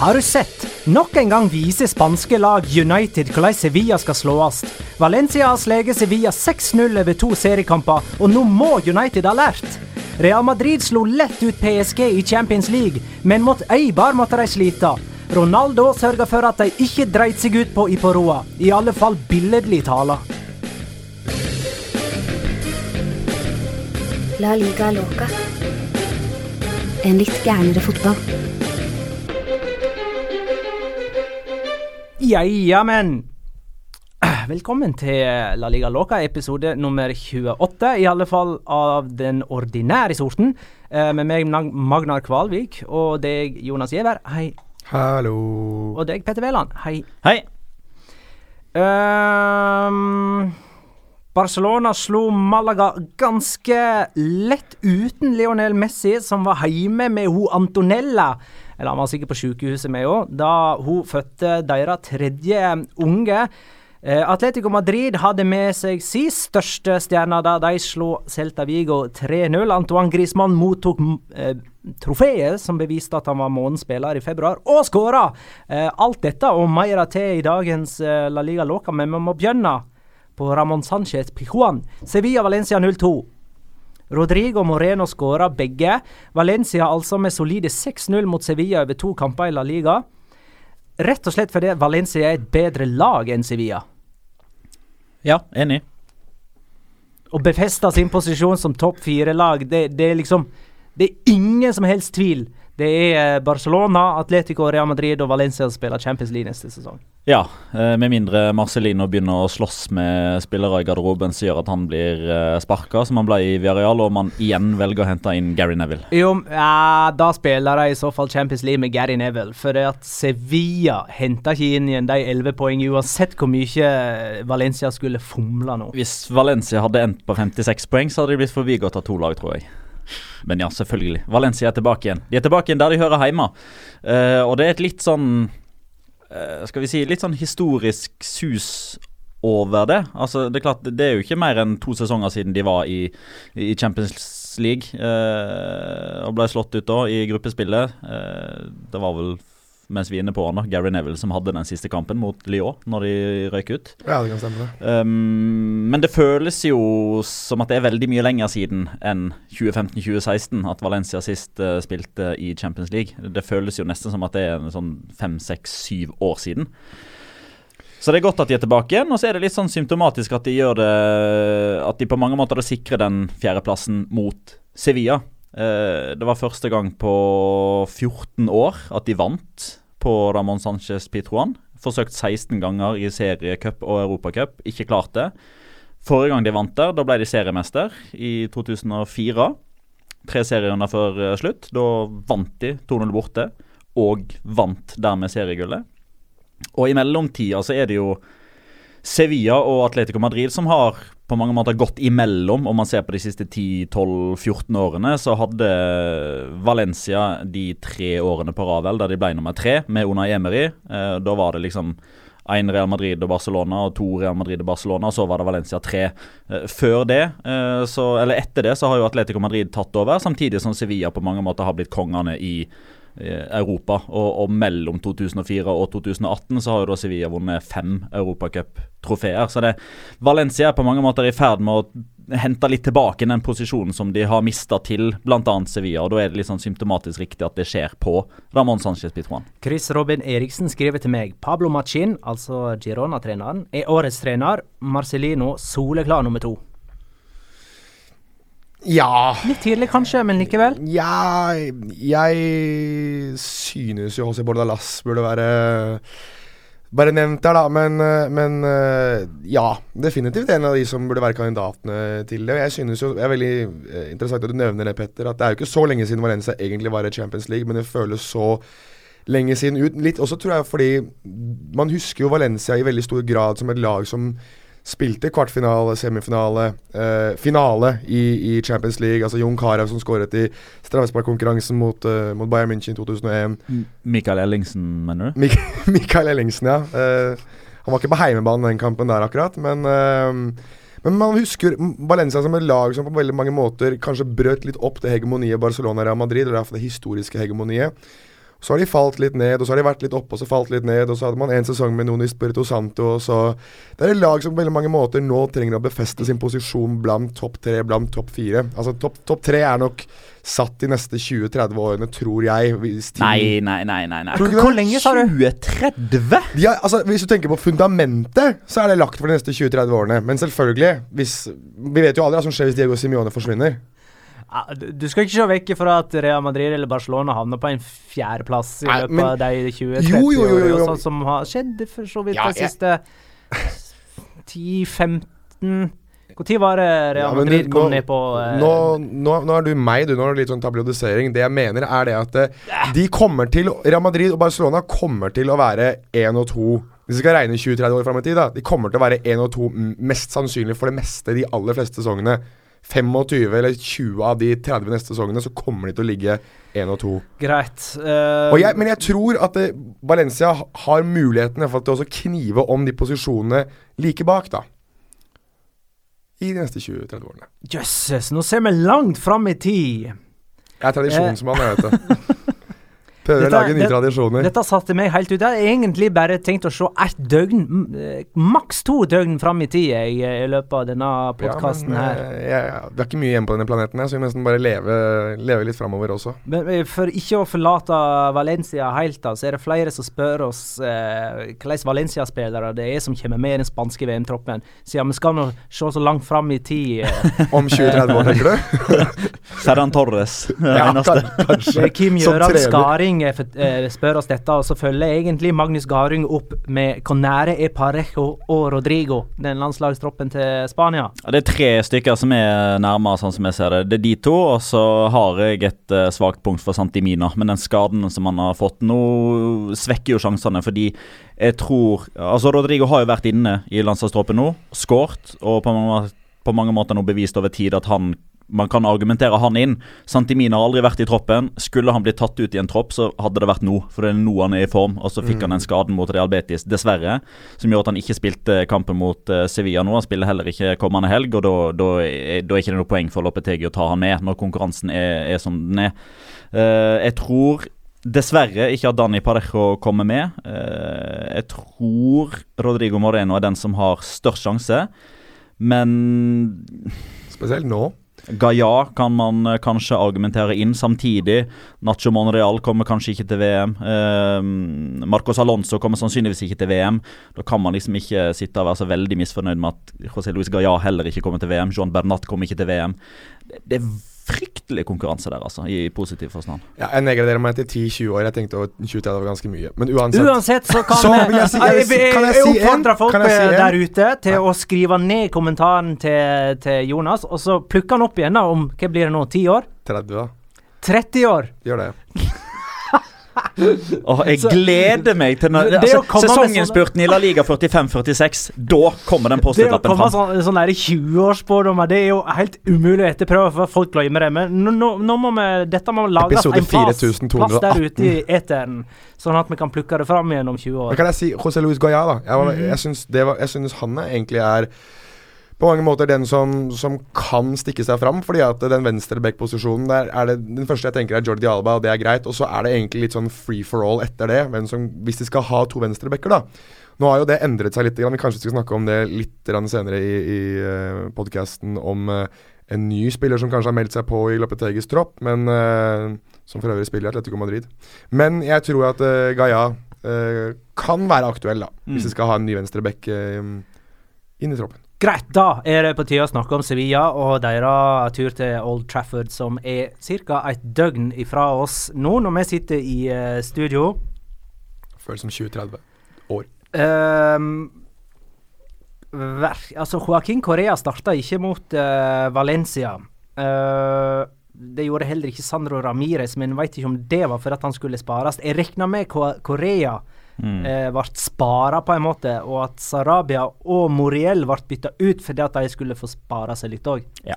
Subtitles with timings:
[0.00, 0.66] Har du sett?
[0.84, 4.62] Nok en gang viser spanske lag United hvordan Sevilla skal slås.
[4.96, 9.76] Valencia har sleget Sevilla 6-0 over to seriekamper, og nå må United ha lært.
[10.24, 14.94] Real Madrid slo lett ut PSG i Champions League, men mot Eibar måtte de slite.
[15.36, 19.82] Ronaldo sørga for at de ikke dreit seg ut på Iporoa, i alle fall billedlig
[19.84, 20.16] tala.
[24.40, 25.28] La liga loca.
[27.04, 28.49] En litt gærnere fotball.
[32.22, 33.22] Ja, men
[34.48, 35.22] Velkommen til
[35.56, 37.94] La Liga Loca, episode nummer 28.
[37.96, 40.52] I alle fall av den ordinære sorten.
[40.90, 44.20] Eh, med meg Magnar Kvalvik og deg Jonas Giæver.
[44.28, 44.50] Hei.
[44.92, 45.32] Hallo.
[45.96, 46.76] Og deg Petter Wæland.
[46.84, 46.98] Hei.
[47.24, 47.38] Hei.
[48.76, 50.52] Um,
[51.32, 53.80] Barcelona slo Malaga ganske
[54.20, 58.34] lett uten Lionel Messi, som var hjemme med ho Antonella
[58.80, 62.64] eller han var sikkert på sykehuset med òg, da hun fødte deres tredje
[62.96, 63.44] unge.
[64.00, 69.68] Eh, Atletico Madrid hadde med seg sin største stjerne da de slo Celta Vigo 3-0.
[69.74, 71.02] Antoine Griezmann mottok
[71.36, 71.58] eh,
[72.00, 75.26] trofeet som beviste at han var månedens spiller i februar, og skåra!
[75.68, 79.36] Eh, alt dette og mer til i dagens eh, La Liga Loca, men vi må
[79.36, 79.74] begynne
[80.40, 81.82] på Ramón Sánchez Pijuan.
[82.08, 83.12] Sevilla Valencia 0-2.
[84.10, 86.00] Rodrigo Moreno skåra begge.
[86.32, 90.00] Valencia altså med solide 6-0 mot Sevilla over to kamper i La Liga.
[91.00, 93.84] Rett og slett fordi Valencia er et bedre lag enn Sevilla.
[95.22, 95.80] Ja, enig.
[97.30, 100.48] Å befeste sin posisjon som topp fire-lag, det, det, er liksom
[100.98, 102.48] Det er ingen som helst tvil
[102.80, 106.98] det er eh, Barcelona, Atletico, Real Madrid og Valencia som spiller Champions League neste sesong.
[107.28, 107.42] Ja,
[107.76, 111.84] eh, med mindre Marcelino begynner å slåss med spillere i garderoben som gjør at han
[111.90, 115.52] blir eh, sparka, som han ble i Villarreal, og man igjen velger å hente inn
[115.58, 116.08] Gary Neville.
[116.16, 119.52] Jo, ja, da spiller de i så fall Champions League med Gary Neville.
[119.56, 123.92] For det at Sevilla henter ikke inn igjen de elleve poeng, uansett hvor mye
[124.48, 125.92] Valencia skulle fomle nå.
[125.98, 129.36] Hvis Valencia hadde endt på 56 poeng, så hadde de blitt forbigått av to lag,
[129.38, 129.68] tror jeg.
[130.48, 131.24] Men ja, selvfølgelig.
[131.30, 132.22] Valencia er tilbake igjen.
[132.30, 133.50] De er tilbake igjen der de hører hjemme.
[134.04, 138.98] Uh, og det er et litt sånn uh, Skal vi si litt sånn historisk sus
[139.46, 140.02] over det.
[140.12, 142.88] Altså, det er klart, det er jo ikke mer enn to sesonger siden de var
[142.88, 143.06] i,
[143.56, 147.94] i Champions League uh, og ble slått ut da i gruppespillet.
[148.92, 149.38] det var vel
[149.90, 152.40] mens vi er inne på han da, Gary Neville som hadde den siste kampen mot
[152.50, 153.12] Lyon når de
[153.54, 153.92] røyk ut.
[154.06, 156.80] Ja, det kan stemme um, Men det føles jo
[157.26, 162.34] som at det er veldig mye lenger siden enn 2015-2016 at Valencia sist uh, spilte
[162.38, 163.18] i Champions League.
[163.18, 166.70] Det føles jo nesten som at det er sånn fem, seks, syv år siden.
[168.00, 169.68] Så det er godt at de er tilbake igjen, og så er det litt sånn
[169.68, 170.92] symptomatisk at de gjør det
[171.84, 175.20] At de på mange måter sikrer den fjerdeplassen mot Sevilla.
[175.50, 177.12] Uh, det var første gang på
[177.90, 179.66] 14 år at de vant
[180.00, 181.54] på Ramón Sánchez Pitruan.
[181.80, 185.30] Forsøkt 16 ganger i seriecup og europacup, ikke klart det.
[186.04, 189.48] Forrige gang de vant der, da ble de seriemester i 2004.
[190.30, 191.68] Tre serierunder før eh, slutt.
[191.76, 191.86] Da
[192.28, 193.50] vant de 2-0 borte,
[194.00, 195.84] og vant dermed seriegullet.
[196.76, 198.14] Og i mellomtida så er det jo
[199.06, 200.98] Sevilla og Atletico Madrid som har
[201.30, 202.66] på mange måter gått imellom.
[202.66, 205.68] Om man ser på de siste 10-12-14 årene, så hadde
[206.66, 210.66] Valencia de tre årene på Ravel der de ble nummer tre, med Unai Emery.
[210.68, 211.94] Eh, da var det liksom
[212.50, 215.10] én Real Madrid og Barcelona og to Real Madrid og Barcelona.
[215.10, 216.04] Og så var det Valencia tre.
[216.50, 220.18] Eh, før det, eh, så, eller etter det, så har jo Atletico Madrid tatt over,
[220.18, 222.66] samtidig som Sevilla på mange måter har blitt kongene i
[223.16, 224.00] Europa.
[224.08, 229.46] Og, og, mellom 2004 og 2018 så har jo da Sevilla vunnet fem europacuptrofeer.
[229.50, 229.74] Så det,
[230.18, 234.12] Valencia er på mange måter i ferd med å hente litt tilbake den posisjonen som
[234.14, 235.56] de har mista til bl.a.
[235.66, 236.04] Sevilla.
[236.04, 238.20] og Da er det litt sånn symptomatisk riktig at det skjer på
[238.54, 239.46] Ramón Sánchez Pitruan.
[239.64, 244.62] Chris Robin Eriksen skriver til meg Pablo Machin, altså Girona-treneren, er årets trener.
[244.80, 246.56] Marcelino soleklar nummer to.
[248.88, 250.78] Ja Litt tidlig kanskje, men likevel?
[250.88, 251.52] Ja,
[252.00, 255.48] jeg synes jo José Bordalas burde være
[256.90, 257.68] bare nevnt der, da.
[257.70, 258.00] Men,
[258.34, 258.56] men,
[259.46, 262.56] ja, definitivt en av de som burde være kandidatene til det.
[262.64, 265.30] Jeg synes jo, Det er veldig eh, interessant at du nevner det, Petter.
[265.30, 267.78] At det er jo ikke så lenge siden Valencia egentlig var i Champions League, men
[267.78, 268.56] det føles så
[269.30, 270.00] lenge siden ut.
[270.02, 270.90] Litt også tror jeg fordi
[271.76, 274.32] man husker jo Valencia i veldig stor grad som et lag som
[274.90, 276.64] Spilte kvartfinale, semifinale,
[276.94, 279.22] eh, finale i, i, Champions League.
[279.22, 280.48] Altså Jon Carew som skåret i
[280.82, 283.54] straffesparkkonkurransen mot, uh, mot Bayern München i 2001.
[284.02, 285.40] Mikael Ellingsen, mener du?
[285.44, 285.54] Mik
[285.94, 286.80] Mikael Ellingsen, ja.
[286.90, 287.44] Eh,
[287.84, 289.56] han var ikke på heimebanen den kampen der, akkurat.
[289.62, 290.64] Men, eh,
[291.04, 291.78] men man husker
[292.10, 295.62] Valencia som et lag som på veldig mange måter kanskje brøt litt opp det hegemoniet
[295.62, 297.94] Barcelona-Real Madrid, eller iallfall det historiske hegemoniet.
[298.60, 300.48] Så har de falt litt ned, og så har de vært litt oppe og så
[300.48, 301.08] falt litt ned.
[301.08, 303.38] Og så hadde man en sesong med Noni Spirito Santo, og så
[303.96, 306.98] Det er et lag som på veldig mange måter nå trenger å befeste sin posisjon
[307.02, 308.66] blant topp tre, blant topp fire.
[308.76, 310.04] Altså topp top tre er nok
[310.42, 312.74] satt de neste 20-30 årene, tror jeg.
[312.80, 314.06] Hvis Nei, nei, nei.
[314.08, 314.36] nei, nei.
[314.36, 315.22] Tror du ikke Hvor lenge sa du?
[315.28, 316.50] 2030?
[316.60, 319.96] Ja, altså, hvis du tenker på fundamentet, så er det lagt for de neste 20-30
[319.96, 320.20] årene.
[320.24, 323.78] Men selvfølgelig, hvis Vi vet jo aldri hva som skjer hvis Diego Simione forsvinner.
[324.50, 327.78] Ja, du- skal ikke se vekk fra at Real Madrid eller Barcelona havner på en
[327.78, 330.76] fjerdeplass i løpet men- av de 20-30 Jo, jo, jo, jo, jo.
[330.76, 333.00] årene, sånn som har skjedd for så vidt Ja, de siste
[334.46, 335.90] 10-15
[336.40, 339.62] Når var det Real Ja, Madrid nå- kom ned på eh, Nå, nå, nå er
[339.66, 340.14] du meg, du.
[340.16, 341.32] Nå er det litt sånn tabloidisering.
[341.34, 345.34] Det jeg mener, er det at eh, de kommer til Real Madrid og Barcelona kommer
[345.36, 346.78] til å være én og to.
[347.06, 348.48] Hvis vi skal regne 20-30 år fram i tid, da.
[348.54, 349.68] De kommer til å være én og to,
[349.98, 352.38] mest sannsynlig for det meste, de aller fleste sesongene.
[352.90, 356.38] 25 eller 20 av de 30 neste sesongene, så kommer de til å ligge
[356.74, 357.12] 1 og 2.
[357.42, 357.86] Greit.
[358.00, 359.68] Uh, Og jeg, men jeg tror at det,
[360.02, 360.52] Valencia
[360.86, 363.64] har muligheten for at det til å også knive om de posisjonene
[364.02, 364.64] like bak, da.
[366.40, 367.50] I de neste 20-30 årene.
[367.68, 370.10] Jøsses, nå ser vi langt fram i tid.
[370.80, 372.36] Jeg er tradisjonsmann, jeg, vet du.
[373.30, 374.42] Prøver Dette- å lage nye det- tradisjoner.
[374.48, 375.38] Dette satte meg helt ut.
[375.40, 377.62] Jeg hadde egentlig bare tenkt å se ett døgn,
[377.94, 382.00] eh, maks to døgn fram i tid jeg, eh, i løpet av denne podkasten ja,
[382.00, 382.16] her.
[382.26, 384.44] eh, jeg, Vi har ikke mye igjen på denne planeten, her, så vi må nesten
[384.44, 384.98] bare leve,
[385.38, 386.34] leve litt framover også.
[386.50, 388.00] Men for ikke å forlate
[388.34, 393.00] Valencia helt, da, så er det flere som spør oss eh, hvilke Valencia-spillere det er
[393.00, 394.62] som kommer med i den spanske VM-troppen.
[394.84, 397.04] Siden vi skal nå se så langt fram i tid.
[397.04, 399.20] Eh, Om 20-30 år, tenker du?
[399.64, 400.50] Serran Torres.
[400.60, 400.92] Ja,
[401.46, 401.88] kanskje.
[401.94, 402.56] Kim Gjøran.
[402.60, 407.02] Skaring eh, for- eh, spør oss dette, og så følger egentlig Magnus Garing opp med
[407.04, 411.10] hvor nære er Parejo og Rodrigo, den landslagstroppen til Spania.
[411.24, 413.88] Ja, Det er tre stykker som er nærmere, sånn som jeg ser det.
[413.90, 417.30] Det er de to, og så har jeg et uh, svakt punkt for Santimina.
[417.36, 420.90] Men den skaden som han har fått nå, svekker jo sjansene, fordi
[421.40, 426.10] jeg tror Altså, Rodrigo har jo vært inne i landslagstroppen nå, skåret, og på mange,
[426.44, 428.14] på mange måter nå bevist over tid at han
[428.52, 429.76] man kan argumentere han inn.
[430.10, 431.50] Santimina har aldri vært i troppen.
[431.60, 433.78] Skulle han blitt tatt ut i en tropp, så hadde det vært nå.
[433.94, 434.98] For det er nå han er i form.
[435.00, 437.20] Og så fikk han den skaden mot Real Betis, dessverre.
[437.62, 439.96] Som gjør at han ikke spilte kampen mot eh, Sevilla nå.
[439.98, 442.90] Han spiller heller ikke kommende helg, og da, da, er- da er ikke det noe
[442.90, 445.92] poeng for Lopetegi å ta han med når konkurransen er, er som den er.
[446.50, 447.68] Uh, jeg tror
[448.00, 450.38] dessverre ikke at Dani Parejo kommer med.
[450.48, 454.78] Eh, jeg tror Rodrigo Moreno er den som har størst sjanse.
[455.60, 455.90] Men
[457.28, 457.90] Spesielt nå.
[458.40, 461.44] Gaia kan man eh, kanskje argumentere inn samtidig.
[461.86, 463.74] Nacho Monreal kommer kanskje ikke til VM.
[463.80, 467.00] Eh, Marcos Alonso kommer sannsynligvis ikke til VM.
[467.36, 470.52] Da kan man liksom ikke sitte og være så veldig misfornøyd med at José Luis
[470.52, 471.74] Gaia heller ikke kommer til VM.
[471.74, 472.96] Joan Bernat kommer ikke til VM.
[473.66, 473.86] Det, er
[474.28, 476.60] fryktelig konkurranse der, altså, i positiv forstand.
[476.78, 478.22] Ja, jeg nedgraderer meg til 10-20 år.
[478.28, 479.70] Jeg tenkte at 20-30 var ganske mye.
[479.80, 480.26] Men uansett.
[480.26, 482.56] Uansett så kan Så jeg si- jeg jeg, kan jeg jeg si en?
[482.66, 487.24] oppfordrer folk jeg si eh, der ute til å skrive ned kommentaren til, til Jonas,
[487.24, 489.66] og så plukker han opp igjen da om hva blir det nå, 10 år?
[489.90, 490.28] 30, da.
[490.86, 491.50] 30 år!
[491.66, 491.90] Gjør det.
[493.60, 498.50] Åh, jeg Så- gleder meg til når, Det altså, Sesonginnspurten i La Liga 45-46.
[498.56, 502.56] Da kommer den Det å post-it-lappen komme sånn, sånn der 20-årsspådommer, det er jo helt
[502.66, 504.32] umulig å etterprøve, for folk glemmer det.
[504.32, 508.22] Men nå, nå, nå må vi, dette må lages en plass, plass der ute i
[508.28, 508.84] eteren,
[509.20, 510.96] sånn at vi kan plukke det fram igjen om 20 Men år.
[510.96, 512.20] kan jeg si José Luis Goya, da.
[512.24, 512.68] Jeg, var, Mhm.
[512.68, 514.68] jeg, syns var, jeg syns han egentlig er
[515.60, 518.22] på mange måter den som, som kan stikke seg fram.
[518.26, 521.78] Fordi at den venstre back-posisjonen der er det Den første jeg tenker er Jordi Alba,
[521.78, 522.28] og det er greit.
[522.28, 524.44] Og så er det egentlig litt sånn free for all etter det.
[524.52, 526.44] Men som, hvis de skal ha to venstrebacker, da.
[527.00, 528.00] Nå har jo det endret seg litt.
[528.00, 532.26] Vi kanskje skal snakke om det litt senere i, i uh, podkasten om eh,
[532.70, 536.04] en ny spiller som kanskje har meldt seg på i Lopetegis tropp, men eh,
[536.48, 537.66] som for øvrig spiller i Atletico Madrid.
[538.14, 539.64] Men jeg tror at uh, Gaia
[540.06, 541.70] eh, kan være aktuell, da.
[541.86, 541.96] Mm.
[541.96, 543.50] Hvis de skal ha en ny venstreback uh,
[544.40, 544.78] inn i troppen.
[545.00, 548.82] Greit, da er det på tide å snakke om Sevilla og deres tur til Old
[548.92, 550.42] Trafford, som er ca.
[550.50, 553.94] et døgn ifra oss nå, når vi sitter i uh, studio.
[555.00, 555.80] Føles som 2030.
[556.76, 557.48] Ehm,
[559.40, 562.98] ver, altså, Joaquin Correa starta ikke mot uh, Valencia.
[563.40, 567.64] Uh, det gjorde heller ikke Sandro Ramires, men veit ikke om det var for at
[567.64, 568.42] han skulle spares.
[568.44, 569.96] Jeg regna med Korea Correa
[570.40, 570.64] Mm.
[570.66, 575.44] eh, ble spara på en måte, og at Sarabia og Moriel ble bytta ut fordi
[575.44, 577.04] at de skulle få spara seg litt òg.
[577.28, 577.36] Ja.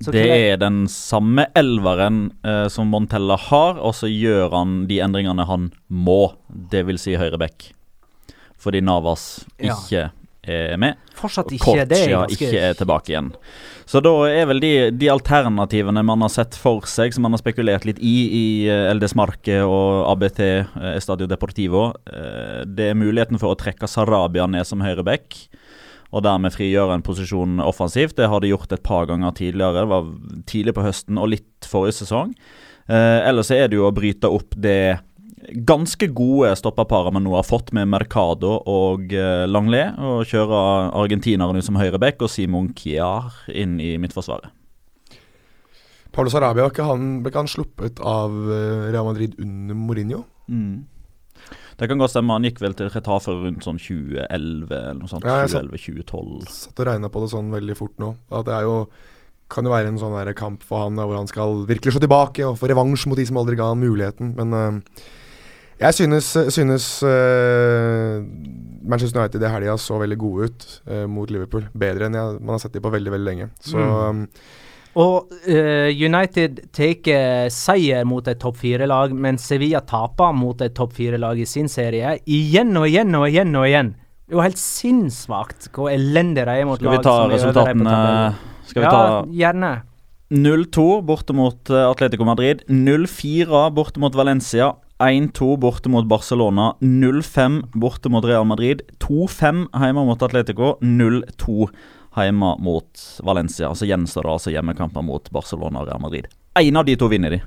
[0.00, 5.00] Så Det er den samme elveren eh, som Montella har, og så gjør han de
[5.02, 7.72] endringene han må, det vil si høyreback.
[8.58, 9.74] Fordi Navas Ja.
[10.48, 10.98] Er med.
[11.18, 11.84] Fortsatt ikke.
[11.88, 13.30] Det er ganske ikke er tilbake igjen.
[13.88, 17.42] Så da er vel de, de alternativene man har sett for seg, som man har
[17.42, 23.00] spekulert litt i i eh, El Desmarque og ABT, eh, Estadio Deportivo, eh, det er
[23.00, 25.40] muligheten for å trekke Sarabia ned som høyreback.
[26.08, 28.16] Og dermed frigjøre en posisjon offensivt.
[28.16, 29.82] Det har de gjort et par ganger tidligere.
[29.82, 30.06] Det var
[30.48, 32.32] tidlig på høsten og litt forrige sesong.
[32.88, 34.98] Eh, ellers er det jo å bryte opp det
[35.68, 41.62] ganske gode stopperparet man nå har fått med Mercado og eh, Langlais, og kjører argentinerne
[41.64, 44.52] som høyreback og Simon Kiar inn i midtforsvaret.
[46.12, 50.24] Paulo Sarabia, ikke han, ble ikke han sluppet av eh, Real Madrid under Mourinho?
[50.48, 50.86] Mm.
[51.78, 52.34] Det kan godt stemme.
[52.34, 55.26] Han gikk vel til Retafe rundt sånn 2011 eller noe sånt.
[55.28, 56.48] Ja, jeg så- 2011-2012.
[56.50, 58.16] Satt og regna på det sånn veldig fort nå.
[58.34, 58.80] At det er jo
[59.48, 62.58] kan jo være en sånn kamp for han hvor han skal virkelig slå tilbake og
[62.58, 64.34] få revansj mot de som aldri ga han muligheten.
[64.36, 64.80] Men eh,
[65.78, 68.22] jeg synes, synes uh,
[68.88, 71.68] Manchester United i helga så veldig gode ut uh, mot Liverpool.
[71.78, 73.50] Bedre enn jeg, man har sett dem på veldig veldig lenge.
[73.62, 74.22] Så Mm.
[74.24, 74.56] eh,
[74.98, 80.96] Og uh, United tar seier mot et topp fire-lag, men Sevilla taper mot et topp
[80.96, 82.16] fire-lag i sin serie.
[82.26, 83.92] Igjen og igjen og igjen og igjen.
[84.26, 86.98] Det er jo helt sinnssvakt hvor elendig de er mot lag.
[86.98, 88.34] Skal vi ta resultatene?
[88.66, 89.70] Skal vi ta ja, gjerne.
[90.34, 92.66] 0-2 borte mot Atletico Madrid.
[92.68, 94.72] 0-4 borte mot Valencia.
[94.98, 96.76] 1-2 borte mot Barcelona.
[96.80, 98.82] 0-5 borte mot Real Madrid.
[98.98, 100.76] 2-5 hjemme mot Atletico.
[100.80, 101.68] 0-2
[102.16, 103.74] hjemme mot Valencia.
[103.74, 106.26] Så gjenstår det altså hjemmekamper mot Barcelona og Real Madrid.
[106.58, 107.42] Én av de to vinner de.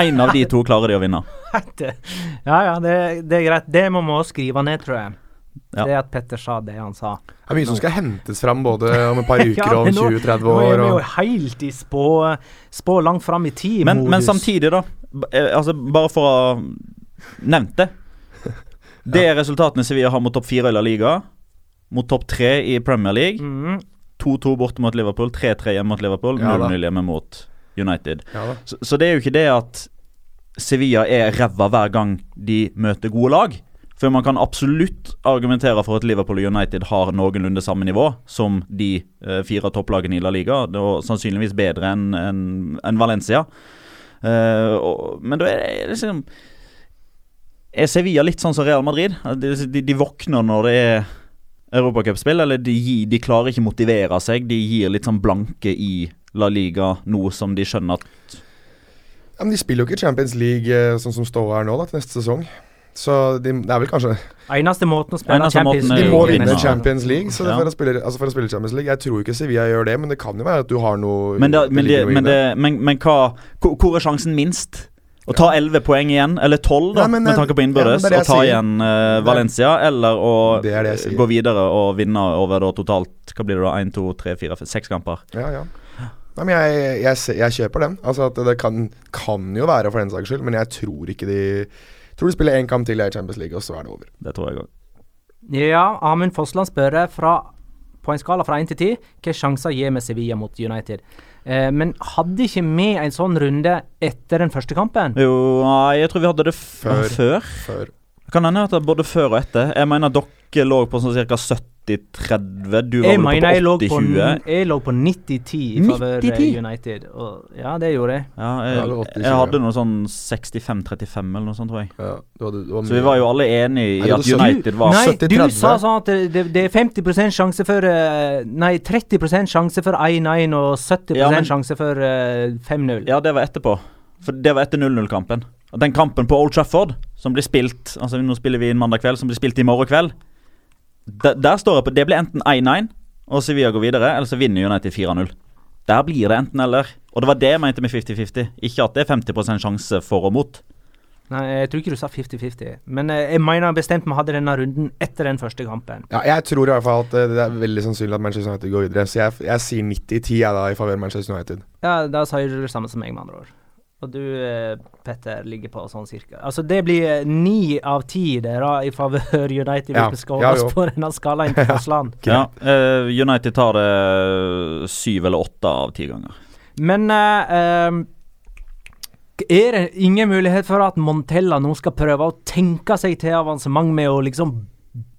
[0.00, 1.22] Én av de to klarer de å vinne.
[2.46, 3.68] Ja ja, det, det er greit.
[3.72, 5.14] Det må vi også skrive ned, tror jeg.
[5.76, 5.84] Ja.
[5.88, 7.14] Det at Petter sa det han sa.
[7.26, 9.96] det er mye som skal hentes fram både om et par uker Ja, og om
[10.12, 10.60] 20-30 år.
[10.60, 12.04] Nå er vi jo helt i spå,
[12.76, 13.88] spå langt fram i tid-modus.
[13.88, 14.82] Men, men samtidig, da.
[15.32, 16.54] Eh, Altså, bare for å ha
[17.42, 17.88] nevnt det.
[19.06, 21.20] Det er resultatene Sevilla har mot topp fire i La Liga.
[21.94, 23.38] Mot topp tre i Premier League.
[23.42, 23.84] mm,
[24.22, 27.42] 2-2 borte mot Liverpool, 3-3 hjemme mot Liverpool, 0-0 ja, hjemme mot
[27.76, 28.22] United.
[28.32, 28.56] ja.
[28.64, 29.82] Så, så det er jo ikke det at
[30.56, 33.56] Sevilla er ræva hver gang de møter gode lag.
[33.96, 38.58] For man kan absolutt argumentere for at Liverpool og United har noenlunde samme nivå som
[38.68, 38.90] de
[39.24, 42.42] eh, fire topplagene i La Liga, og sannsynligvis bedre enn en,
[42.84, 43.46] enn Valencia.
[44.26, 46.22] Eh, og, men da er det liksom
[47.76, 49.14] Er Sevilla litt sånn som Real Madrid?
[49.38, 50.96] De, de, de våkner når det er
[51.76, 52.76] europacupspill, eller de,
[53.10, 54.46] de klarer ikke motivere seg.
[54.48, 56.06] De gir litt sånn blanke i
[56.38, 58.36] La Liga nå som de skjønner at
[59.36, 61.88] Ja, men de spiller jo ikke Champions League eh, sånn som står her nå, da,
[61.90, 62.46] til neste sesong.
[62.96, 63.12] Så
[63.44, 64.14] de, det er vel kanskje
[64.56, 66.56] Eneste måten å spille Eneste Champions er De må vinne.
[66.62, 67.58] Champions League så det Ja.
[67.58, 68.88] for, å spille, altså for å spille Champions League.
[68.88, 71.38] Jeg tror ikke Sevilla gjør det, men det kan jo være at du har noe
[71.42, 74.86] Men, det, men, i men, det, men, men hva hvor, er sjansen minst?
[75.26, 78.04] Å ta 11 poeng igjen, eller 12 da, Nei, men, med tanke på ja, innbyrdes,
[78.06, 78.52] det og ta sier.
[78.52, 83.48] igjen uh, Valencia, eller å Det det gå videre og vinne over da totalt Hva
[83.48, 83.72] blir det da?
[83.82, 85.26] 1, 2, 3, 4, 5, 6 kamper?
[85.34, 85.64] Ja, ja.
[86.36, 87.98] Nei, men jeg, jeg, jeg, jeg kjøper den.
[88.04, 91.28] Altså at Det kan, kan jo være for den saks skyld, men jeg tror ikke
[91.28, 91.42] de
[92.16, 94.08] Tror de spiller én kamp til i Champions League, og så er det over.
[94.24, 94.70] Det tror jeg òg.
[95.52, 97.34] Ja, Amund Fossland spør fra,
[98.02, 101.04] på en skala fra 1 til 10 hvilke sjanser gir vi Sevilla mot United.
[101.44, 105.14] Eh, men hadde ikke vi en sånn runde etter den første kampen?
[105.20, 107.40] Jo, nei, jeg tror vi hadde det f Før.
[107.66, 107.92] før.
[108.32, 109.72] Kan hende at det er både før og etter.
[109.76, 111.36] Jeg mener dere lå på sånn ca.
[111.86, 112.80] 70-30.
[112.90, 114.40] Du var Jeg vel på på, 80-20.
[114.50, 116.58] jeg lå på 90-10 i favør eh, 90-10?
[116.58, 117.04] United.
[117.14, 118.24] Og, ja, det gjorde jeg.
[118.36, 119.22] Ja, jeg, det var 80-20.
[119.28, 121.90] jeg hadde noe sånn 65-35 eller noe sånt, tror jeg.
[122.00, 124.80] Ja, du hadde, du var Så vi var jo alle enige i Nei, at United
[124.82, 125.28] var 70-30.
[125.46, 129.84] du sa sånn at det, det, det er 50 sjanse for eh, Nei, 30 sjanse
[129.86, 133.06] for 1-1 og 70 Ja, men- sjanse for eh, 5-0.
[133.06, 133.78] Ja, det var etterpå.
[134.26, 135.44] For det var etter 0-0-kampen.
[135.74, 139.18] Den kampen på Old Trafford, som blir spilt Altså Nå spiller vi inn mandag kveld,
[139.18, 140.12] som blir spilt i morgen kveld.
[141.06, 142.92] Der, der står det på Det blir enten 1-1,
[143.26, 145.34] og Sevilla går videre, eller så vinner United 4-0.
[145.86, 146.86] Der blir det enten-eller.
[147.12, 148.48] Og det var det jeg mente med 50-50.
[148.62, 150.58] Ikke at det er 50% sjanse for og mot.
[151.30, 152.80] Nei, jeg tror ikke du sa 50-50.
[152.86, 156.04] Men eh, jeg mener bestemt vi hadde denne runden etter den første kampen.
[156.12, 158.74] Ja, jeg tror i hvert fall at eh, det er veldig sannsynlig at Manchester United
[158.74, 159.06] går videre.
[159.10, 161.64] Så jeg, jeg sier 90-10 jeg da i favør Manchester United.
[161.86, 163.55] Ja, da sier du det samme som meg, med andre ord.
[164.04, 166.36] Og du, eh, Petter, ligger på sånn cirka.
[166.44, 170.66] Altså, det blir ni av ti dere i favør United Ja, hvis vi skal holde
[170.66, 172.18] oss på denne skalaen til Fossland.
[172.28, 176.36] Ja, Uh, United tar det syv eller åtte av ti ganger.
[176.76, 178.00] Men uh, um,
[179.48, 183.94] er det ingen mulighet for at Montella nå skal prøve å tenke seg til avansement
[183.96, 184.54] med å liksom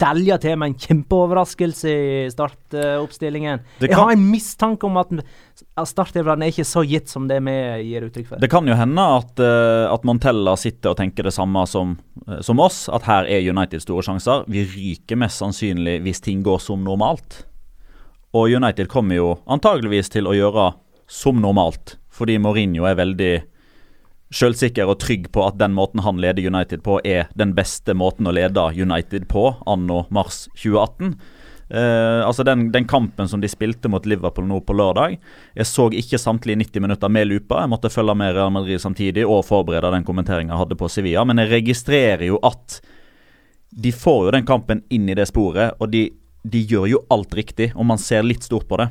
[0.02, 3.64] delja til med en kjempeoverraskelse i startoppstillingen.
[3.80, 5.12] Det Jeg har en mistanke om at
[5.90, 7.56] startelverne er ikke så gitt som det vi
[7.88, 8.42] gir uttrykk for.
[8.42, 12.40] Det kan jo hende at, uh, at Montella sitter og tenker det samme som, uh,
[12.46, 14.46] som oss, at her er United store sjanser.
[14.52, 17.44] Vi ryker mest sannsynlig hvis ting går som normalt.
[18.38, 20.72] Og United kommer jo antageligvis til å gjøre
[21.10, 23.36] som normalt, fordi Mourinho er veldig
[24.34, 28.28] sjølsikker og trygg på at den måten han leder United på, er den beste måten
[28.28, 31.16] å lede United på anno mars 2018.
[31.70, 35.18] Eh, altså den, den kampen som de spilte mot Liverpool nå på lørdag
[35.52, 37.60] Jeg så ikke samtlige 90 minutter med lupa.
[37.64, 41.26] Jeg måtte følge med Real Madrid samtidig og forberede den kommenteringen jeg hadde på Sevilla.
[41.28, 42.80] Men jeg registrerer jo at
[43.78, 46.08] de får jo den kampen inn i det sporet, og de,
[46.48, 48.88] de gjør jo alt riktig, og man ser litt stort på det.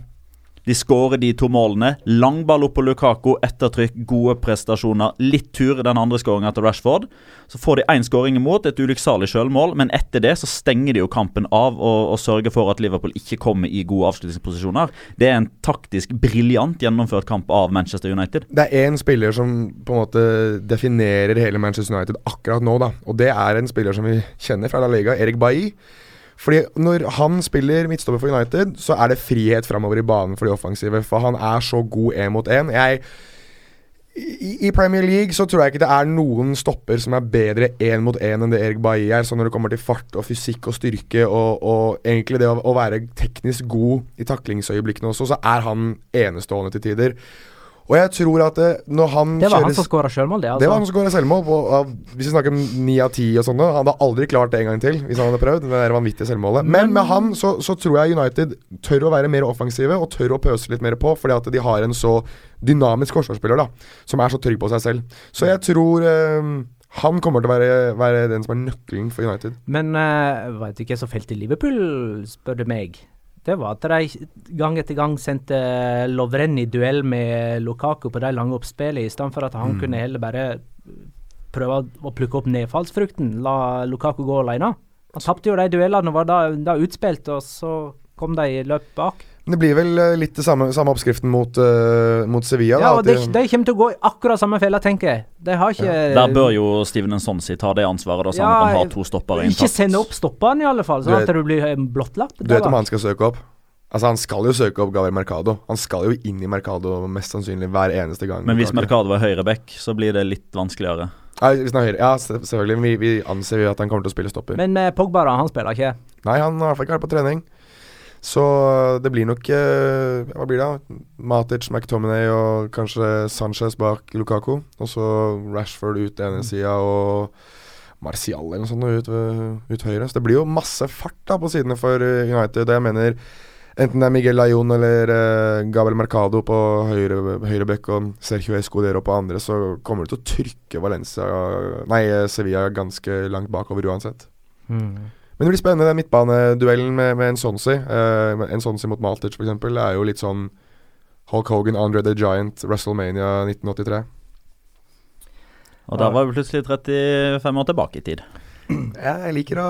[0.66, 1.92] De skårer de to målene.
[2.10, 5.14] Langball opp på Lukaku, ettertrykk, gode prestasjoner.
[5.22, 7.06] Litt tur den andre skåringa til Rashford.
[7.46, 11.04] Så får de én skåring imot, et ulykksalig sjølmål, men etter det så stenger de
[11.04, 14.90] jo kampen av og, og sørger for at Liverpool ikke kommer i gode avslutningsposisjoner.
[15.20, 18.48] Det er en taktisk briljant gjennomført kamp av Manchester United.
[18.50, 19.54] Det er én spiller som
[19.86, 20.24] på en måte
[20.66, 22.90] definerer hele Manchester United akkurat nå, da.
[23.06, 25.70] Og det er en spiller som vi kjenner fra La Liga, Erik Bailly.
[26.36, 30.46] Fordi når han spiller midtstopper for United, så er det frihet framover i banen for
[30.46, 31.02] de offensive.
[31.06, 32.70] For han er så god én mot én.
[34.16, 38.00] I Premier League så tror jeg ikke det er noen stopper som er bedre én
[38.04, 39.26] mot én enn det Erik Bailly er.
[39.28, 42.56] Så når det kommer til fart og fysikk og styrke og, og egentlig det å,
[42.56, 47.18] å være teknisk god i taklingsøyeblikkene også, så er han enestående til tider.
[47.86, 50.50] Og jeg tror at det, når han Det var han som skåra sjølmål, det.
[50.50, 50.62] altså.
[50.62, 51.44] det var han som skåra selvmål.
[51.46, 53.68] På, av, hvis vi snakker om ni av ti og sånne.
[53.70, 55.66] Han hadde aldri klart det en gang til hvis han hadde prøvd.
[55.66, 56.66] Det der vanvittige selvmålet.
[56.76, 60.36] Men med han så, så tror jeg United tør å være mer offensive og tør
[60.36, 62.18] å pøse litt mer på, fordi at de har en så
[62.66, 63.68] dynamisk forsvarsspiller da
[64.08, 65.20] som er så trygg på seg selv.
[65.36, 66.54] Så jeg tror eh,
[67.02, 69.58] han kommer til å være, være den som er nøkkelen for United.
[69.68, 72.96] Men uh, veit du hva som felte Liverpool, spør du meg?
[73.46, 75.58] Det var at de gang etter gang sendte
[76.10, 80.00] Lovren i duell med Lukaku på de lange oppspillene, i stedet for at han kunne
[80.00, 80.48] heller bare
[81.54, 83.36] prøve å plukke opp nedfallsfrukten.
[83.46, 84.74] La Lukaku gå alene.
[85.14, 87.72] Han tapte jo de duellene og var da, da utspilt, og så
[88.18, 89.22] kom de i løp bak.
[89.46, 92.80] Men det blir vel eh, litt det samme, samme oppskriften mot, uh, mot Sevilla.
[92.82, 95.10] Ja, da, og at de, de- kommer til å gå i akkurat samme fella, tenker
[95.12, 95.20] jeg.
[95.46, 98.90] De har ikke Der bør jo Steven Nsonsi ta det ansvaret, da, så han har
[98.90, 102.42] to stoppere Ikke sende opp stopperen, i alle fall, sånn at du blir eh, blottlagt.
[102.42, 103.38] Du vet om han skal søke opp?
[103.94, 105.60] Altså Han skal jo søke opp Gaver Mercado.
[105.70, 108.42] Han skal jo inn i Mercado mest sannsynlig hver eneste gang.
[108.48, 111.06] Men hvis Mercado er høyreback, så blir det litt vanskeligere.
[111.38, 112.00] Ja, hvis han er høyre.
[112.00, 112.76] Ja, selvfølgelig.
[112.82, 114.58] Vi, vi anser jo at han kommer til å spille stopper.
[114.58, 115.92] Men med Pogba, da, han spiller ikke.
[116.26, 117.44] Nei, han har i hvert fall ikke vært på trening.
[118.26, 118.42] Så
[119.04, 120.66] det blir nok eh, Hva blir det?
[120.66, 120.98] da?
[121.30, 124.58] Matic, McTominay og kanskje Sanchez bak Lukaku.
[124.80, 125.06] Og så
[125.54, 127.30] Rashford ut ene sida og
[128.04, 129.10] Martial eller noe sånt ut,
[129.70, 130.08] ut høyre.
[130.08, 132.34] Så det blir jo masse fart da på sidene for United.
[132.36, 132.74] United.
[132.74, 133.20] Jeg mener
[133.76, 136.58] Enten det er Miguel Lajon eller eh, Gabriel Mercado på
[136.88, 141.26] høyre, høyre bekk og Sergio Escudero på andre, så kommer det til å trykke Valencia
[141.92, 144.24] Nei, eh, Sevilla ganske langt bakover uansett.
[145.36, 147.74] Men det blir spennende, den midtbaneduellen med, med Nsonsi.
[147.84, 150.48] Uh, Nsonsi mot Maltic, f.eks., er jo litt sånn
[151.32, 154.04] Hulk Hogan, Andre the Giant, WrestleMania 1983.
[155.86, 158.22] Og der var vi plutselig 35 år tilbake i tid.
[158.66, 159.68] Jeg liker å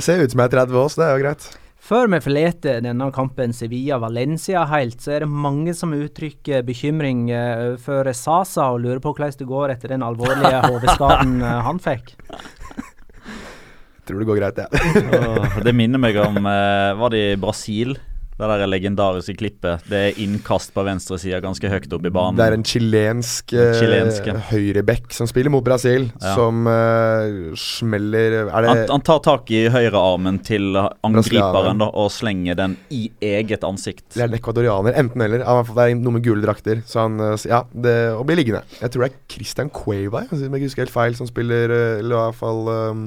[0.00, 1.50] se ut som jeg er 30 år, så det er jo greit.
[1.82, 7.74] Før vi forlater denne kampen Sevilla-Valencia helt, så er det mange som uttrykker bekymring eh,
[7.82, 12.14] for Sasa og lurer på hvordan det går etter den alvorlige hodeskaden eh, han fikk.
[14.08, 14.68] Tror det går greit, jeg.
[15.14, 17.94] Åh, det minner meg om eh, Var det i Brasil?
[18.42, 19.84] Det der legendariske klippet.
[19.86, 22.38] Det er innkast på venstre side, ganske høyt opp i banen.
[22.40, 26.32] Det er en chilensk uh, høyrebekk som spiller mot Brasil, Ja.
[26.34, 32.10] som eh, smeller Er han, det han tar tak i høyrearmen til angriperen da, og
[32.10, 34.08] slenger den i eget ansikt.
[34.16, 35.44] det er en ecuadorianer, enten eller.
[35.44, 36.82] Ja, Det er noe med gule drakter.
[36.88, 38.64] Så han eh, Ja, det, og blir liggende.
[38.80, 42.16] Jeg tror det er Christian Cueva, om jeg husker helt feil, som spiller eh, Eller
[42.16, 43.04] i hvert fall um,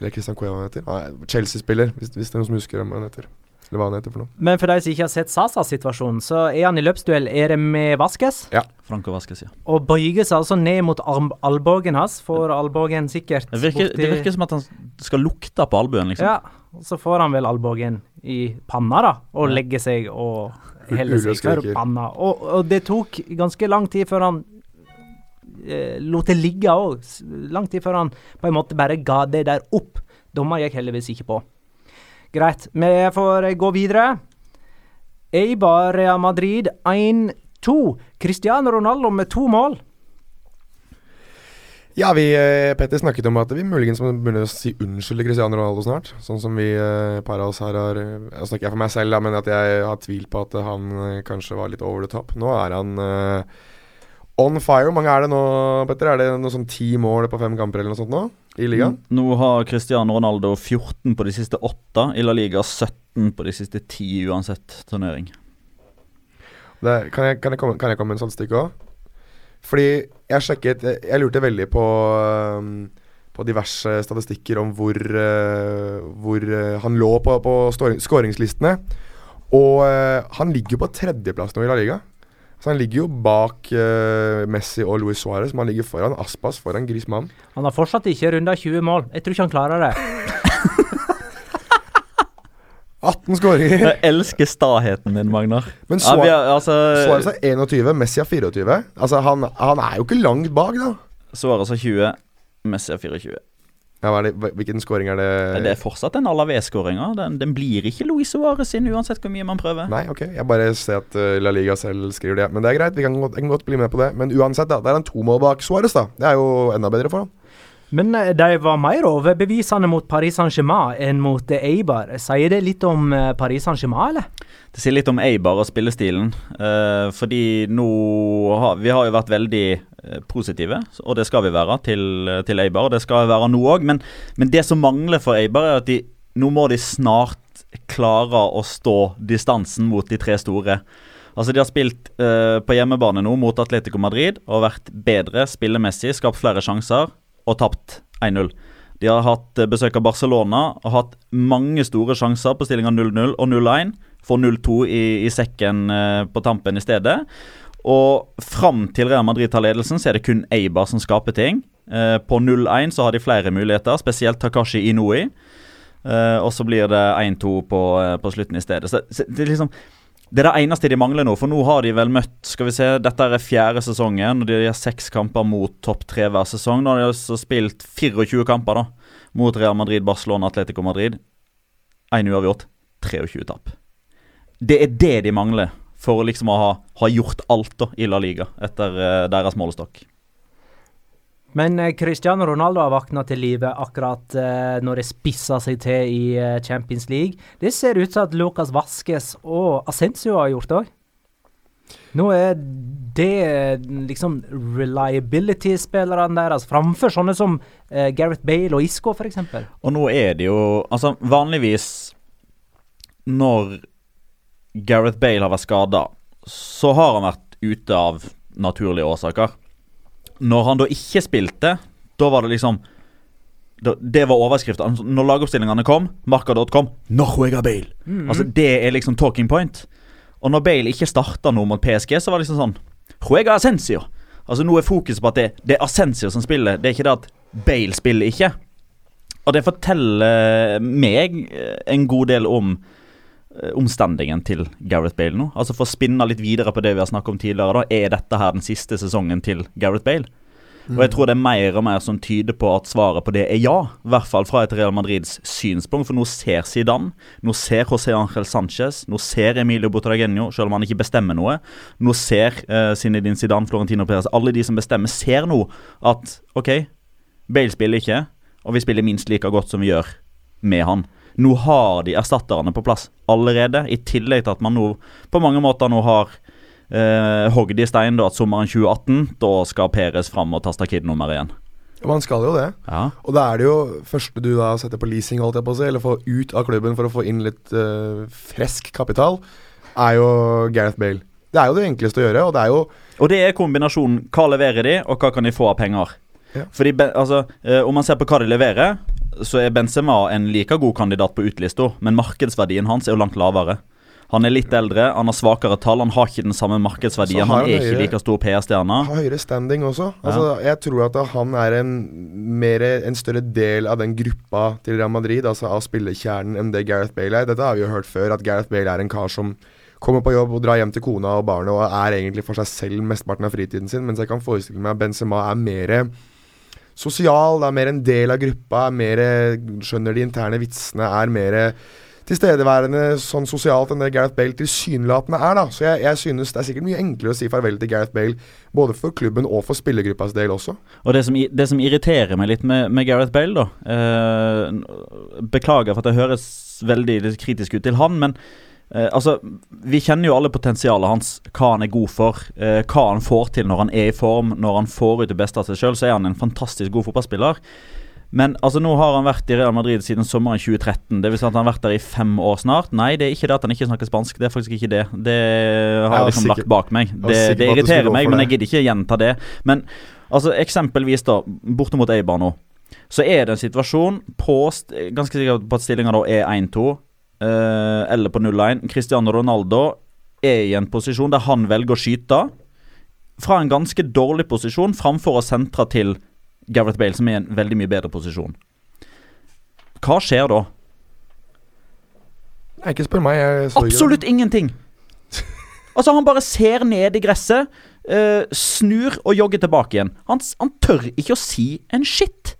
[0.00, 0.86] Eller Christian Cueva han heter.
[1.28, 3.26] Chelsea-spiller, hvis, hvis det er noen som husker hva han heter.
[3.68, 4.28] Eller hva han heter for noe.
[4.40, 7.52] Men for de som ikke har sett Sasas situasjon, så er han i løpsduell er
[7.52, 8.46] det med Vasques.
[8.88, 9.50] Franco Vasques, ja.
[9.68, 12.20] Og bøyer seg altså ned mot arm albuen hans.
[12.24, 14.64] Får albuen sikkert Det virker, borti- det virker som at han
[15.04, 16.24] skal lukte på albuen, liksom.
[16.30, 16.38] Ja,
[16.72, 20.52] og så får han vel albuen i panna, da, og legger seg og
[20.88, 22.08] heller seg for panna.
[22.16, 24.40] Og, og det tok ganske lang tid før han
[25.68, 27.04] eh, lot det ligge òg.
[27.52, 30.00] Lang tid før han på en måte bare ga det der opp.
[30.34, 31.40] Dommer gikk heldigvis ikke på.
[32.34, 34.18] Greit, vi får eh, gå videre.
[35.32, 37.76] Eibar Real Madrid 1-2.
[38.20, 39.78] Cristiano Ronaldo med to mål.
[41.98, 45.26] Ja, vi eh, Petter snakket om at vi muligens må begynne å si unnskyld til
[45.30, 46.12] Cristiano Ronaldo snart.
[46.22, 49.40] Sånn som vi eh, par av oss her har Jeg snakker for meg selv, men
[49.40, 50.92] at jeg har tvil på at han
[51.26, 52.36] kanskje var litt over the top.
[52.38, 52.92] Nå er han
[54.38, 54.86] on fire.
[54.86, 55.40] Hvor mange er det nå,
[55.90, 56.12] Petter?
[56.12, 58.22] Er det noe sånn ti mål på fem kamper eller noe sånt nå?
[58.58, 58.96] I ligaen?
[59.14, 62.08] Nå har Cristiano Ronaldo 14 på de siste åtte.
[62.18, 65.28] I La Liga 17 på de siste ti uansett turnering.
[66.78, 68.84] Det, kan, jeg, kan, jeg komme, kan jeg komme med en sånn stykke òg?
[69.66, 69.86] Fordi
[70.30, 71.82] jeg sjekket Jeg, jeg lurte veldig på
[72.62, 72.68] um,
[73.34, 78.76] På diverse statistikker om hvor, uh, hvor uh, han lå på, på skåringslistene.
[79.58, 81.98] Og uh, han ligger på tredjeplass nå i La Liga.
[82.58, 86.58] Så han ligger jo bak uh, Messi og Luis Suárez, men han ligger foran Aspas,
[86.58, 87.28] foran Grismann.
[87.54, 89.06] Han har fortsatt ikke runda 20 mål.
[89.14, 89.92] Jeg tror ikke han klarer det.
[93.08, 93.78] 18 skåringer!
[93.78, 95.68] Jeg elsker staheten din, Magnar.
[95.88, 96.74] Men Ja, Suárez har, altså,
[97.06, 98.78] Suárez er 21, Messi er 24.
[98.98, 100.90] Altså, han, han er jo ikke langt bak, da.
[101.38, 102.10] Suárez har 20,
[102.74, 103.38] Messi har 24.
[103.98, 105.30] Ja, hva er det, hvilken scoring er det?
[105.64, 107.08] Det er fortsatt den Alaves-skåringa.
[107.18, 109.90] Den, den blir ikke Luis Suárez sin, uansett hvor mye man prøver.
[109.90, 110.22] Nei, ok.
[110.36, 112.46] Jeg bare ser at uh, La Liga selv skriver det.
[112.54, 114.12] Men det er greit, vi kan godt, jeg kan godt bli med på det.
[114.20, 114.78] Men uansett, da.
[114.84, 116.06] Det er en to mål bak Suárez, da.
[116.14, 117.34] Det er jo enda bedre for ham.
[117.90, 122.12] Men eh, de var mer overbevisende mot Paris Saint-Germain enn mot eh, Eibar.
[122.20, 124.48] Sier det litt om eh, Paris Saint-Germain, eller?
[124.74, 126.28] Det sier litt om Eibar og spillestilen.
[126.58, 127.88] Uh, fordi nå
[128.60, 129.86] har Vi har jo vært veldig eh,
[130.30, 132.02] positive, og det skal vi være, til,
[132.46, 132.86] til Eibar.
[132.92, 133.86] Det skal vi være nå òg.
[133.88, 133.98] Men,
[134.38, 136.00] men det som mangler for Eibar, er at de,
[136.38, 140.80] nå må de snart klare å stå distansen mot de tre store.
[141.38, 146.16] Altså De har spilt eh, på hjemmebane nå mot Atletico Madrid og vært bedre spillemessig,
[146.18, 147.12] skapt flere sjanser
[147.48, 148.50] og tapt 1-0.
[148.98, 153.36] De har hatt eh, besøk av Barcelona og hatt mange store sjanser på stillinga 0-0
[153.36, 153.94] og 0-1.
[154.26, 157.20] Får 0-2 i, i sekken eh, på tampen i stedet.
[157.84, 161.62] Og fram til Real Madrid tar ledelsen, så er det kun Eibar som skaper ting.
[161.90, 165.28] Eh, på 0-1 så har de flere muligheter, spesielt Takashi Inoui
[166.08, 168.90] Eh, og så blir det 1-2 på, eh, på slutten i stedet.
[168.90, 169.72] Så, så det er liksom
[170.28, 172.72] det er det eneste de mangler nå, for nå har de vel møtt Skal vi
[172.76, 176.82] se, Dette er fjerde sesongen, og de har seks kamper mot topp tre hver sesong.
[176.84, 178.84] Nå har de altså spilt 24 kamper da
[179.38, 181.16] mot Real Madrid, Barcelona, Atletico Madrid.
[182.12, 182.66] Én uavgjort,
[183.08, 183.72] 23 tap.
[184.60, 186.70] Det er det de mangler for liksom å ha,
[187.02, 190.04] ha gjort alt da i La Liga etter eh, deres målestokk.
[191.58, 196.12] Men eh, Cristiano Ronaldo har våkna til live akkurat eh, når det spisser seg til
[196.12, 196.22] i
[196.64, 197.40] Champions League.
[197.58, 200.94] Det ser ut som at Lucas Vasques og Ascencio har gjort òg.
[202.20, 202.52] Nå er
[203.16, 204.42] det liksom
[204.76, 207.56] reliability-spillerne deres framfor sånne som
[207.88, 209.40] Gareth Bale og Isco, f.eks.
[209.80, 210.58] Og nå er det jo
[210.92, 211.86] Altså, vanligvis
[213.24, 213.78] når
[214.74, 216.04] Gareth Bale har vært skada,
[216.48, 218.22] så har han vært ute av
[218.58, 219.54] naturlige årsaker.
[220.38, 221.74] Når han da ikke spilte,
[222.18, 222.78] da var det liksom
[223.78, 224.90] Det var overskriften.
[224.90, 227.92] Altså, Når lagoppstillingene kom, marka.com No juega Bale.
[228.28, 229.86] Altså Det er liksom talking point.
[230.42, 232.76] Og når Bale ikke starta noe mot PSG, så var det liksom sånn
[233.22, 234.02] Juega Ascensio.
[234.48, 237.06] Altså Nå er fokuset på at det, det er Ascensio som spiller, det er ikke
[237.06, 237.28] det at
[237.66, 238.50] Bale spiller ikke.
[239.46, 242.74] Og det forteller meg eh, en god del om
[243.62, 245.50] eh, omstandingen til Gareth Bale nå.
[245.54, 248.12] Altså For å spinne litt videre på det vi har snakket om tidligere, da er
[248.14, 250.30] dette her den siste sesongen til Gareth Bale.
[250.88, 253.44] Og jeg tror det er mer og mer som tyder på at svaret på det
[253.52, 253.76] er ja.
[254.06, 256.08] I hvert fall fra et Real Madrids synspunkt.
[256.08, 257.10] For nå ser Zidane,
[257.44, 261.58] nå ser José Ángel Sánchez, nå ser Emilio Butragenio, selv om han ikke bestemmer noe.
[262.00, 265.66] Nå ser uh, Zinedine Zidane, Florentino Perez, alle de som bestemmer, ser nå
[266.08, 266.72] at OK,
[267.52, 268.24] Bale spiller ikke,
[268.64, 270.08] og vi spiller minst like godt som vi gjør
[270.64, 271.04] med han.
[271.38, 274.92] Nå har de erstatterne på plass allerede, i tillegg til at man nå
[275.30, 276.32] på mange måter nå har
[276.90, 281.34] eh, hogd i stein da, at sommeren 2018, da skal Peres fram og ta stakkittnummer
[281.34, 281.54] igjen.
[282.06, 282.68] Man skal jo det.
[282.86, 283.08] Ja.
[283.26, 285.78] Og da er det jo første du da setter på leasing, holdt jeg på å
[285.78, 288.22] si, eller får ut av klubben for å få inn litt eh,
[288.54, 289.40] frisk kapital,
[289.98, 290.28] er jo
[290.74, 291.24] Gareth Bale.
[291.54, 292.80] Det er jo det enkleste å gjøre, og det er jo
[293.18, 296.12] Og det er kombinasjonen hva leverer de, og hva kan de få av penger.
[296.54, 296.66] Ja.
[296.72, 298.98] Fordi, altså, eh, Om man ser på hva de leverer,
[299.46, 303.38] så er Benzema en like god kandidat på utlista, men markedsverdien hans er jo langt
[303.38, 303.78] lavere.
[304.28, 307.46] Han er litt eldre, han har svakere tall, han har ikke den samme markedsverdien.
[307.48, 308.98] Han han er ikke like stor PR-stjerne.
[309.08, 310.10] har høyere standing også.
[310.20, 311.94] Altså, Jeg tror at han er en,
[312.60, 316.84] mer, en større del av den gruppa til Real Madrid, altså av spillekjernen, enn det
[316.90, 317.48] Gareth Bale er.
[317.48, 319.56] Dette har vi jo hørt før, at Gareth Bale er en kar som
[319.98, 322.68] kommer på jobb og drar hjem til kona og barnet og er egentlig for seg
[322.70, 325.94] selv mesteparten av fritiden sin, mens jeg kan forestille meg at Benzema er mer
[326.98, 329.24] sosial, er mer en del av gruppa, er mer
[329.86, 331.58] skjønner de interne vitsene, er mer
[332.28, 335.56] tilstedeværende sånn sosialt enn det Gareth Bale tilsynelatende er.
[335.56, 338.14] da Så jeg, jeg synes det er sikkert mye enklere å si farvel til Gareth
[338.16, 338.36] Bale,
[338.76, 340.76] både for klubben og for spillergruppas del også.
[341.04, 345.94] Og det som, det som irriterer meg litt med, med Gareth Bale, da eh, Beklager
[345.94, 346.48] for at det høres
[346.88, 348.36] veldig kritisk ut til han, men
[348.94, 349.38] eh, altså
[349.84, 353.52] Vi kjenner jo alle potensialet hans, hva han er god for, eh, hva han får
[353.58, 355.96] til når han er i form, når han får ut det beste av seg sjøl,
[355.98, 357.62] så er han en fantastisk god fotballspiller.
[358.30, 361.22] Men altså nå har han vært i Real Madrid siden sommeren 2013.
[361.24, 362.90] Det vil si at han har vært der i fem år snart.
[362.92, 364.36] Nei, det er ikke det at han ikke snakker spansk.
[364.36, 365.02] Det er faktisk ikke det.
[365.24, 365.36] Det
[366.04, 367.08] har Jeg liksom sikker- lagt bak meg.
[367.24, 369.30] Det, det irriterer meg, men jeg gidder ikke gjenta det.
[369.64, 369.84] Men
[370.30, 372.52] altså eksempelvis, da, bortimot Eibar nå,
[373.08, 374.58] så er det en situasjon på
[375.16, 376.96] Ganske sikkert på at stillinga da er 1-2, eh,
[377.44, 378.86] eller på 0-1.
[378.90, 379.82] Cristiano Ronaldo
[380.42, 382.40] er i en posisjon der han velger å skyte
[383.42, 386.16] fra en ganske dårlig posisjon framfor å sentre til
[386.68, 388.56] Gareth Bale, som er i en veldig mye bedre posisjon.
[390.04, 390.64] Hva skjer da?
[392.78, 393.38] Nei, ikke spør meg.
[393.38, 394.34] Jeg Absolutt det.
[394.34, 394.74] Ingenting!
[395.98, 397.66] Altså, han bare ser ned i gresset,
[398.06, 400.12] uh, snur og jogger tilbake igjen.
[400.30, 402.52] Han, han tør ikke å si en shit.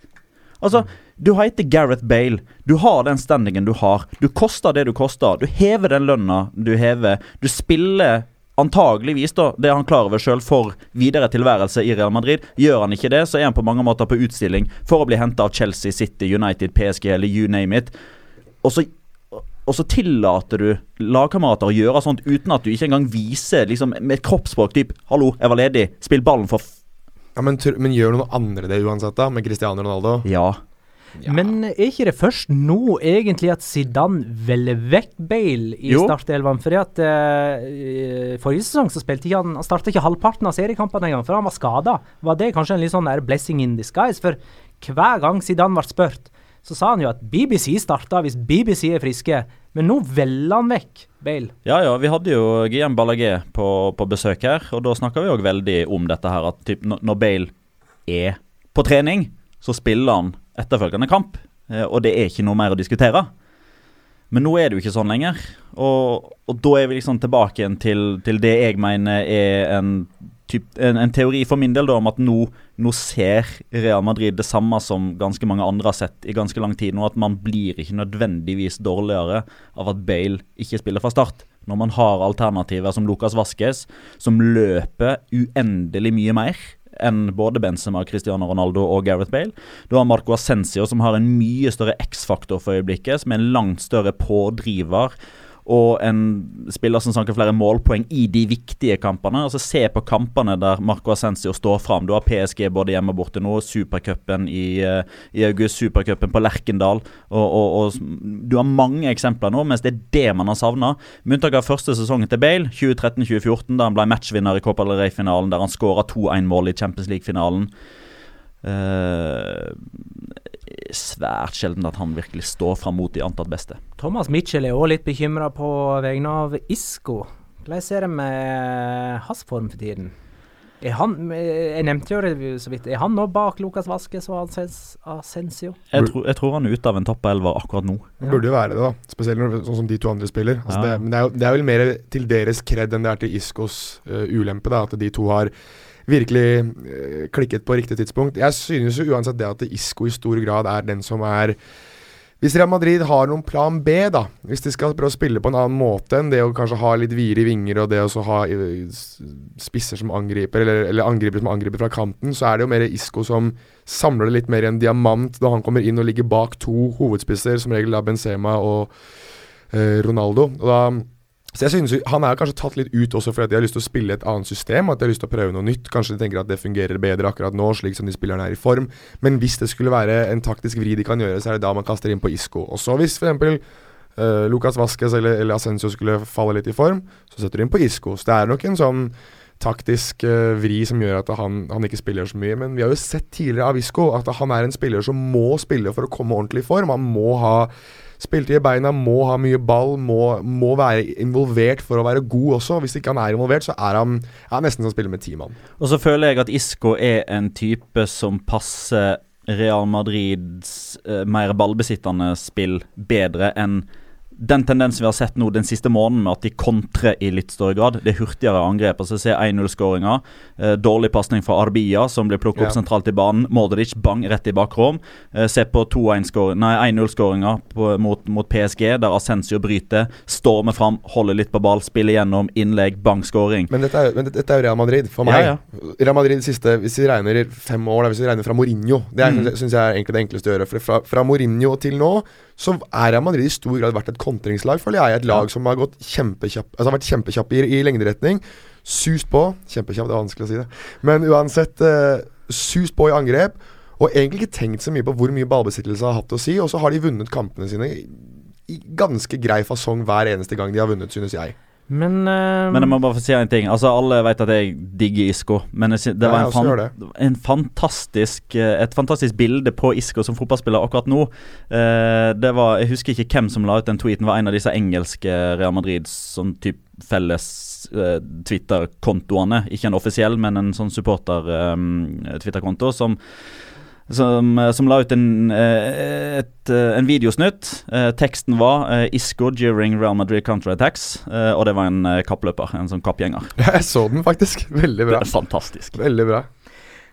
[0.59, 0.81] Altså,
[1.19, 2.39] du heter Gareth Bale.
[2.63, 4.05] Du har den standingen du har.
[4.19, 5.37] Du koster det du koster.
[5.39, 7.19] Du hever den lønna du hever.
[7.39, 8.23] Du spiller
[8.59, 12.43] antageligvis, da, det han klarer over sjøl, for videre tilværelse i Real Madrid.
[12.59, 15.19] Gjør han ikke det, så er han på mange måter på utstilling for å bli
[15.19, 17.93] henta av Chelsea, City, United, PSG eller you name it.
[18.63, 18.87] Og så
[19.69, 23.91] og så tillater du lagkamerater å gjøre sånt uten at du ikke engang viser liksom,
[23.99, 25.83] med et kroppsspråk typ 'Hallo, jeg var ledig.
[26.01, 26.79] Spill ballen for f...'
[27.37, 29.29] Ja, men, men gjør noen andre det uansett, da?
[29.29, 30.23] Med Cristiano Ronaldo?
[30.25, 30.55] Ja.
[31.27, 36.61] Men er ikke det først nå egentlig at Zidane velger vekk Bale i startelveren?
[36.63, 41.09] Fordi at eh, Forrige sesong så spilte ikke han Han starta ikke halvparten av seriekampene
[41.09, 41.99] engang, for han var skada.
[42.25, 44.21] Var det kanskje en litt sånn der blessing in disguise?
[44.23, 44.37] For
[44.89, 46.29] hver gang Zidane ble spurt,
[46.65, 49.43] så sa han jo at BBC starta hvis BBC er friske.
[49.77, 51.53] Men nå velger han vekk Bale.
[51.67, 55.33] Ja ja, vi hadde jo GM Ballagé på, på besøk her, og da snakka vi
[55.33, 57.51] òg veldig om dette her at typ, når Bale
[58.09, 58.39] er
[58.73, 59.27] på trening,
[59.61, 61.37] så spiller han etterfølgende kamp.
[61.71, 63.27] Eh, og det er ikke noe mer å diskutere.
[64.29, 65.37] Men nå er det jo ikke sånn lenger.
[65.79, 69.93] Og, og da er vi liksom tilbake igjen til, til det jeg mener er en,
[70.51, 72.43] typ, en, en teori for min del da, om at nå,
[72.77, 76.75] nå ser Real Madrid det samme som ganske mange andre har sett i ganske lang
[76.77, 77.07] tid nå.
[77.09, 79.43] At man blir ikke nødvendigvis dårligere
[79.73, 81.47] av at Bale ikke spiller fra start.
[81.69, 83.83] Når man har alternativer som Lucas Vasques,
[84.21, 86.61] som løper uendelig mye mer
[87.05, 89.53] enn både Benzema, Cristiano Ronaldo og Gareth Bale.
[89.89, 93.51] Du har Marco Ascencio, som har en mye større X-faktor for øyeblikket, som er en
[93.55, 95.15] langt større pådriver.
[95.69, 96.21] Og en
[96.73, 99.43] spiller som sanker flere målpoeng i de viktige kampene.
[99.45, 102.07] Altså Se på kampene der Marco Ascencio står fram.
[102.09, 103.59] Du har PSG både hjemme og borte nå.
[103.61, 105.03] Supercupen i, eh,
[105.37, 107.03] i august, Supercupen på Lerkendal.
[107.29, 110.95] Og, og, og Du har mange eksempler nå, mens det er det man har savna.
[111.23, 114.97] Med unntak av første sesongen til Bale, 2013-2014, da han ble matchvinner i Copa del
[115.03, 117.69] Rey-finalen, der han skåra 2-1-mål i Champions League-finalen.
[118.65, 119.69] Eh,
[120.95, 123.77] svært sjelden at han virkelig står fram mot de antatt beste.
[124.01, 125.67] Thomas Mitchell er òg litt bekymra på
[126.05, 127.23] vegne av Isco.
[127.65, 130.11] Hvordan er det med hans form for tiden?
[130.79, 134.45] Er han, jeg nevnte jo det så vidt, er han nå bak Lucas Vasques og
[134.45, 135.01] Ascensio?
[135.11, 135.73] Asensio?
[135.91, 137.97] Jeg, tror- jeg tror han er ute av en toppelver akkurat nå.
[138.21, 138.93] Det burde jo være det, da.
[139.11, 140.61] Spesielt når, sånn som de to andre spiller.
[140.63, 140.85] Altså Ja.
[140.85, 141.83] det, men det er, jo, det er vel mer
[142.15, 144.83] til deres kred enn det er til Iscos uh, ulempe, da.
[144.87, 145.51] At de to har
[146.09, 148.39] virkelig eh, klikket på riktig tidspunkt.
[148.39, 151.55] Jeg synes jo uansett det at Isco i stor grad er den som er
[152.39, 155.49] Hvis Real Madrid har noen plan B, da, hvis de skal prøve å spille på
[155.51, 158.37] en annen måte enn det å kanskje ha litt videre vinger og det å ha
[158.47, 158.87] eh,
[159.59, 162.87] spisser som angriper, eller, eller angripere som angriper fra kanten, så er det jo mer
[162.87, 163.51] Isco som
[163.83, 166.93] samler det litt mer i en diamant da han kommer inn og ligger bak to
[167.01, 168.87] hovedspisser, som regel da Benzema og
[169.75, 170.47] eh, Ronaldo.
[170.61, 170.81] Og da
[171.55, 173.81] så jeg synes Han er kanskje tatt litt ut også fordi de har lyst til
[173.81, 174.91] å spille et annet system.
[174.91, 175.89] At de har lyst til å prøve noe nytt.
[175.91, 178.59] Kanskje de tenker at det fungerer bedre akkurat nå, slik som de spillerne er i
[178.59, 178.89] form.
[179.25, 181.73] Men hvis det skulle være en taktisk vri de kan gjøre, så er det da
[181.73, 182.67] man kaster inn på Isco.
[182.69, 183.59] Og så hvis f.eks.
[184.19, 186.97] Uh, Lucas Vasques eller, eller Ascencio skulle falle litt i form,
[187.31, 188.17] så setter du inn på Isco.
[188.19, 189.05] Så det er nok en sånn
[189.63, 192.57] taktisk uh, vri som gjør at han, han ikke spiller så mye.
[192.59, 195.53] Men vi har jo sett tidligere av Isco at han er en spiller som må
[195.61, 196.91] spille for å komme ordentlig i form.
[196.91, 197.55] Han må ha
[198.19, 202.57] Spilte i beina, må ha mye ball, må, må være involvert for å være god
[202.57, 202.81] også.
[202.83, 204.17] Hvis ikke han er involvert, så er han,
[204.51, 205.55] er nesten som å spille med ti mann.
[205.79, 211.55] Og så føler jeg at Isco er en type som passer Real Madrids eh, mer
[211.57, 213.81] ballbesittende spill bedre enn
[214.39, 217.51] den tendensen vi har sett nå den siste måneden, med at de kontrer i litt
[217.51, 217.99] større grad.
[218.03, 219.01] Det er hurtigere angrep.
[219.03, 220.21] altså Se 1-0-skåringa.
[220.57, 223.47] Eh, dårlig pasning fra Arbia, som blir plukket opp sentralt i banen.
[223.51, 224.99] Modric bang rett i bakrom.
[225.33, 227.51] Eh, se på 1-0-skåringa
[227.99, 230.07] mot, mot PSG, der Ascensio bryter.
[230.25, 233.67] Stormer fram, holder litt på ball, spiller gjennom, innlegg, bang, skåring.
[233.71, 235.43] Men dette er, men dette er jo Real Madrid, for meg.
[235.43, 235.57] Ja,
[235.99, 239.01] Real Madrid de siste, hvis vi regner fem år, da, hvis vi regner fra Mourinho
[239.13, 239.55] Det Mm.
[239.55, 240.67] synes jeg er egentlig det enkleste å gjøre.
[240.67, 242.23] For fra, fra Mourinho til nå,
[242.59, 245.19] så er Real Madrid i stor grad vært et kontringslag, føler jeg.
[245.19, 248.41] Et lag som har gått kjempekjapp Altså har vært kjempekjapp i, i lengderetning.
[248.85, 249.43] Sust på.
[249.69, 250.67] Kjempekjapp, det er vanskelig å si det.
[251.05, 253.59] Men uansett, eh, sust på i angrep.
[253.99, 256.55] Og egentlig ikke tenkt så mye på hvor mye ballbesittelse har hatt å si.
[256.63, 258.05] Og så har de vunnet kampene sine i,
[258.71, 261.57] i ganske grei fasong hver eneste gang de har vunnet, synes jeg.
[261.89, 263.65] Men, uh, Men jeg må bare få si en ting.
[263.71, 266.67] Altså Alle vet at jeg digger Isco, men jeg, det var en, fan,
[267.25, 271.21] en fantastisk eh, et fantastisk bilde på Isco som fotballspiller akkurat nå.
[271.73, 274.27] Uh, det var, Jeg husker ikke hvem som la ut den tweeten.
[274.29, 276.77] var en av disse engelske Real Madrid sånn typ
[277.09, 277.45] felles
[277.95, 279.63] uh, Twitter-kontoene.
[279.73, 283.17] Ikke en offisiell, men en sånn supporter-Twitter-konto som
[284.09, 287.85] som, eh, som la ut en, eh, et, eh, en videosnutt.
[288.17, 292.73] Teksten var 'Isco during Real Madrid counterattacks', og det var en kappløper.
[292.75, 293.41] En sånn kappgjenger.
[293.57, 294.69] Jeg så den faktisk.
[294.69, 295.19] Veldig bra.
[295.19, 295.97] Det er fantastisk.
[295.97, 296.43] Veldig bra.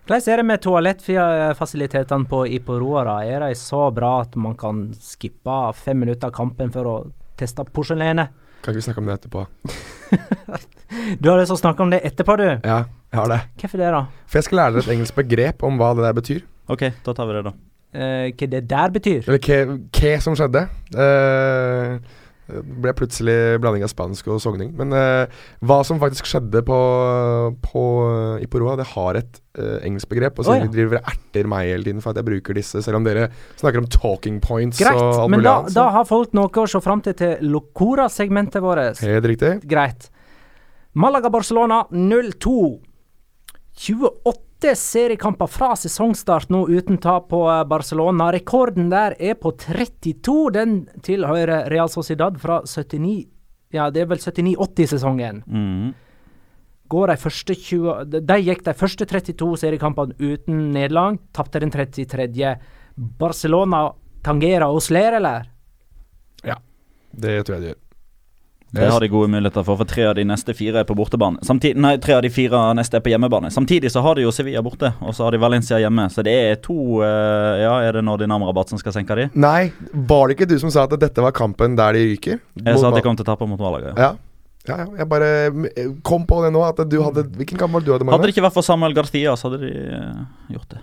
[0.07, 3.25] Hvordan er det med toalettfasilitetene på Iporoa?
[3.25, 7.65] Er de så bra at man kan skippe fem minutter av kampen for å teste
[7.65, 8.29] porselenet?
[8.63, 9.47] Kan ikke vi snakke om det etterpå?
[11.21, 12.47] Du har lyst til å snakke om det etterpå, du.
[12.63, 13.41] Ja, jeg har det.
[13.59, 14.07] Hvorfor det, da?
[14.27, 16.45] For jeg skal lære dere et engelsk begrep om hva det der betyr.
[16.72, 17.57] Ok, da tar vi det, da.
[17.96, 19.26] Uh, hva det der betyr?
[19.26, 20.66] Eller hva som skjedde.
[20.92, 21.98] Uh,
[22.46, 24.68] det ble plutselig blanding av spansk og sogning.
[24.79, 25.26] Men uh,
[25.66, 26.79] hva som faktisk skjedde på,
[27.64, 27.85] på
[28.44, 30.38] Iporoa, det har et uh, engelsk begrep.
[30.38, 30.66] Og så oh, ja.
[30.66, 33.31] de driver og erter meg hele tiden for at jeg bruker disse, selv om dere
[33.59, 36.83] snakker om talking points Greit, og alt men da, da har folk noe å se
[36.85, 39.02] fram til til Locora-segmentet vårt.
[39.02, 39.57] Helt riktig.
[39.66, 40.11] Greit.
[40.96, 42.59] Malaga-Barcelona 0-2.
[43.76, 44.46] 28
[44.77, 48.31] seriekamper fra sesongstart nå uten tap på eh, Barcelona.
[48.33, 50.51] Rekorden der er på 32.
[50.57, 53.27] Den tilhører Real Sociedad fra 79
[53.75, 55.42] Ja, det er vel 79-80-sesongen.
[55.47, 55.95] Mm.
[56.88, 57.16] Går de
[57.59, 61.19] 20 De gikk de første 32 seriekampene uten nederlag.
[61.35, 62.55] Tapte den 33.
[62.97, 63.90] Barcelona
[64.25, 65.51] tangerer oss ler, eller?
[67.11, 67.86] Det tror jeg de gjør.
[68.74, 71.38] Det har de gode muligheter for, for tre av de neste fire er på bortebane.
[71.46, 73.48] Samtidig, nei, tre av de fire neste er på hjemmebane.
[73.55, 76.09] Samtidig så har de jo Sevilla borte, og så har de Valencia hjemme.
[76.12, 79.29] Så det er to eh, Ja, er det nå Dynamo-rabatt som skal senke de?
[79.38, 79.70] Nei,
[80.11, 82.42] var det ikke du som sa at dette var kampen der de ryker?
[82.59, 83.94] Jeg sa at de kom til å tape mot Malaga.
[83.94, 84.11] Ja.
[84.11, 84.14] Ja.
[84.66, 86.59] Ja, ja, jeg bare eh, kom på det nå.
[86.66, 88.26] At du hadde Hvilken kamp var det du hadde, Hadde Magne?
[88.26, 90.22] det ikke vært for Samuel Garcia, så hadde de eh,
[90.57, 90.81] gjort det.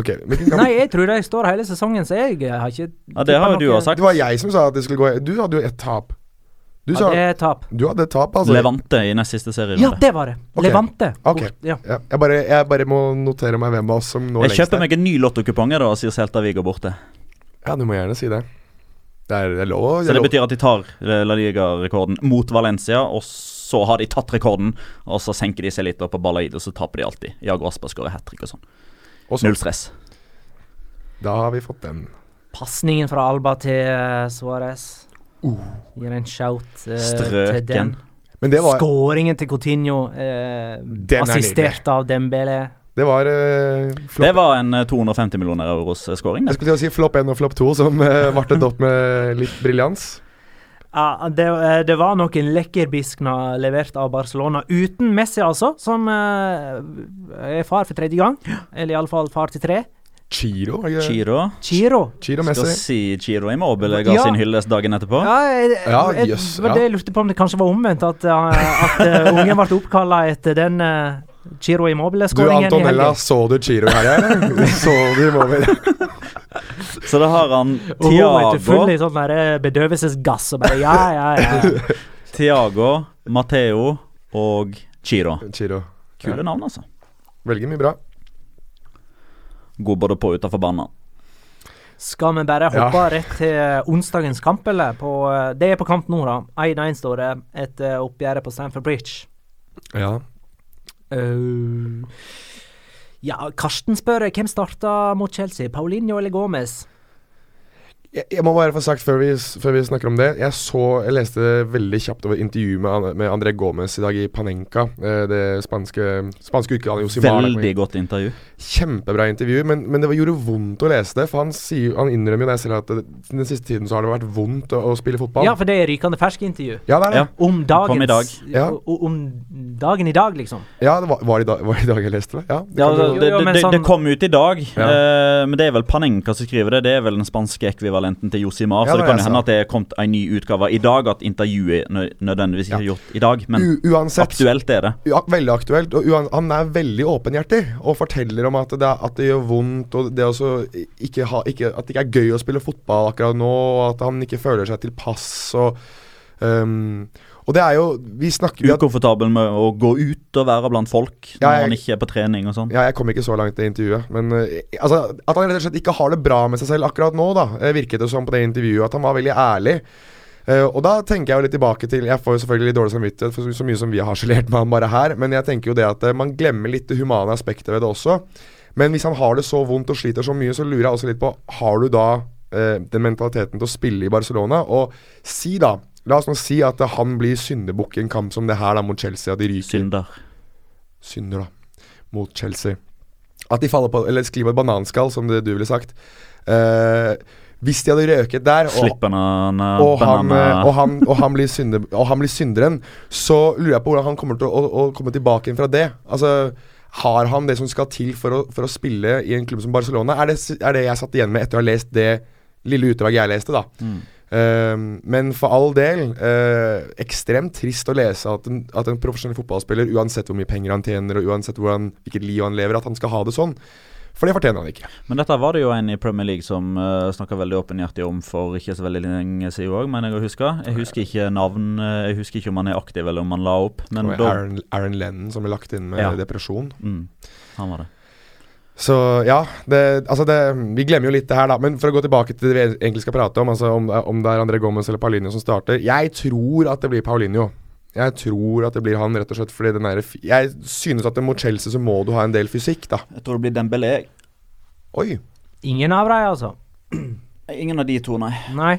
[0.00, 0.62] Ok, hvilken kamp?
[0.62, 3.60] Nei, jeg tror de står hele sesongen, så jeg har ikke Ja, Det har jo
[3.60, 4.00] du òg sagt.
[4.00, 6.16] Det var jeg som sa at det skulle gå Du hadde jo ett tap.
[6.84, 7.64] Du Ja, sa det er tap.
[7.72, 8.52] Du hadde tap, altså.
[8.52, 9.78] Levante i nest siste serie.
[9.80, 10.34] Ja, det var det.
[10.52, 10.68] Okay.
[10.68, 11.14] Levante.
[11.24, 11.40] Ok.
[11.40, 11.76] Bort- Ja.
[11.88, 14.78] Ja, jeg, bare, jeg bare må notere meg hvem av oss som lengst Jeg kjøper
[14.84, 16.92] meg en ny lottokupong da, og sier Celta Vigo borte.
[17.66, 18.42] Ja, du må gjerne si det.
[19.26, 22.50] Det er, det er lov Så det betyr at de tar eh, La Liga-rekorden mot
[22.52, 24.74] Valencia, og så har de tatt rekorden,
[25.08, 27.32] og så senker de seg litt opp på Balaid, og så taper de alltid.
[27.40, 28.60] Jago Aspa skårer hat trick og sånn.
[29.42, 29.86] Null stress.
[31.24, 32.04] Da har vi fått den.
[32.52, 35.03] Pasningen fra Alba til uh, Suárez.
[35.44, 35.60] Uh.
[36.00, 37.94] Gir en shout uh, til den.
[38.42, 42.58] Men det var, Skåringen til Coutinho, uh, er assistert av Dembele.
[42.94, 46.44] det var uh, Det var en eh, 250 millioner euros skåring.
[46.48, 49.38] Jeg skulle til å si flopp 1 og flopp 2, som uh, vartet opp med
[49.40, 50.04] litt briljans.
[50.94, 57.64] Ja, det, eh, det var noen lekkerbiskner levert av Barcelona, uten Messi altså, som er
[57.64, 58.36] far for tredje gang.
[58.74, 59.84] Eller iallfall far til tre.
[60.30, 61.02] Chiro, det?
[61.02, 61.50] Chiro.
[62.20, 62.42] Chiro.
[62.42, 62.60] Messi.
[62.60, 64.22] Skal si Chiro Immobile ga Ja.
[64.22, 65.22] sin hyllest dagen etterpå.
[65.24, 66.74] Ja, jeg, Ja, jeg, var ja.
[66.74, 69.78] det jeg lurte på om det kanskje var omvendt, at, eh, at eh, ungen ble
[69.78, 71.20] oppkalla etter den uh,
[71.60, 74.66] Chiro Immobile-skåringen Du Antonella, så du Chiro her, eller?
[74.82, 75.76] så du Immobile?
[77.04, 81.28] Så da har han Og hun full i sånn eh, bedøvelsesgass og bare ja, ja,
[81.38, 81.96] ja.
[82.34, 83.98] Tiago, Matheo
[84.34, 85.38] og Chiro.
[85.54, 85.82] Chiro.
[86.18, 86.82] Kule navn, altså.
[87.46, 87.94] Velger mye bra.
[89.78, 90.88] God både på og utafor banen.
[91.98, 92.88] Skal vi bare Ja.
[92.90, 94.92] hoppe rett til eh, onsdagens kamp, eller?
[94.98, 96.40] På, eh, det er på kamp nå, da.
[96.56, 99.26] 1-1 står det etter oppgjøret på Stamford Bridge.
[99.94, 100.20] Ja.
[101.12, 102.02] Uh,
[103.22, 106.86] ja, Karsten spør hvem starta mot Chelsea, Paulinho eller Gomez?
[108.14, 110.82] Jeg, jeg må bare få sagt før vi, før vi snakker om det Jeg så,
[111.02, 114.84] jeg leste veldig kjapt over intervju med, med André Gomez i dag i Panenka.
[115.02, 116.04] eh, Det spanske,
[116.46, 117.40] spanske utgaven av Josimar.
[117.42, 118.30] Veldig godt intervju.
[118.64, 121.24] Kjempebra intervju, men, men det var- gjorde vondt å lese det.
[121.32, 124.06] For han, sier, han innrømmer jo det selv at det, den siste tiden så har
[124.06, 125.48] det vært vondt å, å spille fotball.
[125.48, 126.78] Ja, for det er rykende ferske intervju.
[126.86, 127.24] Ja, det er det.
[127.24, 127.26] Ja.
[127.48, 128.30] Om dagens Kom i dag.
[128.54, 128.68] Ja.
[128.70, 129.18] Om
[129.82, 130.62] dagen i dag, liksom.
[130.78, 132.46] Ja, det var, var, det i dag, var det i dag jeg leste det?
[132.48, 134.86] Ja, det Ja, det, det, det, det sånn- kom ut i dag, Ja.
[134.86, 136.84] eh, men det er vel Panenka som skriver det.
[136.86, 138.86] Det er vel den spanske ekvivalenten til Josimar.
[138.86, 141.08] Ja, så det kan jo hende at det er kommet en ny utgave i dag,
[141.08, 141.88] at intervjuet
[142.20, 143.44] nødvendigvis ikke er gjort i dag.
[143.48, 144.92] Men uansett aktuelt er det.
[145.10, 145.94] Ja, veldig aktuelt.
[145.94, 149.94] Og han er veldig åpenhjertig og forteller om at det, er- at det gjør vondt,
[149.94, 150.28] og det
[151.08, 154.04] ikke ha, ikke, at det ikke er gøy å spille fotball akkurat nå, og at
[154.06, 155.26] han ikke føler seg tilpass.
[155.60, 155.76] Og,
[156.40, 157.08] um,
[157.44, 161.28] og det er jo Vi snakker Ukomfortabel med å gå ut og være blant folk
[161.40, 162.72] Ja, når jeg- han ikke er på trening og sånn.
[162.72, 164.08] Ja, jeg kom ikke så langt i intervjuet.
[164.10, 166.88] Men eh, altså, at han rett og slett ikke har det bra med seg selv
[166.88, 168.84] akkurat nå, da, eh, virket det som på det intervjuet.
[168.84, 169.80] At han var veldig ærlig.
[170.44, 172.92] Uh, og da tenker jeg jo litt tilbake til Jeg får jo selvfølgelig litt dårlig
[172.92, 175.46] samvittighet for så, så mye som vi har harselert med han bare her, men jeg
[175.46, 178.18] tenker jo det at uh, man glemmer litt det humane aspektet ved det også.
[178.76, 181.08] Men hvis han har det så vondt og sliter så mye, så lurer jeg også
[181.08, 181.30] litt på
[181.60, 184.60] Har du da uh, den mentaliteten til å spille i Barcelona?
[184.68, 184.92] Og
[185.24, 185.78] si da
[186.10, 188.76] La oss nå si at eh, han blir syndebukk i en kamp som det her
[188.76, 190.18] da mot Chelsea, at de ryker Synder.
[191.04, 191.48] synder da
[192.14, 192.76] mot Chelsea.
[193.52, 195.96] At de faller på Eller sklir på et bananskall, som det du ville sagt.
[196.48, 197.16] Uh,
[197.64, 201.48] hvis de hadde røket der, og, banana, og, han, eh, og, han, og, han blir
[201.48, 202.76] synde, og han blir synderen,
[203.08, 205.86] så lurer jeg på hvordan han kommer til å, å, å komme tilbake fra det.
[206.04, 206.52] Altså
[207.00, 209.72] har han det som skal til for å, for å spille i en klubb som
[209.74, 210.18] Barcelona?
[210.22, 212.10] Er det, er det jeg satt igjen med etter å ha lest det
[212.70, 213.64] lille utdraget jeg leste, da.
[213.80, 213.96] Mm.
[214.34, 214.76] Eh,
[215.14, 219.90] men for all del, uh, ekstremt trist å lese at en, at en profesjonell fotballspiller,
[219.94, 222.96] uansett hvor mye penger han tjener, og uansett hvordan, hvilket liv han lever, at han
[222.98, 223.54] skal ha det sånn.
[224.14, 224.88] For det fortjener han ikke.
[225.10, 228.20] Men dette var det jo en i Premier League som uh, snakka veldig åpenhjertig om
[228.22, 230.50] for ikke så veldig lenge siden òg, mener jeg å huske.
[230.68, 233.42] Jeg husker ikke navn, eh, jeg husker ikke om han er aktiv eller om han
[233.42, 233.82] la opp.
[233.90, 236.12] Men Aaron, Aaron Lennon som ble lagt inn med Ja.
[236.14, 236.70] depresjon.
[236.78, 237.08] mm,
[237.58, 237.88] Han var det.
[238.76, 238.94] Så
[239.26, 240.36] ja, det, altså det,
[240.74, 241.58] vi glemmer jo litt det her, da.
[241.62, 244.22] Men for å gå tilbake til det vi egentlig skal prate om, altså om, om
[244.24, 247.52] det er André Gomez eller Paulinho som starter Jeg tror at det blir Paulinho.
[247.94, 251.20] Jeg tror at det blir han, rett og slett fordi den der Jeg synes at
[251.22, 253.04] mot Chelsea så må du ha en del fysikk, da.
[253.14, 253.92] Jeg tror det blir Dembélé.
[254.98, 255.20] Oi.
[255.62, 256.54] Ingen av dem, altså.
[257.62, 258.34] Ingen av de to, nei.
[258.58, 258.74] Nei.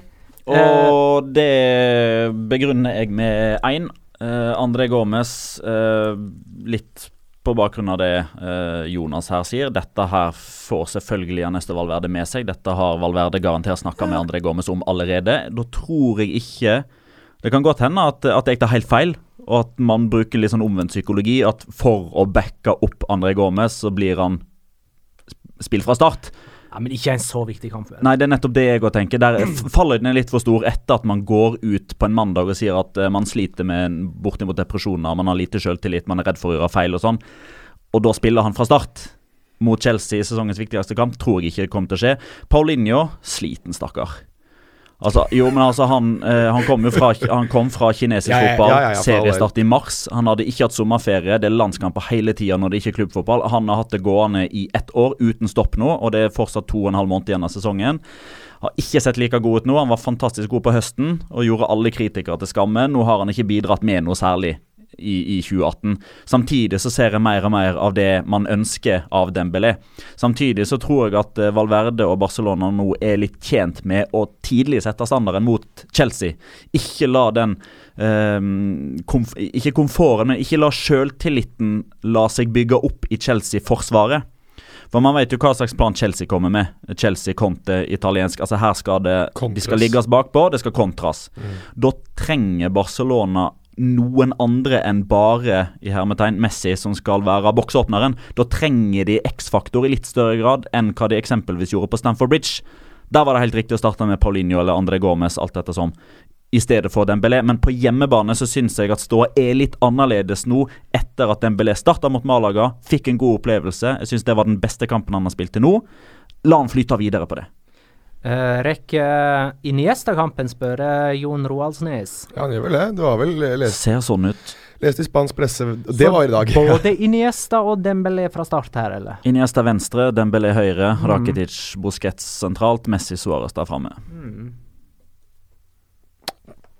[0.46, 3.88] Og det begrunner jeg med én.
[4.16, 6.16] Uh, André Gomez, uh,
[6.64, 7.10] litt
[7.46, 9.70] på bakgrunn av det eh, Jonas her sier.
[9.74, 12.48] Dette her får selvfølgelig Ernesto Valverde med seg.
[12.50, 15.38] Dette har Valverde garantert snakka med André Gomez om allerede.
[15.54, 16.80] Da tror jeg ikke
[17.46, 19.12] Det kan godt hende at, at jeg tar helt feil,
[19.46, 21.44] og at man bruker litt sånn omvendt psykologi.
[21.46, 24.40] At for å backe opp André Gomez, så blir han
[25.30, 26.32] sp- spilt fra start.
[26.76, 27.88] Ja, men ikke en så viktig kamp.
[27.88, 28.02] vel?
[28.04, 29.22] Nei, det er nettopp det jeg òg tenker.
[29.24, 32.52] Der er Fallhøyden er litt for stor etter at man går ut på en mandag
[32.52, 36.28] og sier at eh, man sliter med bortimot depresjoner, man har lite selvtillit, man er
[36.28, 37.22] redd for å gjøre feil og sånn.
[37.96, 39.06] Og da spiller han fra start
[39.64, 41.16] mot Chelsea i sesongens viktigste kamp.
[41.22, 42.16] Tror jeg ikke det kommer til å skje.
[42.52, 44.18] Paulinho sliten, stakkar.
[45.04, 48.40] Altså, jo, men altså, han, eh, han kom jo fra, han kom fra kinesisk Ja,
[48.42, 48.72] ja, fotball.
[48.72, 50.06] ja, seriestart i mars.
[50.12, 51.36] Han hadde ikke hatt sommerferie.
[51.42, 53.44] Det er landskamper hele tida når det ikke er klubbfotball.
[53.52, 56.70] Han har hatt det gående i ett år uten stopp nå, og det er fortsatt
[56.72, 58.00] to og en halv måned igjen av sesongen.
[58.64, 59.76] Har ikke sett like god ut nå.
[59.78, 62.88] Han var fantastisk god på høsten og gjorde alle kritikere til skamme.
[62.90, 64.56] Nå har han ikke bidratt med noe særlig
[64.98, 65.98] i, i 2018.
[66.26, 69.76] Samtidig så ser jeg mer og mer av det man ønsker av Dembélé.
[70.16, 74.26] Samtidig så tror jeg at eh, Valverde og Barcelona nå er litt tjent med å
[74.46, 76.38] tidlig sette standarden mot Chelsea.
[76.76, 77.58] Ikke la den
[77.96, 81.82] um, komf Ikke komforten, men ikke la sjøltilliten
[82.16, 84.32] la seg bygge opp i Chelsea-forsvaret.
[84.92, 86.68] For man vet jo hva slags plan Chelsea kommer med.
[86.98, 88.40] Chelsea Conte italiensk.
[88.40, 89.18] Altså Her skal det
[89.56, 91.30] De skal ligges bakpå, det skal kontras.
[91.74, 93.50] Da trenger Barcelona
[93.82, 98.18] noen andre enn bare i hermetegn Messi som skal være boksåpneren.
[98.38, 102.32] Da trenger de X-faktor i litt større grad enn hva de eksempelvis gjorde på Stamford
[102.32, 102.62] Bridge.
[103.14, 105.94] Der var det helt riktig å starte med Paulinho eller André Gomez, alt dette som
[106.56, 107.42] i stedet for Dembélé.
[107.44, 110.66] Men på hjemmebane så syns jeg at ståa er litt annerledes nå,
[110.96, 113.98] etter at Dembélé starta mot Malaga, fikk en god opplevelse.
[114.02, 115.78] Jeg syns det var den beste kampen han har spilt til nå.
[116.48, 117.48] La han flyte videre på det.
[118.26, 122.24] Uh, Rekker Iniesta-kampen, spør eh, Jon Roaldsnes.
[122.34, 122.86] Ja, han gjør vel det.
[122.98, 124.54] Du har vel lest, Ser sånn ut.
[124.82, 126.50] Leste i spansk presse Det var i dag.
[126.58, 129.22] Både Iniesta og Dembélé fra start her, eller?
[129.30, 131.06] Iniesta venstre, Dembélé høyre, Mm.
[131.12, 133.94] Rakitic, Busquets sentralt, Messi Suárez der framme.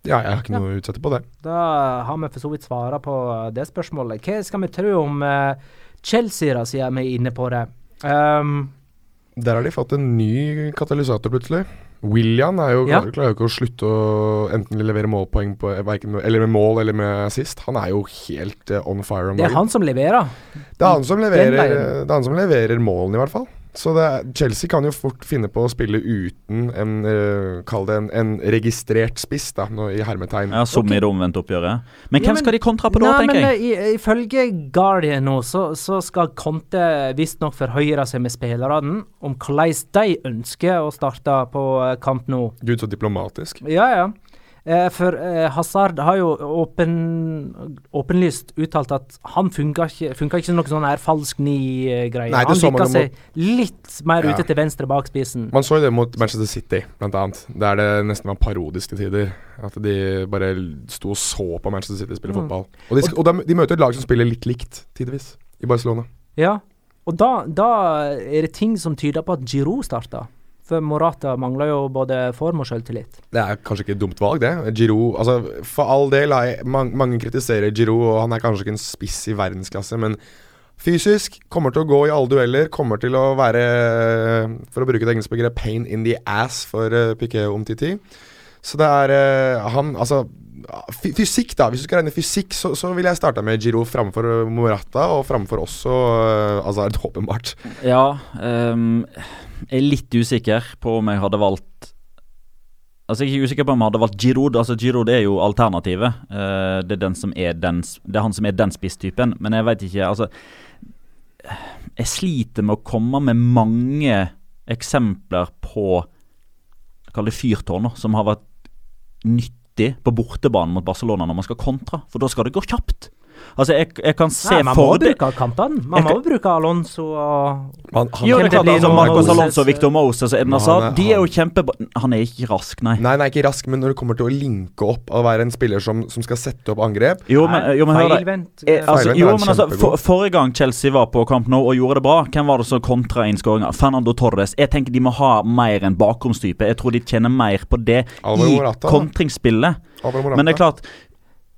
[0.06, 1.24] Ja, jeg har ikke noe å utsette på det.
[1.46, 1.60] Da
[2.06, 4.22] har vi for så vidt svara på eh, det spørsmålet.
[4.26, 5.54] Hva skal vi tro om uh,
[6.06, 7.64] Chelsea, da, siden vi er inne på det?
[8.06, 8.68] Um,
[9.36, 11.66] Der har de fått en ny katalysator, plutselig.
[12.06, 13.02] William er jo, Ja.
[13.02, 17.26] klarer, jo ikke å slutte å enten levere målpoeng på, eller med mål eller med
[17.28, 17.60] assist.
[17.66, 20.28] Han er jo helt eh, on fire om Det er han som leverer.
[20.78, 21.52] Det er han som leverer,
[22.06, 23.48] det er han som leverer målene, i hvert fall.
[23.76, 27.86] Så det er, Chelsea kan jo fort finne på å spille uten en uh, Kall
[27.90, 30.54] det en, en registrert spiss, da, nå, i hermetegn.
[30.56, 30.98] Ja, Som okay.
[30.98, 31.84] i det omvendte oppgjøret.
[32.10, 33.60] Men Ja, hvem men- skal de kontra på da, Nei, tenker men jeg?
[33.60, 39.36] eh, i- Ifølge Guardian nå, så, så skal Conte visstnok forhøyre seg med spillerne om
[39.36, 42.54] hvordan de ønsker å starte på eh, kamp nå.
[42.64, 43.62] Gud, så diplomatisk.
[43.68, 44.08] Ja, ja.
[44.66, 46.94] Eh, for eh, Hazard har jo åpen,
[47.94, 52.34] åpenlyst uttalt at han funka ikke, funka ikke som noe sånn her falsk ni-greie.
[52.34, 54.34] Han virka seg litt mer Ja.
[54.34, 55.52] ute til venstre bak spissen.
[55.54, 57.46] Man så jo det mot Manchester City, blant annet.
[57.54, 59.34] Der det nesten var parodiske tider.
[59.62, 60.50] At de bare
[60.90, 62.42] sto og så på Manchester City spille Mm.
[62.50, 62.66] fotball.
[62.90, 66.06] Og, de, og de, de møter et lag som spiller litt likt, tidvis, i Barcelona.
[66.36, 66.58] Ja,
[67.06, 67.70] og da, da
[68.18, 70.26] er det ting som tyder på at Giroud starta.
[70.66, 73.20] For Morata mangler jo både form og selvtillit.
[73.34, 74.54] Det er kanskje ikke et dumt valg, det.
[74.78, 78.74] Giroud altså, For all del, er, man, mange kritiserer Giroud, og han er kanskje ikke
[78.74, 80.18] en spiss i verdensklasse, men
[80.82, 82.72] fysisk kommer til å gå i alle dueller.
[82.74, 83.66] Kommer til å være,
[84.74, 87.94] for å bruke det engelske begrepet, pain in the ass for uh, Piquet om Titi.
[88.66, 90.24] Så det er eh, han Altså,
[91.16, 91.70] fysikk, da.
[91.70, 95.08] Hvis du skal regne fysikk, så, så ville jeg starta med Giroud framfor eh, Morata,
[95.14, 97.56] og framfor også uh, Azard, åpenbart.
[97.86, 99.06] Ja, Um,
[99.70, 101.92] jeg er litt usikker på om jeg hadde valgt
[103.06, 104.58] Altså Jeg er ikke usikker på om jeg hadde valgt Giroud.
[104.58, 106.24] Altså Giroud er jo alternativet.
[106.26, 109.36] Uh, det, er den det er han som er den spisstypen.
[109.40, 110.28] Men jeg veit ikke Altså
[112.00, 114.18] Jeg sliter med å komme med mange
[114.66, 116.02] eksempler på
[117.14, 118.44] Kall det fyrtårner som har vært
[119.26, 122.02] nyttig på bortebanen mot Barcelona når man skal kontra.
[122.12, 123.10] For da skal det gå kjapt.
[123.56, 125.84] Altså Jeg, jeg kan se Nei, man må for det bruke kantene.
[125.88, 130.34] Man må bruke Alonso og man, han, jo, det klart, altså, Marcos Alonso, Victor Moses
[130.34, 131.64] og Edna er- De er jo kjempe...
[132.02, 132.98] Han er ikke rask, nei.
[133.00, 135.54] Nei, nei, ikke rask, men når det kommer til å linke opp og være en
[135.56, 138.16] spiller som, som skal sette opp angrep Jo, men, jo, men hør.
[138.68, 142.02] Eh, altså, jo, men altså, for, Forrige gang Chelsea var på kamp nå og gjorde
[142.02, 143.72] det bra, hvem var det som kontra innskåringa?
[143.76, 144.56] Fernando Torres.
[144.60, 146.68] Jeg tenker de må ha mer enn bakromstype.
[146.68, 149.82] Jeg tror de tjener mer på det Alvaro i kontringsspillet.
[150.06, 150.82] Men det er klart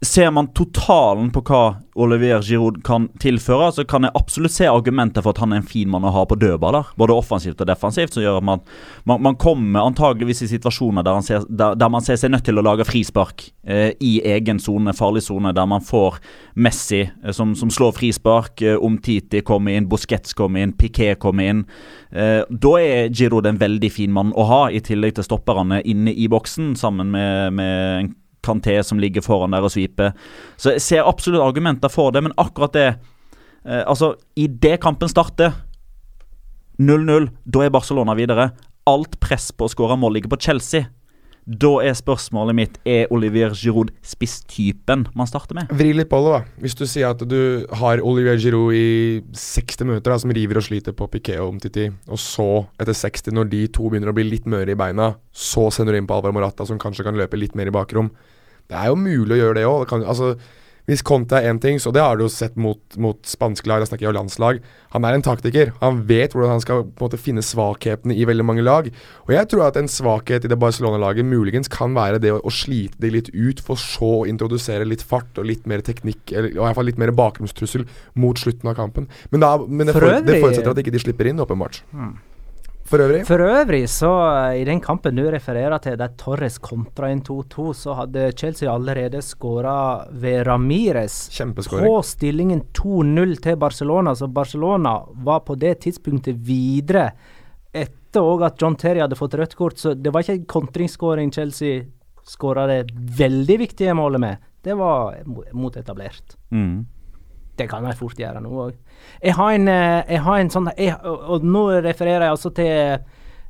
[0.05, 1.61] Ser man totalen på hva
[1.97, 5.65] Olivier Giroud kan tilføre, så kan jeg absolutt se argumenter for at han er en
[5.65, 6.91] fin mann å ha på dødballer.
[7.01, 8.61] Både offensivt og defensivt, som gjør at man,
[9.09, 12.61] man, man kommer antageligvis i situasjoner der, ser, der, der man ser seg nødt til
[12.61, 16.21] å lage frispark eh, i egen sone, farlig sone, der man får
[16.53, 21.49] Messi eh, som, som slår frispark, eh, Omtiti kommer inn, Busquets kommer inn, Piquet kommer
[21.55, 21.65] inn.
[22.13, 26.13] Eh, da er Giroud en veldig fin mann å ha, i tillegg til stopperne inne
[26.13, 28.15] i boksen, sammen med, med en
[28.47, 30.15] Kanté som ligger foran der og sviper.
[30.57, 35.55] Så jeg ser absolutt argumenter for det, men akkurat det eh, Altså, idet kampen starter
[36.79, 38.51] 0-0, da er Barcelona videre.
[38.87, 40.87] Alt press på å skåre mål ligger på Chelsea.
[41.47, 45.69] Da er spørsmålet mitt Er Olivier Giroud spisstypen man starter med.
[45.79, 46.57] Vri litt på det, da.
[46.59, 50.65] Hvis du sier at du har Olivier Giroud i 60 minutter, da, som river og
[50.67, 54.27] sliter på Piquet og Omtiti, og så, etter 60, når de to begynner å bli
[54.27, 57.39] litt møre i beina, så sender du inn på Alvaro Morata, som kanskje kan løpe
[57.39, 58.11] litt mer i bakrom.
[58.67, 59.95] Det er jo mulig å gjøre det òg.
[60.03, 60.33] Altså,
[60.87, 63.81] hvis Conte er én ting, så det har du jo sett mot, mot spanske lag,
[63.83, 64.61] da snakker jeg om landslag.
[64.93, 65.73] Han er en taktiker.
[65.81, 68.87] Han vet hvordan han skal på en måte finne svakhetene i veldig mange lag.
[69.25, 72.53] Og jeg tror at en svakhet i det Barcelona-laget muligens kan være det å, å
[72.55, 76.55] slite det litt ut, for så å introdusere litt fart og litt mer teknikk, eller
[76.55, 77.83] i hvert fall litt mer bakgrunnstrussel
[78.15, 79.11] mot slutten av kampen.
[79.35, 81.83] Men, da, men det, For det forutsetter at ikke de slipper inn, åpenbart.
[82.87, 87.09] For øvrig For øvrig, så eh, i den kampen du refererer til, der Torres kontra
[87.11, 91.17] inn 2-2, så hadde Chelsea allerede skåra ved Ramires.
[91.67, 97.09] På stillingen 2-0 til Barcelona, så Barcelona var på det tidspunktet videre.
[97.75, 101.33] Etter òg at John Terry hadde fått rødt kort, så det var ikke en kontringsskåring
[101.35, 101.83] Chelsea
[102.27, 102.85] skåra det
[103.19, 104.47] veldig viktige målet med.
[104.63, 105.15] Det var
[105.55, 106.37] motetablert.
[106.51, 106.85] Mm.
[107.57, 108.75] Det kan jeg fort gjøre nå òg.
[109.23, 112.69] Jeg har en, eh, jeg har en sånn jeg, og, nå refererer jeg altså til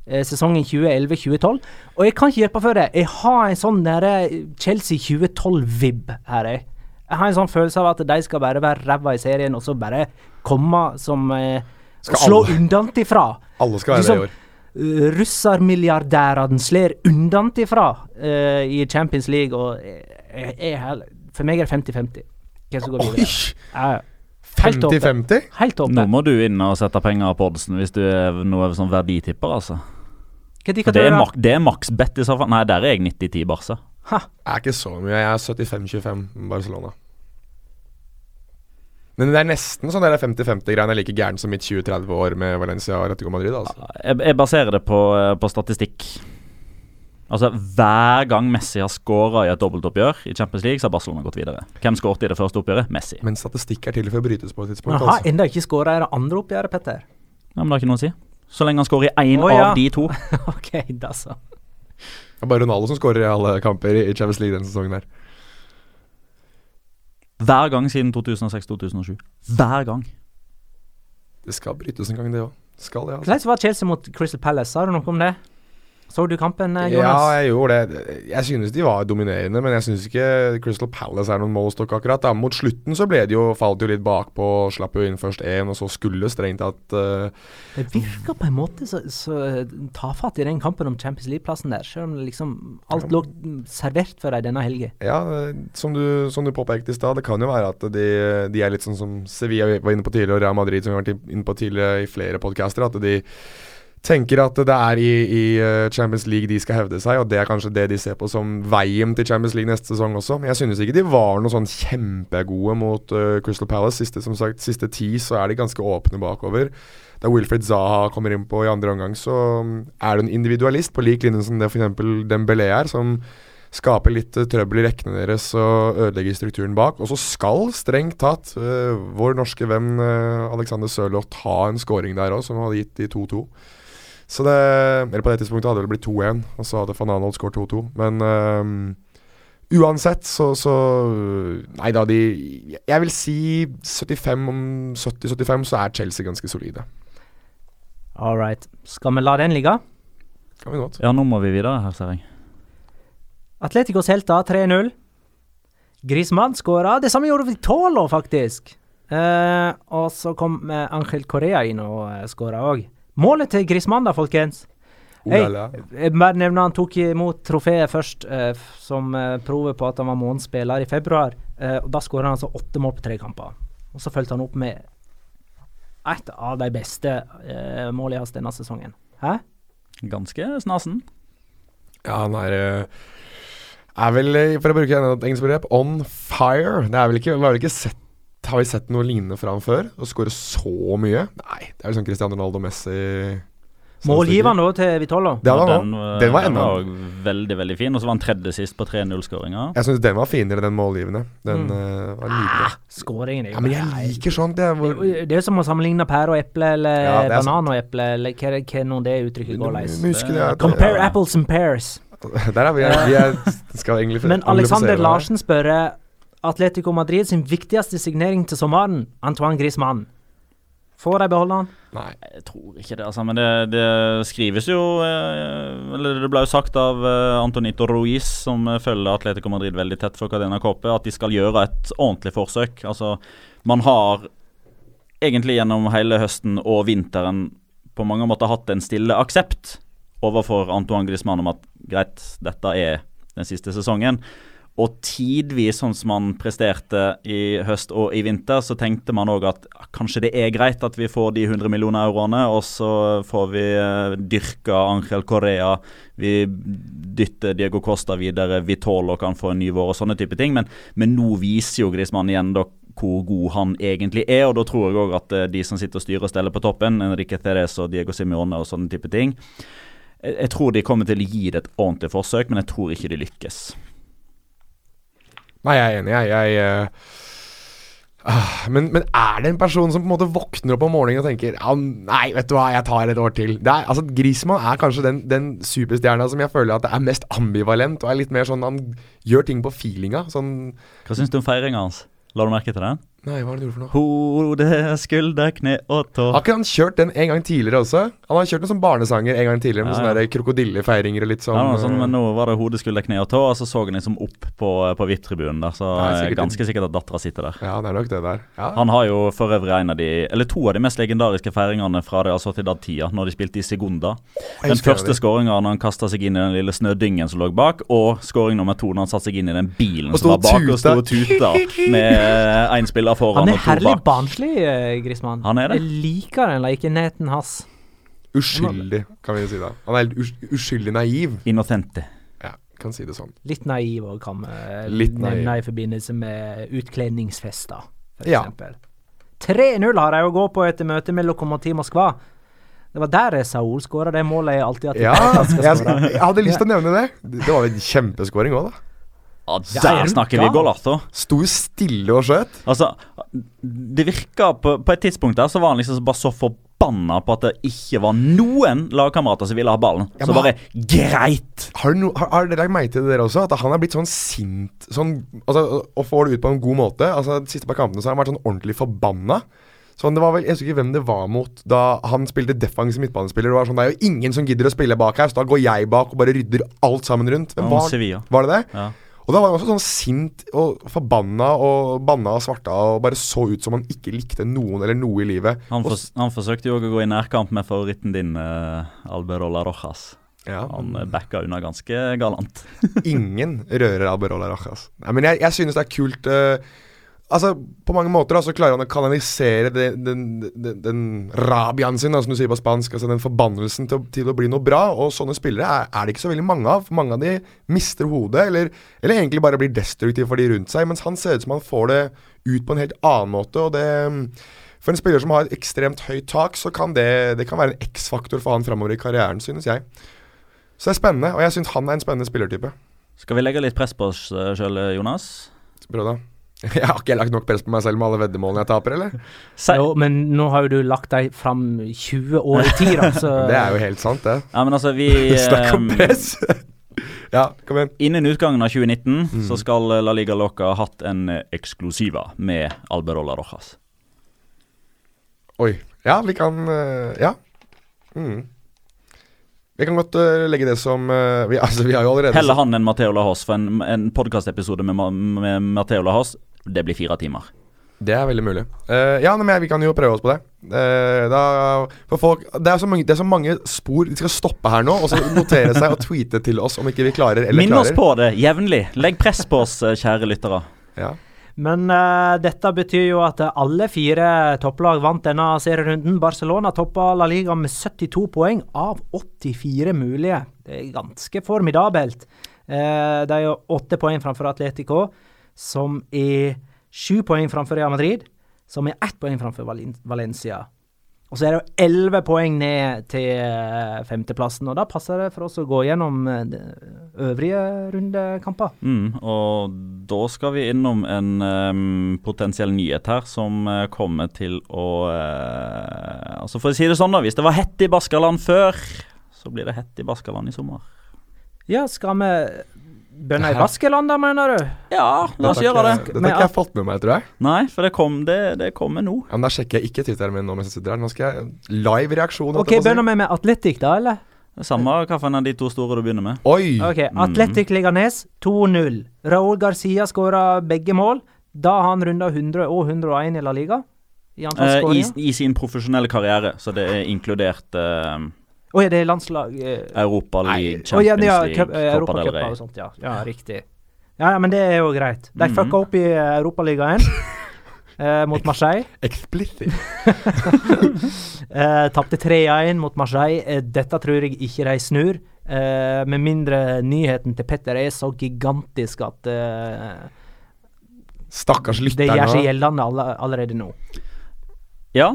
[0.08, 1.60] eh, sesongen 2011-2012.
[1.96, 2.88] Og jeg kan ikke hjelpe for det.
[2.94, 4.12] Jeg har en sånn nære
[4.60, 6.64] Chelsea 2012-vib her, jeg.
[7.08, 9.64] Jeg har en sånn følelse av at de skal bare være ræva i serien, og
[9.64, 10.06] så bare
[10.46, 11.74] komme som eh,
[12.08, 13.24] Slå undant undantifra.
[13.60, 15.14] Alle skal være Liksom, det i år.
[15.18, 21.00] Russermilliardærene slår undantifra eh, i Champions League, og jeg, jeg,
[21.34, 22.37] for meg er det 50-50
[22.70, 23.26] hvem som går videre.
[23.26, 23.74] Oi!
[23.74, 24.06] Ja, ja.
[24.58, 25.52] 50-50?
[25.60, 25.94] Helt oppe.
[25.94, 29.54] Nå må du inn og sette penger på oddsen hvis du er noe sånn verditipper,
[29.60, 29.78] altså.
[30.66, 32.50] Hva de det er, mak det er maks bet i så fall.
[32.52, 33.78] Nei, der er jeg 90-10 Barca.
[34.08, 34.18] Det
[34.52, 35.14] er ikke så mye.
[35.14, 36.90] Jeg er 75-25 Barcelona.
[39.18, 42.58] Men det er nesten sånn der 50-50-greiene er like gæren som mitt 20-30 år med
[42.62, 43.54] Valencia og Atletico Madrid.
[43.58, 43.88] Altså.
[43.98, 46.06] Jeg, jeg baserer det på, eh, på statistikk.
[47.28, 51.20] Altså, Hver gang Messi har skåra i et dobbeltoppgjør i Champions League, så har Barcelona
[51.26, 51.66] gått videre.
[51.82, 52.88] Hvem skårte i det første oppgjøret?
[52.94, 53.18] Messi.
[53.26, 54.94] Men statistikk er til for å brytes på et tidspunkt.
[54.94, 55.28] Men han har Altså.
[55.28, 57.04] ennå ikke skåra i det andre oppgjøret, Petter.
[57.04, 58.12] Ja, men det har ikke noe å si.
[58.48, 59.68] Så lenge han skårer i én oh, ja.
[59.68, 60.06] av de to.
[60.54, 61.36] ok, da så.
[61.98, 64.92] Det er bare Ronaldo som skårer i alle kamper i Champions League denne sesongen.
[64.96, 65.04] her
[67.44, 69.18] Hver gang siden 2006-2007.
[69.58, 70.06] Hver gang.
[71.44, 72.56] Det skal brytes en gang, det òg.
[72.78, 73.30] Skal det, altså.
[73.30, 74.72] Hvordan var Chelsea mot Crystal Palace?
[74.72, 75.34] Sa du noe om det?
[76.08, 77.20] Så du kampen, eh, Jonas?
[77.20, 78.02] Ja, jeg gjorde det.
[78.30, 82.22] Jeg synes de var dominerende, men jeg synes ikke Crystal Palace er noen målestokk akkurat.
[82.24, 82.32] Da.
[82.32, 85.68] Mot slutten så ble de jo, falt jo litt bakpå, slapp jo inn først én,
[85.68, 87.28] og så skulle strengt tatt uh,
[87.76, 91.76] Det virka på en måte så, så eh, tafatt i den kampen om Champions League-plassen
[91.76, 92.56] der, selv om liksom
[92.88, 93.22] alt lå
[93.68, 94.90] servert for deg denne helga.
[95.04, 98.10] Ja, eh, som du, som du påpekte i stad, det kan jo være at de,
[98.54, 100.98] de er litt sånn som Sevilla var inne på tidligere, og Real Madrid som vi
[100.98, 103.18] har vært inne på tidligere i flere podcaster, at de
[104.04, 107.40] tenker at det er i, i eh, Champions League de skal hevde seg, og det
[107.40, 110.38] er kanskje det de ser på som veien til Champions League neste sesong også.
[110.38, 113.98] Men jeg synes ikke de var noe sånn kjempegode mot uh, Crystal Palace.
[113.98, 116.70] Siste, som sagt, siste ti så er de ganske åpne bakover.
[117.18, 119.34] Da Wilfred Zaha kommer inn på i andre omgang, så
[119.66, 119.76] mm,
[120.06, 121.90] er du en individualist, på lik linje som det f.eks.
[122.30, 123.16] Dembélé er, som
[123.74, 127.02] skaper litt eh, trøbbel i rekkene deres og ødelegger strukturen bak.
[127.02, 132.46] Og så skal strengt tatt vår norske venn Alexander Sørloth ha en scoring der òg,
[132.46, 133.42] som hadde gitt de 2-2.
[134.28, 134.54] Så det
[135.08, 137.80] Eller på det tidspunktet hadde det blitt 2-1, og så hadde van Arnold skåret 2-2.
[137.96, 138.96] Men um,
[139.72, 140.74] uansett, så, så
[141.80, 142.18] Nei da, de
[142.84, 143.38] Jeg vil si
[143.82, 144.60] 75 om
[144.92, 146.84] 70-75, så er Chelsea ganske solide.
[148.18, 148.68] All right.
[148.84, 149.78] Skal vi la den ligge?
[150.62, 150.98] Kan vi godt.
[151.00, 152.24] Ja, nå må vi videre her, ser jeg.
[153.62, 154.90] Atleticos helter 3-0.
[156.08, 156.98] Griezmann skåra.
[157.02, 158.74] Det samme gjorde Vitolo, faktisk.
[159.08, 162.84] Eh, og så kom eh, Angel Correa inn og uh, skåra òg.
[163.18, 164.66] Målet til Griezmann, da, folkens.
[165.28, 170.08] Jeg bare nevner han tok imot trofeet først, eh, som eh, prover på at han
[170.08, 171.34] var månedens spiller i februar.
[171.58, 173.56] Eh, og Da skåra han altså åtte mål på tre kamper.
[173.92, 174.80] Og så fulgte han opp med
[176.08, 177.10] et av de beste
[177.44, 178.94] eh, målene hans denne sesongen.
[179.20, 179.40] Hæ?
[180.08, 181.02] Ganske snasen.
[182.06, 183.00] Ja, han er eh,
[183.98, 186.86] er vel, eh, for å bruke et engelsk begrep, on fire.
[186.86, 187.98] Det er vel ikke, vi har vel ikke sett
[188.46, 189.90] Har vi sett noe lignende fra han før?
[189.98, 191.26] Å skåre så mye?
[191.42, 193.40] Nei, det er liksom Cristiano Ronaldo Messi
[194.06, 195.32] Målgiveren da til Vitola.
[195.42, 196.84] Det var den, eh, Den var den enda var
[197.24, 197.94] veldig, veldig fin.
[197.96, 199.74] Og så var han tredje sist på 3-0-skåringa.
[199.74, 201.24] Jeg syns den var finere, den målgivende.
[201.44, 201.72] Den Mm.
[201.72, 202.76] eh, var nydelig.
[202.88, 203.84] Skåringen er jo Ja, men jeg
[204.14, 204.54] liker sånt.
[204.54, 207.28] Det er Det hvor, er det er som å sammenligne pære og eple, eller Ja,
[207.28, 210.56] banan og eple, eller hva, hva nå det uttrykket går leis.
[210.58, 211.98] Compare apples and pears.
[212.54, 212.82] Der er vi.
[212.82, 213.36] Vi er,
[213.74, 214.96] skal egentlig Men Alexander.
[214.96, 215.90] Larsen spør eh,
[216.46, 220.06] Atletico Madrid sin viktigste signering til sommeren, Antoine Griezmann.
[220.98, 221.68] Får de beholde han?
[221.94, 222.08] Nei.
[222.34, 223.22] Jeg tror ikke det, altså.
[223.26, 223.84] Men det, det
[224.26, 229.12] skrives jo eh, Eller det ble jo sagt av eh, Antonito Ruiz, som eh, følger
[229.12, 232.82] Atletico Madrid veldig tett for Cadena Coppe, at de skal gjøre et ordentlig forsøk.
[232.90, 233.14] Altså,
[233.62, 234.26] man har
[235.22, 237.46] egentlig gjennom hele høsten og vinteren
[237.98, 239.78] på mange måter hatt en stille aksept
[240.26, 243.02] overfor Antoine Griezmann om at greit, dette er
[243.38, 244.18] den siste sesongen.
[244.78, 249.48] Og tidvis, sånn som han presterte i høst og i vinter, så tenkte man òg
[249.50, 252.90] at kanskje det er greit at vi får de 100 millioner euroene, og så
[253.26, 255.72] får vi eh, dyrka Angel Correa,
[256.18, 260.54] vi dytter Diego Costa videre, Vitolo kan få en ny vår og sånne type ting.
[260.54, 262.66] Men, men nå viser jo Griezmann igjen da
[262.98, 265.98] hvor god han egentlig er, og da tror jeg òg at eh, de som sitter
[265.98, 269.34] og styrer og steller på toppen, Enrique Therese og Diego Simione og sånne type ting,
[270.22, 272.94] jeg, jeg tror de kommer til å gi det et ordentlig forsøk, men jeg tror
[272.94, 273.62] ikke de lykkes.
[275.66, 276.52] Nei, jeg er enig, jeg.
[276.54, 276.90] jeg
[278.28, 281.22] ah, men, men er det en person som på en måte våkner opp om morgenen
[281.22, 283.56] og tenker ja, Nei, vet du hva, jeg tar et år til.
[283.58, 287.26] Er, altså, Griezmann er kanskje den, den superstjerna som jeg føler at det er mest
[287.34, 288.82] ambivalent, og er litt mer sånn Han
[289.28, 290.26] gjør ting på feelinga.
[290.32, 290.50] Sånn
[291.08, 292.04] Hva syns du om feiringa hans?
[292.36, 293.00] La du merke til den?
[293.26, 293.90] Nei, hva er det du gjorde for noe?
[293.92, 294.66] Hode,
[295.02, 296.28] skulder, kne og tå.
[296.32, 298.02] Har ikke han kjørt den en gang tidligere også?
[298.30, 300.30] Han har kjørt noen sånn barnesanger en gang tidligere, med Ja, sånne ja.
[300.36, 301.58] krokodillefeiringer og litt sånn.
[301.58, 303.66] Ja, noe sånn, eh, men nå var det hode, skulder, kne og tå, og så
[303.66, 305.74] så han liksom opp på, på VIP-tribunen der.
[305.76, 307.58] Så Ja, er sikkert er ganske sikkert at dattera sitter der.
[307.66, 308.40] ja, det er nok det der.
[308.56, 308.70] Ja.
[308.78, 312.04] Han har jo for øvrig en av de, eller to av de mest legendariske feiringene
[312.06, 314.14] fra det altså Sociedad-tida, når de spilte i Segunda.
[314.62, 317.82] Den første skåringa når han kasta seg inn i den lille snødyngen som lå bak,
[317.90, 320.70] og skåring nummer to når han satte seg inn i den bilen som var bak
[320.70, 321.52] og sto og tuta
[321.90, 324.52] med én spiller foran Han er og to herlig barnslig,
[325.04, 325.78] Grisman Han er det.
[325.80, 327.66] Jeg liker den lekenheten hans.
[328.36, 329.70] Uskyldig, kan vi si da.
[329.86, 331.38] Han er helt us uskyldig naiv.
[331.48, 332.04] Innocente.
[332.44, 333.32] Ja, kan si det sånn.
[333.48, 337.88] Litt naiv òg, kan vi nevne i forbindelse med utkledningsfester,
[338.18, 338.42] for Ja.
[338.44, 338.76] eksempel.
[339.40, 342.14] 3-0 har de å gå på etter møtet med Lokomotiv Moskva.
[342.92, 346.58] Det var der Saul skåra det målet jeg alltid har Ja, jeg, jeg hadde lyst
[346.58, 347.10] til å nevne det.
[347.22, 348.84] Det var en kjempeskåring òg, da.
[349.48, 350.98] Ja, er der snakker vi golato.
[350.98, 351.24] altså.
[351.24, 352.62] Sto stille og skjøt.
[352.68, 352.92] Altså,
[353.32, 357.34] det virka på, på et tidspunkt der så var han liksom bare så forbanna på
[357.36, 360.06] at det ikke var noen lagkamerater som ville ha ballen.
[360.20, 361.68] Ja, Så bare Greit!
[361.82, 363.46] Har, no, har, har dere lagt merke til det dere også?
[363.48, 366.78] At han er blitt sånn sint sånn, altså, Og får det ut på en god
[366.84, 367.08] måte.
[367.08, 369.42] Altså De siste par kampene så har han vært sånn ordentlig forbanna.
[369.98, 373.02] Sånn, det var vel, Jeg husker ikke hvem det var mot da han spilte defensiv
[373.02, 373.50] midtbanespiller.
[373.50, 375.46] Det var sånn, det er jo ingen som gidder å spille bak her, så da
[375.50, 377.56] går jeg bak og bare rydder alt sammen rundt.
[377.58, 377.90] Hvem var,
[378.30, 378.62] var det det?
[378.78, 378.86] Ja.
[379.28, 383.18] Og da var han også sånn sint og forbanna og banna og svarta og bare
[383.20, 385.60] så ut som han ikke likte noen eller noe i livet.
[385.68, 390.14] Han, Og han forsøkte jo å gå i nærkamp med favoritten din, uh, Alberola Rojas.
[390.48, 390.62] Ja.
[390.72, 392.64] Han uh, backa unna ganske galant.
[393.04, 394.88] Ingen rører Alberola Rojas.
[395.04, 396.72] Nei, men jeg, jeg synes det er kult eh,
[397.28, 397.50] Altså,
[397.84, 400.20] På mange måter da, så klarer han å kanalisere den, den,
[400.56, 401.00] den, den
[401.36, 402.94] rabiaen sin, da, som du sier på spansk.
[402.96, 404.86] altså Den forbannelsen til, til å bli noe bra.
[404.96, 406.86] Og sånne spillere er, er det ikke så veldig mange av.
[406.86, 407.34] For Mange av de
[407.74, 408.72] mister hodet, eller,
[409.02, 410.88] eller egentlig bare blir destruktive for de rundt seg.
[410.88, 412.00] Mens han ser ut som han får det
[412.48, 413.66] ut på en helt annen måte.
[413.66, 413.84] og det...
[414.78, 417.74] For en spiller som har et ekstremt høyt tak, så kan det, det kan være
[417.74, 419.82] en X-faktor for han framover i karrieren, synes jeg.
[420.78, 422.70] Så det er spennende, og jeg syns han er en spennende spillertype.
[423.18, 425.50] Skal vi legge litt press på oss sjøl, Jonas?
[425.90, 426.18] Prøv da.
[426.74, 429.12] Jeg har ikke lagt nok press på meg selv med alle veddemålene jeg taper, eller?
[429.54, 433.30] Se Jo, men nå har jo du lagt deg fram 20 år i tid, altså.
[433.52, 434.40] Det er jo helt sant, det.
[434.50, 435.06] ja, men altså, vi
[435.48, 436.32] Snakk om eh, press!
[437.30, 437.92] ja, kom igjen.
[438.08, 439.44] Innen utgangen av 2019 Mm.
[439.46, 443.76] så skal La Liga Loca ha hatt en eksklusiva med Alberola Rojas.
[445.62, 445.76] Oi.
[446.06, 447.34] Ja, vi kan eh, Ja.
[448.16, 448.46] Mm.
[449.78, 452.56] Vi kan godt eh, legge det som eh, vi, Altså, vi har jo allerede Heller
[452.58, 454.98] han enn Matheo Lahos, for en, en podkastepisode med,
[455.38, 456.32] med Matheo Lahos,
[456.74, 457.48] det blir fire timer.
[457.98, 458.62] Det er veldig mulig.
[458.86, 460.38] Uh, ja, men vi kan jo prøve oss på det.
[460.70, 461.40] Uh, da,
[462.10, 464.86] for folk, det, er så mange, det er så mange spor de skal stoppe her
[464.86, 467.74] nå, og så notere seg og tweete til oss om ikke vi klarer eller Minn
[467.74, 468.84] oss på det jevnlig.
[468.98, 470.62] Legg press på oss, eh, kjære lyttere.
[470.98, 471.16] Ja.
[471.58, 474.28] Men uh, dette betyr jo at alle fire
[474.62, 476.20] topplag vant denne serierunden.
[476.22, 480.44] Barcelona toppa La Liga med 72 poeng av 84 mulige.
[480.62, 482.28] Det er ganske formidabelt.
[482.68, 485.06] Eh, de er åtte poeng framfor Atletico,
[485.58, 486.58] som er
[486.94, 488.26] sju poeng framfor Real Madrid,
[488.68, 490.66] som er ett poeng framfor Valen Valencia.
[491.28, 495.32] Og så er det jo elleve poeng ned til eh, femteplassen, og da passer det
[495.34, 496.60] for oss å gå gjennom eh, de
[497.20, 498.72] øvrige rundekamper.
[498.80, 499.74] Mm, og
[500.08, 506.38] da skal vi innom en um, potensiell nyhet her som uh, kommer til å uh,
[506.38, 507.20] Altså For å si det sånn, da.
[507.20, 508.78] Hvis det var hett i Baskaland før,
[509.34, 510.80] så blir det hett i Baskaland i sommer.
[511.68, 512.30] Ja, skal vi
[513.18, 514.64] bønne i Baskeland, da, mener du?
[514.94, 515.94] Ja, la oss gjøre det.
[516.12, 517.26] Dette har ikke jeg fått med meg, tror jeg.
[517.44, 519.16] Nei, for det, kom, det, det kommer nå.
[519.28, 521.02] Ja, men Da sjekker jeg ikke Twitteren min nå mens jeg sitter her.
[521.02, 522.56] Nå skal jeg live reaksjon.
[522.62, 524.20] OK, begynner vi med Atletic, da, eller?
[524.58, 526.40] Er Samme hvilken av de to store du begynner med.
[526.50, 526.78] Oi!
[526.82, 529.04] Ok, Atletic Liganes 2-0.
[529.30, 531.20] Raúl Garcia skåra begge mål.
[531.54, 533.82] Da har han runda 100 og 101 i La Liga.
[534.38, 535.28] I antall Eh, i.
[535.30, 538.26] I sin profesjonelle karriere, så det er inkludert eh,
[538.74, 541.98] Å ja, det er landslag uh, Europa Champions League, Å ja, Champions ja, League, eh,
[541.98, 542.50] Copa del Rey.
[542.50, 542.90] og sånt, ja.
[543.00, 543.62] Ja, riktig.
[544.18, 545.30] Ja, ja, men det er jo greit.
[545.34, 545.54] De Mhm.
[545.56, 547.00] fucka opp i eh, Europaligaen
[547.98, 548.84] eh, mot Marseille.
[549.02, 549.72] Explicit.
[551.48, 553.40] Eh, Tapte 3-1 mot Marseille.
[553.46, 555.16] Eh, dette tror jeg ikke de snur.
[555.48, 559.24] Eh, med mindre nyheten til Petter er så gigantisk at
[561.32, 563.70] Stakkars Stakkars det gjør seg gjeldende all allerede nå.
[564.96, 565.14] Ja.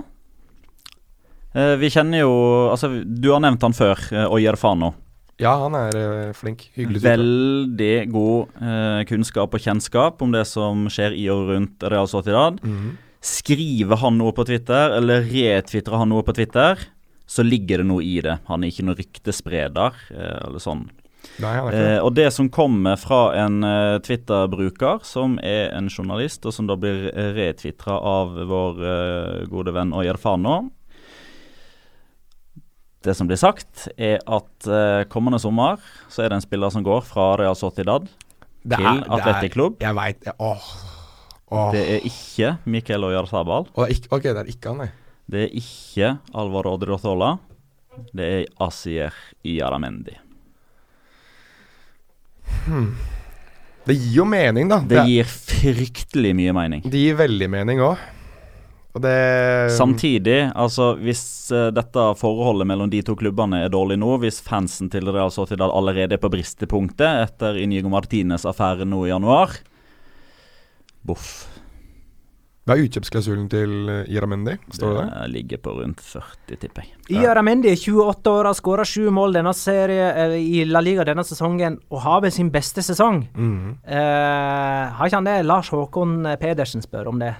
[1.53, 2.33] Eh, vi kjenner jo
[2.71, 4.93] Altså, du har nevnt han før, uh, Oyer Fano.
[5.41, 6.67] Ja, han er eh, flink.
[6.77, 7.09] Hyggelig type.
[7.09, 12.61] Veldig god eh, kunnskap og kjennskap om det som skjer i og rundt Real Sociedad.
[12.63, 12.93] Mhm.
[13.23, 16.81] Skriver han noe på Twitter, eller retvitrer han noe på Twitter,
[17.25, 18.35] så ligger det noe i det.
[18.49, 20.89] Han er ikke noen ryktespreder, eh, eller sånn.
[21.39, 26.53] Nei, Eh, og det som kommer fra en eh, Twitter-bruker, som er en journalist, og
[26.53, 30.69] som da blir retvitra av vår eh, gode venn Oyer Fano
[33.03, 35.81] Det som blir sagt, er at uh, kommende sommer
[36.11, 38.07] så er det en spiller som går fra Real Sociedad
[38.63, 38.77] det.
[38.79, 39.79] til Atletic Club.
[39.83, 40.67] Jeg veit Åh.
[41.53, 41.71] Åh.
[41.75, 43.67] Det er ikke Miquel Oyarzabal.
[43.75, 44.91] Det er ikke, ok, det er ikke han, nei.
[45.29, 47.35] Det er ikke Alvaro Odriozola.
[48.15, 49.13] Det er Asier
[49.45, 50.15] Iaramendi.
[53.83, 54.79] Det gir jo mening, da.
[54.87, 56.83] Det gir fryktelig mye mening.
[56.87, 57.99] det gir veldig mening òg.
[58.93, 61.23] Og det Samtidig, altså hvis
[61.53, 65.73] uh, dette forholdet mellom de to klubbene er dårlig nå, hvis fansen til Real Sociedad
[65.73, 69.57] allerede er på bristepunktet etter Inigo Martines affære nå i januar
[71.03, 71.47] Boff.
[72.63, 74.53] Hva er utkjøpsklausulen til eh, Iramendi?
[74.71, 75.09] Står det der?
[75.17, 76.93] Det ligger på rundt 40, tipper jeg.
[77.17, 81.75] Iaramendi, 28 år, har skåra sju mål denne serie, eller, i La Liga denne sesongen,
[81.91, 83.25] og har vel sin beste sesong.
[83.33, 83.73] Mhm.
[83.83, 85.41] Uh, har ikke han det?
[85.49, 87.33] Lars Håkon Pedersen spør om det.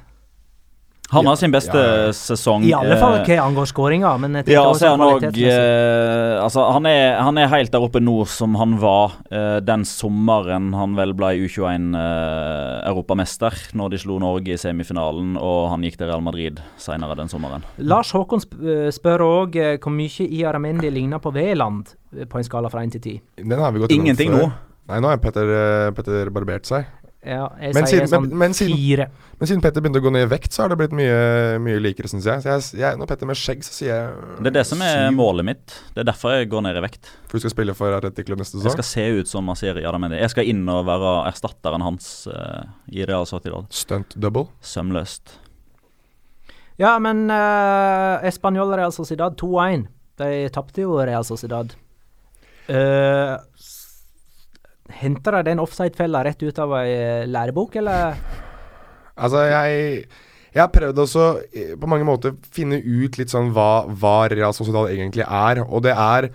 [1.14, 2.14] Han har sin beste ja, ja.
[2.16, 2.64] sesong.
[2.68, 6.62] I alle fall eh, hva angår skåringer, men jeg Ja, også han òg eh, Altså,
[6.74, 10.96] han er, han er helt der oppe nå som han var eh, den sommeren han
[10.98, 16.56] vel ble U21-europamester, når de slo Norge i semifinalen, og han gikk til Real Madrid
[16.82, 17.62] senere den sommeren.
[17.78, 21.84] Lars Håkon eh, spør òg eh, hvor mye Iaramendi ligner på Veland
[22.18, 23.06] eh, på en skala fra 1 til 10.
[23.44, 24.46] Den har vi gått Ingenting nå.
[24.92, 26.84] Nei, nå har Petter, eh, Petter barbert seg.
[27.26, 29.06] Ja, jeg Men sier siden- sånn men- men siden- fire.
[29.40, 31.80] Men siden Petter begynte å gå ned i vekt, så har det blitt mye, mye
[31.80, 32.42] likere, syns jeg.
[32.44, 32.98] Så jeg, jeg.
[33.00, 35.16] Når Petter med skjegg, så sier jeg Det er det som er syv.
[35.16, 35.66] målet mitt.
[35.96, 37.10] Det er derfor jeg går ned i vekt.
[37.28, 40.20] For du skal spille for Atletico neste neste Jeg skal se ut som Masiri Adamendi.
[40.20, 43.66] Jeg skal inn og være erstatteren hans uh, i Real Sociedad.
[43.72, 44.50] Stunt double.
[44.62, 45.38] Sømløst.
[46.78, 49.88] Ja, men uh, Español Real Sociedad 2-1.
[50.18, 51.74] De tapte jo Real Sociedad.
[52.70, 53.38] Uh,
[55.02, 58.16] Henter de den offside-fella rett ut av ei eh, lærebok, eller?
[59.16, 60.06] Altså, jeg
[60.54, 64.54] Jeg har prøvd også eh, på mange måter finne ut litt sånn hva, hva Real
[64.54, 66.30] Sociedal egentlig er, og det er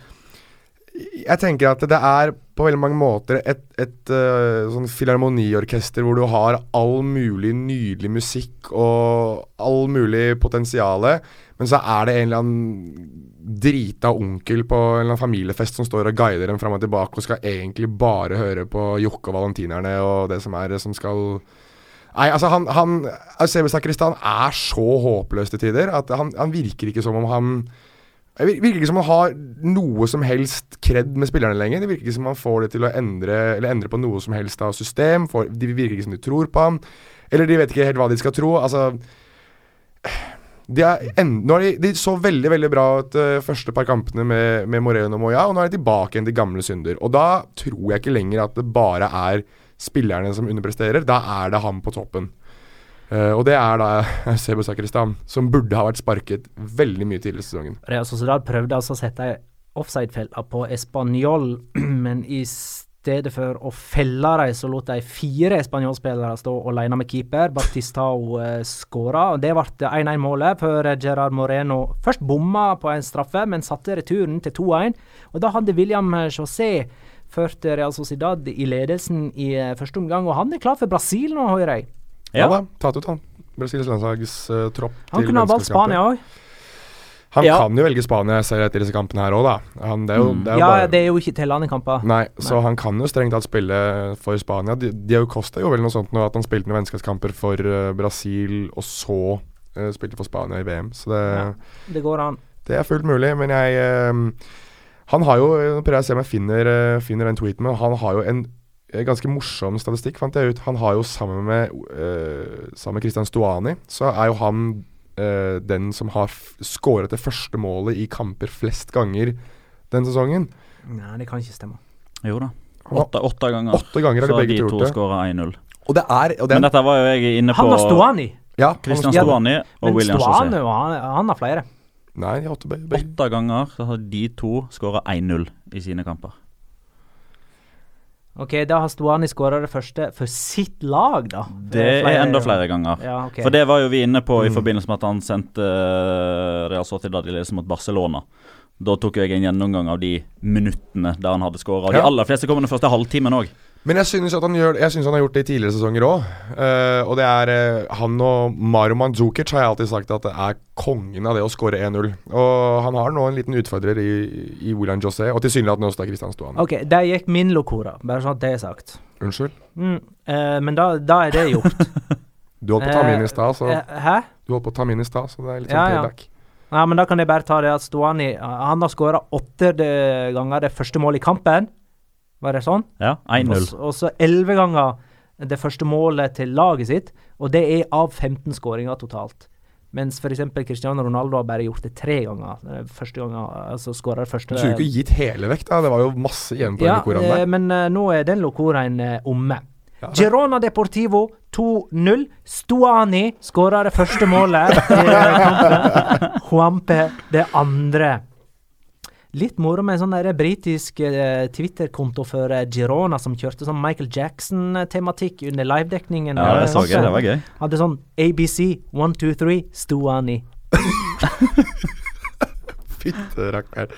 [0.98, 6.18] Jeg tenker at det er på veldig mange måter et, et uh, sånn filharmoniorkester hvor
[6.18, 11.18] du har all mulig nydelig musikk og all mulig potensiale,
[11.58, 15.86] men så er det en eller annen drita onkel på en eller annen familiefest som
[15.86, 19.38] står og guider dem fram og tilbake og skal egentlig bare høre på Jokke og
[19.38, 21.40] Valentinerne og det som er som skal
[22.18, 22.94] Nei, altså han, han
[23.38, 27.52] Eusebio Sakristan er så håpløs til tider at han, han virker ikke som om han
[28.38, 29.32] det virker ikke som han har
[29.66, 31.82] noe som helst kred med spillerne lenger.
[31.82, 34.36] Det virker ikke som han får det til å endre Eller endre på noe som
[34.36, 35.26] helst av system.
[35.30, 36.78] For, de virker ikke som de tror på ham.
[37.32, 38.54] Eller de vet ikke helt hva de skal tro.
[38.62, 38.92] Altså
[40.68, 40.84] de,
[41.16, 44.84] en, nå de, de så veldig veldig bra ut uh, første par kampene med, med
[44.84, 46.98] Moreno og Moya, og nå er de tilbake igjen til gamle synder.
[47.00, 49.46] Og da tror jeg ikke lenger at det bare er
[49.80, 51.06] spillerne som underpresterer.
[51.08, 52.28] Da er det han på toppen.
[53.08, 53.90] Eh, og det er da
[54.42, 57.78] Sebo Sakristan, som burde ha vært sparket veldig mye tidligere i sesongen.
[57.88, 59.36] Real Sociedad prøvde altså å sette
[59.78, 61.54] offside-felle på Español,
[62.04, 67.08] men i stedet for å felle dem, så lot de fire Español-spillere stå alene med
[67.08, 67.52] keeper.
[67.56, 73.46] Batistao uh, skåra, og det ble 1-1-målet før Gerard Moreno først bomma på en straffe,
[73.48, 74.98] men satte returen til 2-1.
[75.32, 76.88] Og da hadde William José
[77.32, 81.34] ført Real Sociedad i ledelsen i eh, første omgang, og han er klar for Brasil
[81.36, 81.88] nå, hører jeg.
[82.34, 82.48] Ja, Ja.
[82.48, 83.20] da, tatt ut han.
[83.58, 86.18] Brasils landslagstropp Han kunne ha valgt Spania òg.
[87.30, 87.58] Han Ja.
[87.58, 89.86] kan jo velge Spania selv etter disse kampene her òg, da.
[89.86, 90.44] Han, det er jo, Mm.
[90.44, 92.02] det er jo Ja, bare det er jo ikke tellende kamper.
[92.04, 94.74] Nei, så han kan jo strengt tatt spille for Spania.
[94.76, 97.54] Det har jo Costa gjorde vel noe sånt nå, at han spilte noen vennskapskamper for
[97.60, 99.40] uh, Brasil, og så
[99.76, 100.90] uh, spilte for Spania i VM.
[100.92, 101.52] Så det, Ja.
[101.92, 102.38] Det går an.
[102.66, 104.30] det er fullt mulig, men jeg uh,
[105.10, 107.74] Han har jo Nå prøver jeg å se om jeg finner, finner den tweeten, men
[107.74, 108.46] han har jo en
[108.88, 110.62] ganske morsom statistikk, fant jeg ut.
[110.64, 114.62] Han har jo sammen med uh, Sammen med Christian Stuani, så er jo han
[115.20, 116.32] uh, den som har
[116.64, 119.34] skåret det første målet i kamper flest ganger
[119.92, 120.48] den sesongen.
[120.88, 121.78] Nei, det kan ikke stemme.
[122.24, 122.50] Jo da.
[122.88, 123.76] Åtte, åtte ganger.
[123.76, 125.54] Åtte ganger har Så de de to skåra 1-0.
[125.88, 128.26] Og det er, og Men dette var jo jeg inne på Han var Stuani,
[128.60, 131.64] ja, Christian Ja, Stuani og William Stuani Men Stuani han har flere.
[132.18, 132.80] Nei, åtte.
[132.98, 136.34] Åtte ganger så har de to skåra 1-0 i sine kamper.
[138.38, 141.42] Ok, da har Stuani skåra det første for sitt lag, da.
[141.74, 143.00] Det er enda flere ganger.
[143.02, 143.42] Ja, okay.
[143.42, 144.54] For det var jo vi inne på i Mm.
[144.54, 148.22] forbindelse med at han sendte uh, Real Sociedad i ledelse mot Barcelona.
[148.78, 151.90] Da tok jeg en gjennomgang av de minuttene der han hadde skåra.
[151.90, 153.48] De aller fleste kom den første halvtimen òg.
[153.88, 156.24] Men jeg synes at han han har gjort det i tidligere sesonger òg.
[157.08, 157.52] og det er
[157.88, 161.44] uh, Han og Maro Mandzukic har jeg alltid sagt at det er kongen av det
[161.46, 162.10] å skåre 1-0.
[162.28, 164.10] Og han har nå en liten utfordrer i,
[164.60, 166.60] i William José, og tilsynelatende også da Christian Stuani.
[166.60, 168.98] Ok, der gikk min lokora, bare sånn at det er sagt.
[169.24, 169.56] Unnskyld.
[169.80, 171.86] Mm, uh, men da, da er det gjort.
[172.58, 174.16] Du holdt på å ta min i stad, så Eh, hæ?
[174.46, 176.00] Du holdt på å ta min i stad, så det er litt sånn ja.
[176.02, 176.24] payback.
[176.74, 179.70] Ja, men da kan jeg bare ta det at Stoani Han har skåra åtte
[180.36, 181.70] ganger det første målet i kampen.
[182.40, 182.84] Var det sånn?
[183.02, 183.56] Ja, 1-0.
[183.62, 184.96] s- Og så elleve ganger
[185.38, 189.48] det første målet til laget sitt, og det er av 15 skåringer totalt.
[189.92, 190.40] Mens f.eks.
[190.66, 192.58] Cristiano Ronaldo har bare gjort det tre ganger.
[192.68, 193.38] Eh, Første gangen,
[193.72, 195.80] altså skåra det første Du skulle ikke gitt hele vekk, da.
[195.80, 197.46] Det var jo masse igjen på Ja, den eh, der.
[197.46, 199.58] men uh, nå er den locoraen uh, omme.
[200.02, 202.26] Ja, Girona Deportivo 2-0.
[202.44, 206.28] Stuani skåra det første målet i kampen.
[206.50, 208.12] Juampe det andre.
[209.36, 214.08] Litt moro med en sånn britisk eh, Twitter-konto for eh, Girona som kjørte sånn Michael
[214.08, 216.40] Jackson-tematikk under livedekningen.
[216.40, 217.02] Ja, eh, det så jeg.
[217.04, 217.34] Det var gøy.
[217.58, 218.58] Hadde sånn ABC,
[218.96, 220.38] one, two, three, Stuani.
[223.02, 223.92] Fytte rakkeren.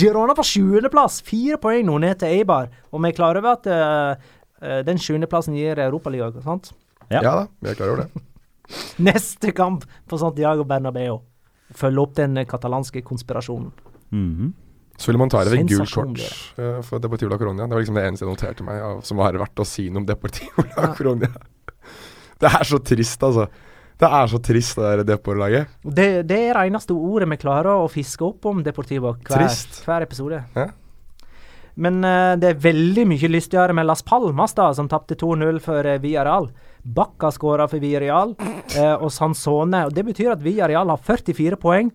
[0.00, 2.72] Girona på sjuendeplass, fire poeng nå ned til Eibar.
[2.88, 4.32] Og vi er klar over at eh,
[4.64, 6.72] eh, den sjuendeplassen gir Europaligaen, sant?
[7.10, 7.20] Ja.
[7.20, 8.24] Ja da, vi er klar over det.
[9.10, 11.20] Neste kamp på Santiago Bernabeu.
[11.76, 13.70] Følge opp den katalanske konspirasjonen.
[14.08, 14.50] Mhm.
[15.00, 17.64] Suleiman ville man ta det ved gul shorts uh, for Deportivo la Coronia.
[17.64, 20.02] Det var liksom det eneste jeg noterte meg av, som var verdt å si noe
[20.02, 20.90] om Deportivo la.
[20.98, 21.32] Coronia.
[22.40, 23.48] Det er så trist, altså.
[24.00, 25.72] Det er så trist, det der Depor-laget.
[25.84, 29.48] Det, det er det eneste ordet vi klarer å fiske opp om Deportivo hver,
[29.84, 30.40] hver episode.
[30.56, 30.70] Ja.
[31.80, 35.84] Men uh, det er veldig mye lystigere med Las Palmas, da, som tapte 2-0 for
[35.84, 36.48] uh, Villarreal.
[36.80, 39.84] Bakka skåra for Villarreal, uh, og Sansone.
[39.88, 41.92] Og det betyr at Villarreal har 44 poeng,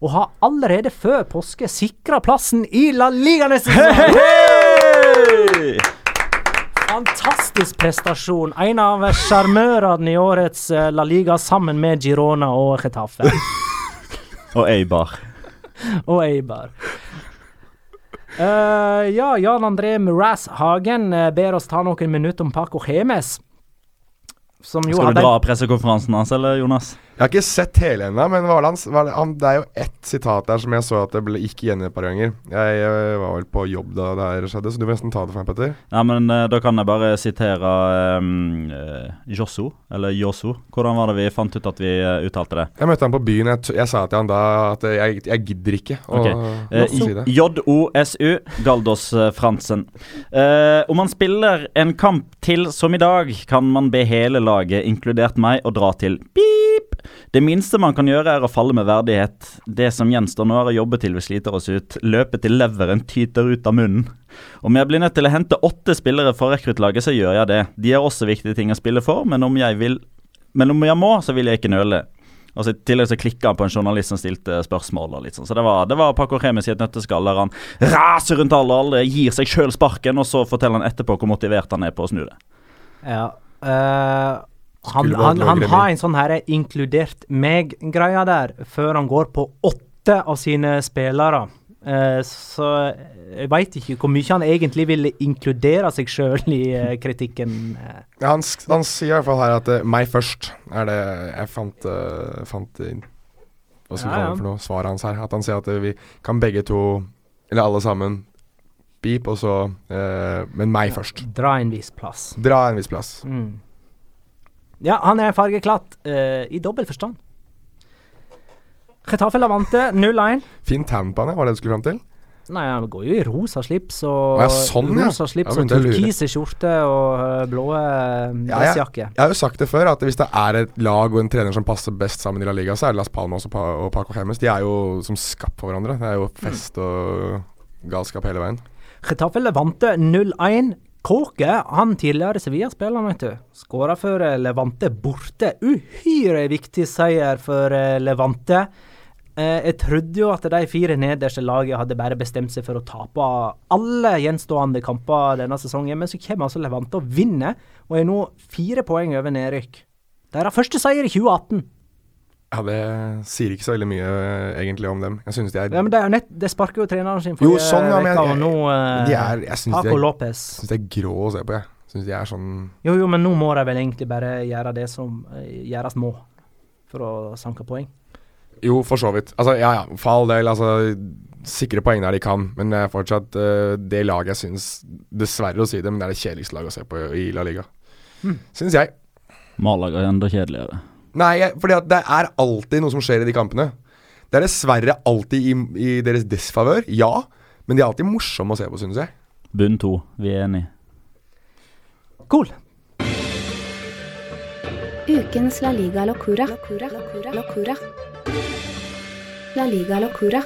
[0.00, 4.18] og har allerede før påske sikra plassen i La Liga neste sesong!
[6.88, 8.52] Fantastisk prestasjon.
[8.58, 13.28] En av sjarmørene i årets eh, La Liga sammen med Girona og Getafe.
[14.58, 15.10] Og Eibar.
[16.06, 16.70] og Eibar.
[18.38, 23.36] Uh, ja, Jan André Muraz Hagen eh, ber oss ta noen minutter om Paco Hemes.
[24.64, 26.96] Skal du dra pressekonferansen hans, eller, Jonas?
[27.18, 30.46] Jeg har ikke sett hele ennå, men det, det, han, det er jo ett sitat
[30.46, 32.30] der som jeg så at det ble, gikk igjen et par ganger.
[32.46, 35.24] Jeg, jeg var vel på jobb da det her skjedde, så du må nesten ta
[35.26, 35.72] det for meg, Petter.
[35.90, 37.72] Ja, men eh, Da kan jeg bare sitere
[38.22, 38.70] um,
[39.26, 40.54] Josso, eller Josso.
[40.74, 42.66] Hvordan var det vi fant ut at vi eh, uttalte det?
[42.78, 43.50] Jeg møtte han på byen.
[43.56, 44.42] Jeg, jeg sa til han da
[44.76, 46.54] at jeg, jeg gidder ikke å okay.
[46.70, 47.26] Eh, si det.
[47.34, 48.30] JOSU,
[48.66, 49.88] Galdos eh, Fransen.
[50.30, 54.86] Eh, om man spiller en kamp til som i dag, kan man be hele laget,
[54.86, 56.87] inkludert meg, å dra til pip.
[57.34, 59.50] Det minste man kan gjøre, er å falle med verdighet.
[59.66, 61.98] Det som gjenstår nå, er å jobbe til vi sliter oss ut.
[62.00, 64.06] Løpe til leveren tyter ut av munnen.
[64.64, 67.62] Om jeg blir nødt til å hente åtte spillere fra rekruttlaget, så gjør jeg det.
[67.76, 70.00] De har også viktige ting å spille for, men om jeg vil
[70.56, 72.06] Men om jeg må, så vil jeg ikke nøle.
[72.56, 75.18] Og så I tillegg så klikka han på en journalist som stilte spørsmål.
[75.18, 75.46] og litt sånn.
[75.46, 78.74] Så det var, det var Paco Remes i et nøtteskall der han raser rundt alle,
[78.74, 82.08] alle gir seg sjøl sparken, og så forteller han etterpå hvor motivert han er på
[82.08, 82.34] å snu det.
[83.04, 83.28] Ja.
[83.62, 84.32] eh,
[84.84, 90.22] han, han, han har en sånn her 'inkludert meg'-greia der, før han går på åtte
[90.24, 91.48] av sine spillere.
[91.88, 92.94] Uh, så
[93.36, 97.76] jeg veit ikke hvor mye han egentlig ville inkludere seg sjøl i uh, kritikken.
[97.78, 98.00] eh.
[98.20, 100.98] Ja, han, han sier i hvert fall her at uh, 'meg først' er det
[101.36, 101.86] jeg fant,
[102.44, 103.04] fant inn
[103.88, 104.58] Hva skal vi Ja, kalle det for noe?
[104.58, 105.22] Svaret hans her.
[105.22, 107.02] At han sier at vi kan begge to,
[107.50, 108.24] eller alle sammen,
[109.00, 111.24] beep, og så eh, Men meg først.
[111.32, 112.34] Dra en viss plass.
[112.36, 113.24] Dra en viss plass.
[113.24, 113.60] Mm.
[114.84, 117.16] Ja, han er fargeklatt uh, i dobbel forstand.
[119.08, 120.44] Getafe Lavante 0-1.
[120.68, 121.36] Fin tan på han.
[121.36, 121.98] Var det du skulle fram til?
[122.54, 125.10] Nei, han går jo i rosa slips og ja, sånn, ja.
[125.10, 125.82] rosa slips Ja, og jeg.
[125.84, 129.02] turkise skjorte og øh, blå Ja, dressjakke.
[129.10, 131.52] Jeg har jo sagt det før, at hvis det er et lag og en trener
[131.52, 133.90] som passer best sammen i La Liga, så er det Las Palmas og, pa og
[133.92, 134.40] Paco Hemes.
[134.40, 134.72] De er jo
[135.04, 135.98] som skapt for hverandre.
[136.00, 137.42] Det er jo fest og
[137.92, 138.60] galskap hele veien.
[139.04, 140.72] Getafe Levante 0-1.
[141.06, 145.54] Kåke, han tidligere Sevilla-spilleren, vet du, skåra for eh, Levante borte.
[145.62, 148.64] Uhyre viktig seier for eh, Levante.
[149.38, 152.84] Eh, jeg trodde jo at de fire nederste lagene hadde bare bestemt seg for å
[152.86, 153.30] tape
[153.74, 157.54] alle gjenstående kamper denne sesongen, men så kommer altså Levante og vinner,
[157.86, 158.20] og er nå
[158.50, 159.84] fire poeng over nedrykk.
[160.34, 161.62] Deres første seier i 2018.
[162.48, 162.76] Ja, det
[163.28, 165.18] sier ikke så veldig mye eh, egentlig om dem.
[165.26, 167.34] Jeg synes de er, Ja, men det, er jo nett, det sparker jo treneren sin
[167.36, 169.90] Jo, forrige sånn, ja, men uke, jeg- og nå eh, de er Jeg syns de,
[169.92, 170.38] er- Lopez.
[170.62, 171.64] synes de er grå å se på, jeg.
[171.92, 172.48] Syns de er sånn
[172.88, 176.14] Jo, jo, men nå må de vel egentlig bare gjøre det som eh, gjøres må,
[176.88, 177.86] for å sanke poeng.
[178.64, 179.34] Jo, for så vidt.
[179.38, 180.48] Altså, ja ja, for all del.
[180.48, 180.96] Altså,
[181.46, 184.64] sikre poeng der de kan, men det er fortsatt uh, det laget jeg syns
[185.14, 187.44] Dessverre å si det, men det er det kjedeligste laget å se på i La
[187.46, 187.62] Liga.
[188.24, 188.34] Mm.
[188.52, 188.90] Syns jeg.
[189.62, 190.80] Malaga er enda kjedeligere.
[191.18, 193.72] Nei, for det er alltid noe som skjer i de kampene.
[194.28, 197.24] Det er dessverre alltid i, i deres desfavør, ja.
[197.66, 199.08] Men de er alltid morsomme å se på, synes jeg.
[199.56, 200.68] Bunn to, vi er enige.
[202.28, 202.48] Cool.
[205.08, 206.44] Ukens La Liga Locura.
[206.50, 206.88] Locura.
[206.92, 207.32] Locura.
[207.32, 207.74] Locura.
[209.56, 210.42] La Liga Locura.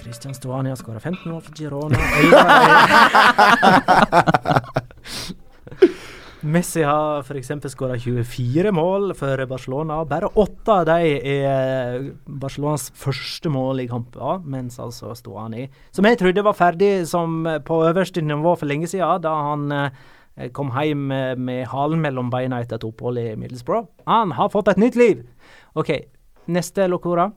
[0.00, 2.00] Christian Stuani har skåra 15 mål for Girona.
[6.40, 7.50] 11 Messi har f.eks.
[7.68, 10.04] skåra 24 mål for Barcelona.
[10.08, 15.12] Bare åtte av dem er Barcelonas første mål i kampen, mens altså
[15.54, 15.68] i.
[15.92, 17.04] som jeg trodde var ferdig
[17.64, 22.60] på øverste nivå for lenge siden, da han eh, kom hjem med halen mellom beina
[22.60, 23.88] etter et opphold i Middlesbrough.
[24.06, 25.26] Han har fått et nytt liv!
[25.74, 25.90] OK,
[26.48, 27.30] neste Locora.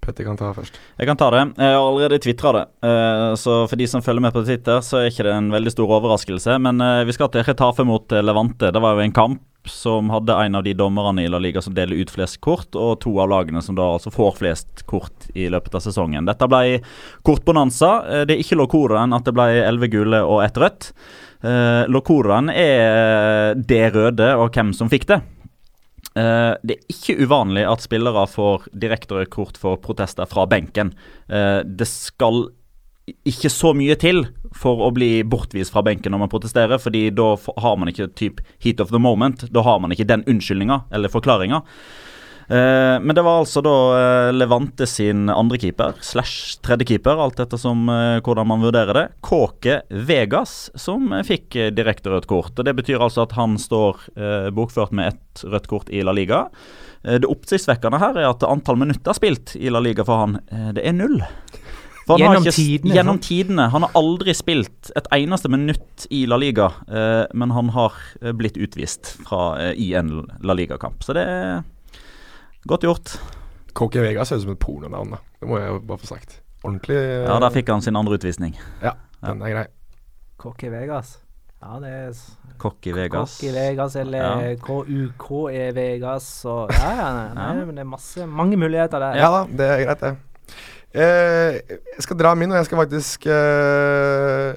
[0.00, 0.78] Petter kan ta først.
[0.96, 1.42] Jeg kan ta det.
[1.60, 2.64] Jeg har allerede tvitra det.
[2.88, 5.72] Eh, så for de som følger med på Twitter, så er ikke det en veldig
[5.74, 6.56] stor overraskelse.
[6.64, 8.72] Men eh, vi skal til Retafe mot eh, Levante.
[8.72, 11.74] Det var jo en kamp som hadde en av de dommerne i La Liga som
[11.76, 15.50] deler ut flest kort, og to av lagene som da altså får flest kort i
[15.52, 16.24] løpet av sesongen.
[16.24, 16.78] Dette ble
[17.28, 17.90] kortbonanza.
[18.24, 20.88] Det er ikke Locoraen at det ble elleve gule og ett rødt.
[21.92, 25.20] Lokoren er det røde, og hvem som fikk det.
[26.18, 30.94] Eh, det er ikke uvanlig at spillere får direkte kort for protester fra benken.
[31.30, 32.48] Uh, det skal
[33.26, 34.24] ikke så mye til
[34.56, 37.32] for å bli bortvist fra benken når man protesterer, fordi da
[37.62, 39.46] har man ikke typ heat of the moment.
[39.54, 41.62] Da har man ikke den unnskyldninga eller forklaringa.
[42.50, 47.38] Eh, men det var altså da eh, Levante sin andre keeper, slash tredje keeper, alt
[47.38, 49.76] etter som eh, hvordan man vurderer det, Kåke
[50.08, 52.56] Vegas, som fikk direkte rødt kort.
[52.58, 54.02] Og Det betyr altså at han står
[54.54, 56.46] bokført med ett rødt kort i La Liga.
[57.02, 60.38] Det oppsiktsvekkende her er at antall minutter spilt i La Liga for han,
[60.74, 61.20] det er null.
[62.10, 63.66] Gjennom ikke tidene, Gjennom tidene.
[63.70, 67.94] Han har aldri spilt et eneste minutt i La Liga, eh, men han har
[68.36, 71.04] blitt utvist fra, eh, i en La Liga-kamp.
[71.06, 71.62] Så det er
[72.68, 73.14] godt gjort.
[73.74, 75.18] Cocky Vegas ser ut som et pornonavn, da.
[75.40, 76.40] Det må jeg bare få sagt.
[76.64, 78.56] Ordentlig eh, Ja, Der fikk han sin andre utvisning.
[78.82, 78.92] Ja,
[79.24, 79.66] den er grei.
[80.40, 81.18] Cocky Vegas.
[81.60, 82.12] Ja, det er
[82.58, 83.36] Kokk Cocky Vegas.
[83.38, 84.54] Cocky Vegas eller Ja.
[84.64, 87.64] KUKE E Vegas og Ja, ja, nei, nei, Ja.
[87.68, 89.16] men det er masse, mange muligheter der.
[89.20, 90.16] Ja da, det er greit, det.
[90.90, 91.60] Eh,
[91.96, 94.54] jeg skal dra min, og jeg skal faktisk eh, eh,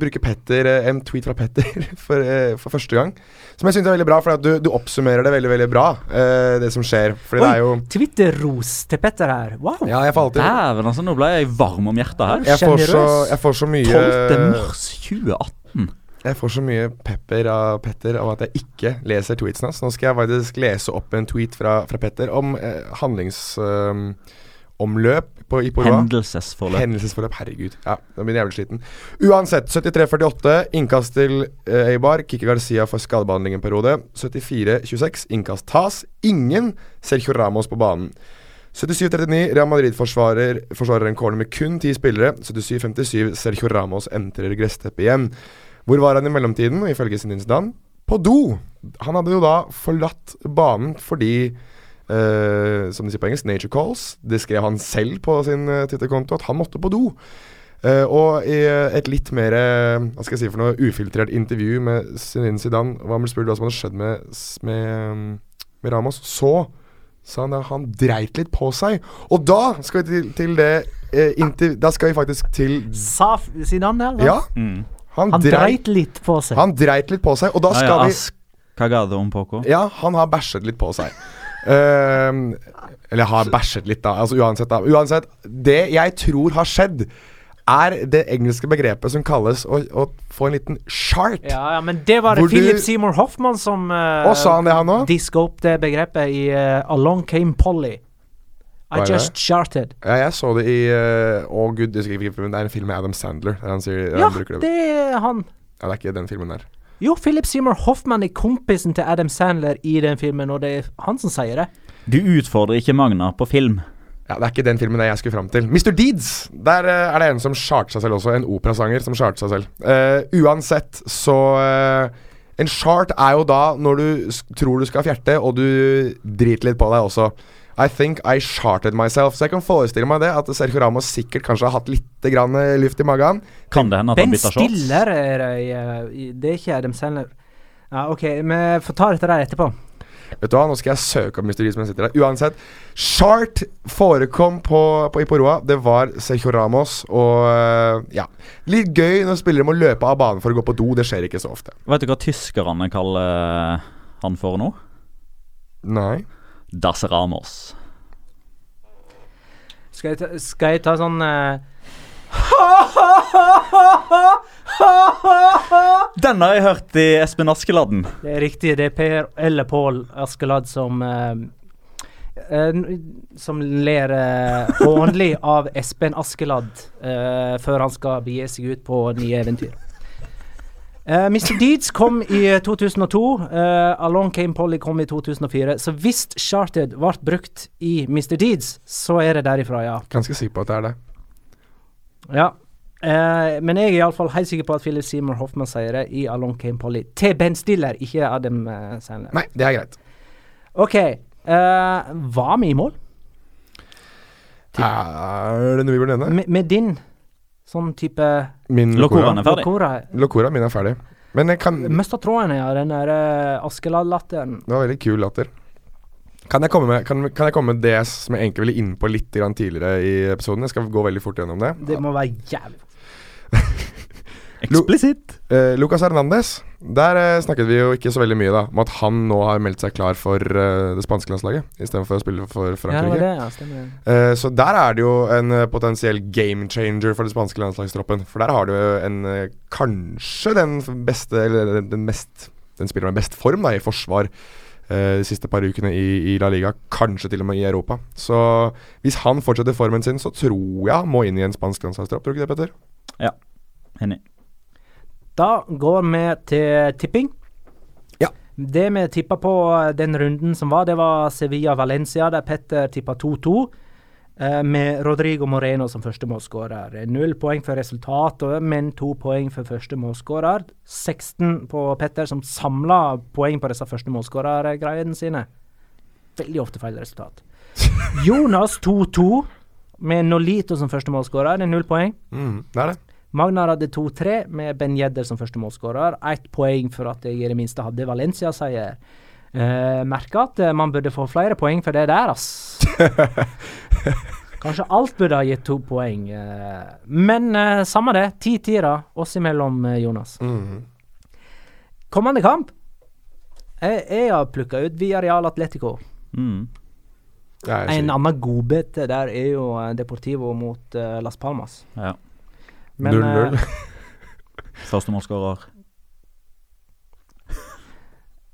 [0.00, 3.12] bruke Petter, eh, en tweet fra Petter for, eh, for første gang.
[3.56, 6.56] Som jeg syns er veldig bra, for du, du oppsummerer det veldig veldig bra, uh,
[6.62, 7.16] det som skjer.
[7.28, 9.56] Fordi det er jo Twitter-ros til Petter her.
[9.60, 9.84] Wow!
[9.88, 12.44] Ja, jeg får Dæven, altså, nå ble jeg varm om hjertet her.
[12.52, 14.44] jeg får, så, jeg får så mye 12.
[14.56, 15.88] mars 2018.
[16.20, 19.80] Jeg får så mye pepper av Petter av at jeg ikke leser tweetsen hans.
[19.80, 22.82] Nå skal jeg faktisk lese opp en tweet fra, fra Petter om eh,
[24.80, 26.00] handlingsomløp på Iporoa.
[26.00, 26.80] Hendelsesforløp.
[26.80, 27.76] Hendelsesforløp, herregud.
[27.84, 28.82] Ja, da blir jeg jævlig sliten.
[29.26, 32.22] Uansett, 73-48, innkast til eh, Eibar.
[32.22, 33.98] Kikki Garcia får skadebehandling en periode.
[34.14, 36.04] 74-26, innkast tas.
[36.22, 38.12] Ingen Sergio Ramos på banen.
[38.74, 42.36] 77-39, Real Madrid forsvarer, en corner med kun ti spillere.
[42.38, 45.30] 77-57, Sergio Ramos entrer gressteppet igjen.
[45.84, 47.74] Hvor var han i mellomtiden, ifølge sin incident?
[48.06, 48.58] På do!
[49.02, 51.50] Han hadde jo da forlatt banen fordi
[52.10, 54.16] eh, som de sier på engelsk, nature calls.
[54.22, 57.04] Det skrev han selv på sin uh, Twitter-konto, at han måtte på do.
[57.80, 58.58] Uh, og i
[58.98, 63.16] et litt mer hva skal jeg si for noe ufiltrert intervju med Zinedine Zidane, hva
[63.22, 64.26] ble spurt hva som hadde skjedd med,
[64.68, 64.82] med,
[65.14, 65.22] um,
[65.80, 66.66] med Ramos, så
[67.24, 69.00] sa han at han dreit litt på seg.
[69.32, 70.72] Og da skal vi til, til det
[71.40, 73.34] interv- Da skal vi faktisk til Sa
[73.66, 74.24] Zidane eller?
[74.28, 74.84] Ja, Mm.
[75.16, 76.56] han, Han dreit, dreit litt på seg.
[76.60, 78.14] han dreit litt på seg, og da skal ja, vi
[78.80, 79.60] cagado un poco.
[79.68, 81.12] Ja, han har bæsjet litt på seg.
[81.66, 82.54] Ehm,
[83.10, 84.14] eller har bæsjet litt, da.
[84.22, 84.80] Altså uansett, da.
[84.80, 87.04] Uansett, det jeg tror har skjedd,
[87.70, 91.42] er det engelske begrepet som kalles å, å få en liten chart.
[91.46, 94.90] Ja, ja, men det var det Philip Seymour Hoffman som uh, sa han det, han
[94.90, 95.08] også?
[95.10, 97.98] diska opp det begrepet i uh, Along Came Polly.
[98.90, 99.94] I just charted.
[100.02, 102.96] Ja, jeg så det i eh, Å gud, oh, film, det er en film med
[102.96, 103.54] Adam Sandler.
[103.60, 104.58] Der han sier, Ja, han det.
[104.64, 105.44] det er han.
[105.78, 106.64] Ja, det er ikke den filmen der.
[107.00, 110.88] Jo, Philip Seymour Hoffman er kompisen til Adam Sandler i den filmen, og det er
[111.06, 111.70] han som sier det.
[112.12, 113.78] Du utfordrer ikke Magna på film.
[114.28, 115.64] Ja, Det er ikke den filmen jeg skulle fram til.
[115.66, 115.90] Mr.
[115.96, 116.50] Deeds!
[116.52, 118.34] Der uh, er det en som charter seg selv også.
[118.36, 119.70] En operasanger som charter seg selv.
[119.80, 122.28] Uh, uansett, så uh,
[122.60, 124.30] En chart er jo da når du
[124.60, 125.64] tror du skal fjerte, og du
[126.22, 127.30] driter litt på deg også.
[127.80, 129.36] I think I charted myself.
[129.36, 132.56] Så jeg kan forestille meg det, at Sergio Ramos sikkert kanskje har hatt litt grann
[132.60, 133.40] eh, luft i magen.
[133.72, 136.74] Kan det hende at han Ben bytter Ben Stiller er det eh, Det er ikke
[136.76, 137.30] Adam Sandler.
[137.90, 139.70] Ja, OK, vi får ta dette der etterpå.
[140.30, 142.20] Vet du hva, Nå skal jeg søke opp mysteriet som jeg sitter der.
[142.20, 142.58] Uansett,
[142.94, 145.56] chart forekom på, på Iporoa.
[145.66, 147.00] Det var Sergio Ramos.
[147.08, 148.26] Og eh, ja,
[148.70, 150.92] litt gøy når spillere må løpe av banen for å gå på do.
[150.98, 151.74] Det skjer ikke så ofte.
[151.90, 153.80] Vet du hva tyskerne kaller
[154.20, 154.70] han for nå?
[155.96, 156.20] Nei.
[156.70, 157.76] Das Ramos.
[159.90, 161.58] Skal jeg ta, skal jeg ta sånn uh...
[166.22, 168.06] Den har jeg hørt i Espen Askeladden.
[168.22, 171.34] Det er riktig, det er Per eller Pål Askeladd som uh,
[172.54, 172.74] uh,
[173.36, 174.08] Som ler
[174.84, 176.70] hånlig av Espen Askeladd
[177.60, 179.89] før han skal begi seg ut på nye eventyr.
[181.10, 181.58] Eh, Mr.
[181.58, 183.20] Deeds kom i eh, 2002.
[183.34, 185.74] Uh, Along Came Polly kom i 2004.
[185.82, 188.36] Så hvis Charted ble brukt i Mr.
[188.38, 189.96] Deeds, så er det derifra, ja.
[190.12, 190.92] Ganske sikker på at det er det.
[192.38, 192.46] Ja.
[193.00, 196.28] Uh, men jeg er iallfall helt sikker på at Philip Seymour Hoffman sier det i
[196.30, 197.02] Along Came Polly.
[197.18, 199.34] Til Ben Stiller, ikke Adam eh, Sandler.
[199.34, 200.00] Nei, det er greit.
[200.78, 200.94] OK.
[200.94, 202.94] eh, var vi i mål?
[204.78, 206.34] Er det noe vi burde nevne?
[206.38, 206.92] Med, med din
[207.70, 208.26] sånn type
[208.74, 209.32] Min Locora.
[209.32, 210.20] er ferdig.
[210.20, 210.94] Locora min er ferdig.
[211.38, 212.68] Men jeg kan Det Mista tråden, ja.
[212.74, 214.60] Den der uh, Askeladd-latteren.
[214.66, 215.50] var veldig kul latter.
[216.50, 218.94] Kan jeg, komme med, kan, kan jeg komme med det som jeg egentlig ville inn
[218.98, 220.66] på litt grann tidligere i episoden?
[220.66, 221.76] Jeg skal gå veldig fort gjennom det.
[221.86, 222.80] Det må være jævlig
[224.66, 225.38] Eksplisitt.
[225.50, 226.50] Eh, Lucas Hernandez,
[226.80, 229.60] der eh, snakket vi jo ikke så veldig mye da om at han nå har
[229.62, 233.18] meldt seg klar for eh, det spanske landslaget istedenfor å spille for Ja, det Frankrike.
[233.20, 233.84] det, ja.
[234.12, 238.24] Eh, så der er det jo en eh, potensiell game changer for det spanske landslagstroppen.
[238.28, 239.42] For der har du jo en eh,
[239.72, 240.78] kanskje den
[241.08, 242.50] beste, eller den- den mest
[242.80, 244.24] Den spiller med best form da i forsvar
[244.88, 246.70] eh, de siste par ukene i, i La Liga.
[246.90, 247.98] Kanskje til og med i Europa.
[248.16, 248.72] Så
[249.04, 252.24] hvis han fortsetter formen sin, så tror jeg han må inn i en spansk landslagstropp.
[252.24, 252.72] Tror du ikke det, Petter?
[253.20, 253.34] Ja,
[254.00, 254.16] Enig.
[255.38, 257.28] Da går vi til tipping.
[258.20, 258.28] Ja.
[258.56, 263.14] Det vi tippa på eh, den runden som var, det var Sevilla-Valencia, der Petter tippa
[263.14, 263.54] 2-2.
[264.40, 267.06] eh, Med Rodrigo Moreno som første målskårer.
[267.06, 270.64] Null poeng for resultatet, men to poeng for første målskårer.
[270.84, 275.46] 16 på Petter, som samla poeng på disse første målskårergreiene sine.
[276.36, 277.42] Veldig ofte feil resultat.
[278.26, 279.44] Jonas 2-2,
[280.00, 281.58] med Nolito som første målskårer.
[281.60, 282.14] Det er null poeng.
[282.32, 282.98] Mm, det er det.
[283.30, 286.16] Magnar hadde 2-3 med Ben Jedder som første målskårer.
[286.32, 288.96] Ett poeng for at jeg i det minste hadde Valencia-seier.
[289.50, 292.78] Uh, Merka at eh, man burde få flere poeng for det der, ass.
[294.62, 296.28] Kanskje alt burde ha gitt to poeng.
[296.30, 298.26] Uh, men uh, samme det.
[298.42, 300.38] 10-10 da, oss imellom, Jonas.
[300.40, 300.82] -hmm.
[302.10, 302.70] Kommende kamp.
[303.80, 305.98] Jeg, jeg har plukka ut via Real Atletico.
[306.32, 306.68] Mm.
[307.68, 311.86] En annen godbit der er jo Deportivo mot Las Palmas.
[311.94, 312.14] Ja.
[313.00, 313.54] Men, 0-0.
[313.54, 313.60] eh,
[314.90, 315.66] Første målskårer.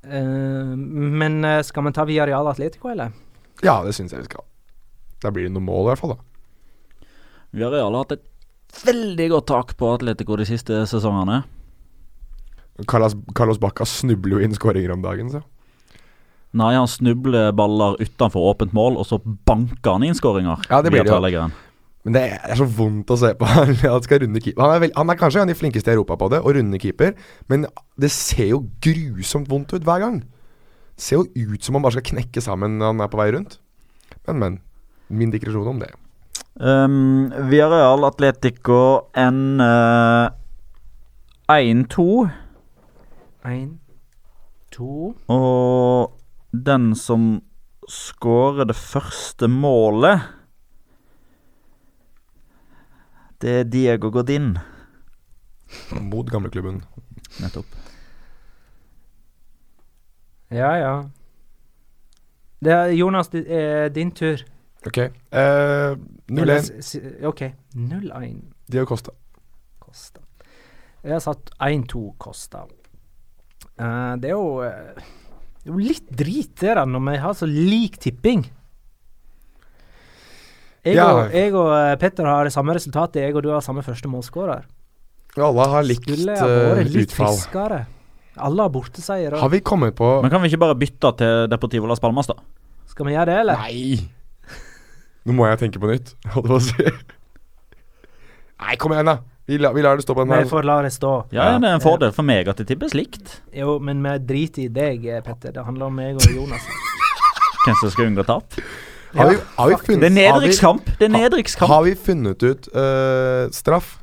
[0.07, 3.11] Eh, men eh, skal vi ta Villarreal Atletico, eller?
[3.65, 4.45] Ja, det syns jeg vi skal.
[5.23, 6.15] Da blir det noen mål, i hvert fall.
[6.15, 7.07] da
[7.57, 11.41] Villarreal har hatt et veldig godt tak på Atletico de siste sesongene.
[12.87, 15.41] Carlos, Carlos Bacca snubler jo inn skåringer om dagen, så.
[16.57, 20.61] Nei, han snubler baller utenfor åpent mål, og så banker han inn skåringer.
[20.69, 21.47] Ja, det blir det jo.
[22.07, 23.43] Men det er så vondt å se på.
[23.51, 23.75] Han
[24.05, 24.63] skal runde keeper.
[24.63, 26.53] Han er, vel, han er kanskje en av de flinkeste i Europa på det, å
[26.55, 27.17] runde keeper,
[27.51, 27.65] men
[27.99, 30.21] det ser jo grusomt vondt ut hver gang.
[30.95, 33.27] Det ser jo ut som han bare skal knekke sammen når han er på vei
[33.35, 33.59] rundt.
[34.23, 34.55] Men, men.
[35.11, 35.91] Min digresjon om det.
[36.55, 40.31] Um, real Atletico ender
[41.51, 42.07] 1-2,
[43.47, 43.77] Én,
[44.73, 46.15] to og
[46.51, 47.37] den som
[47.87, 50.36] skårer det første målet
[53.41, 54.55] Det er Diego Godin.
[56.01, 56.81] Mot gamleklubben.
[57.41, 57.65] Nettopp.
[60.49, 60.93] Ja, ja.
[62.63, 64.41] Det er Jonas, det er din tur.
[64.87, 64.97] Ok.
[64.97, 65.11] Eh,
[66.31, 66.57] 0-1.
[66.79, 67.41] s- s- OK.
[67.75, 68.41] 0-1
[68.71, 69.11] Diego Costa.
[69.79, 70.21] Kosta.
[71.03, 72.65] Jeg har satt 1-2 Kosta.
[73.77, 75.03] Eh, det er jo eh,
[75.63, 78.45] Det er jo litt drit det da, når vi har så lik tipping.
[80.87, 81.07] Jeg, Ja.
[81.13, 84.09] og, jeg og eh, Petter har det samme resultatet, jeg og du har samme første
[84.11, 84.65] målskårer.
[85.37, 87.35] Alle har likt Skulle ha vært litt utfall.
[87.35, 87.83] friskere?
[88.37, 89.35] Alle har borteseier.
[89.37, 92.35] Har vi kommet på Men kan vi ikke bare bytte til Deportivo Las Palmas, da?
[92.89, 93.57] Skal vi gjøre det, eller?
[93.61, 94.09] Nei!
[95.27, 96.87] Nå må jeg tenke på nytt, holdt jeg på å si.
[98.57, 99.17] Nei, kom igjen, da.
[99.47, 101.11] Vi, la, vi lar det stå på den Vi får la det stå.
[101.31, 103.37] Ja, det er en fordel for meg at det tippes likt.
[103.55, 105.53] Jo, men vi driter i deg, Petter.
[105.55, 106.65] Det handler om meg og Jonas.
[107.63, 108.57] Hvem som skal unngå tap.
[109.17, 110.89] Har vi, har vi funnet, Det er har nedrykkskamp.
[110.99, 111.69] Det er nedrykkskamp.
[111.71, 113.97] Har vi funnet ut uh, straff?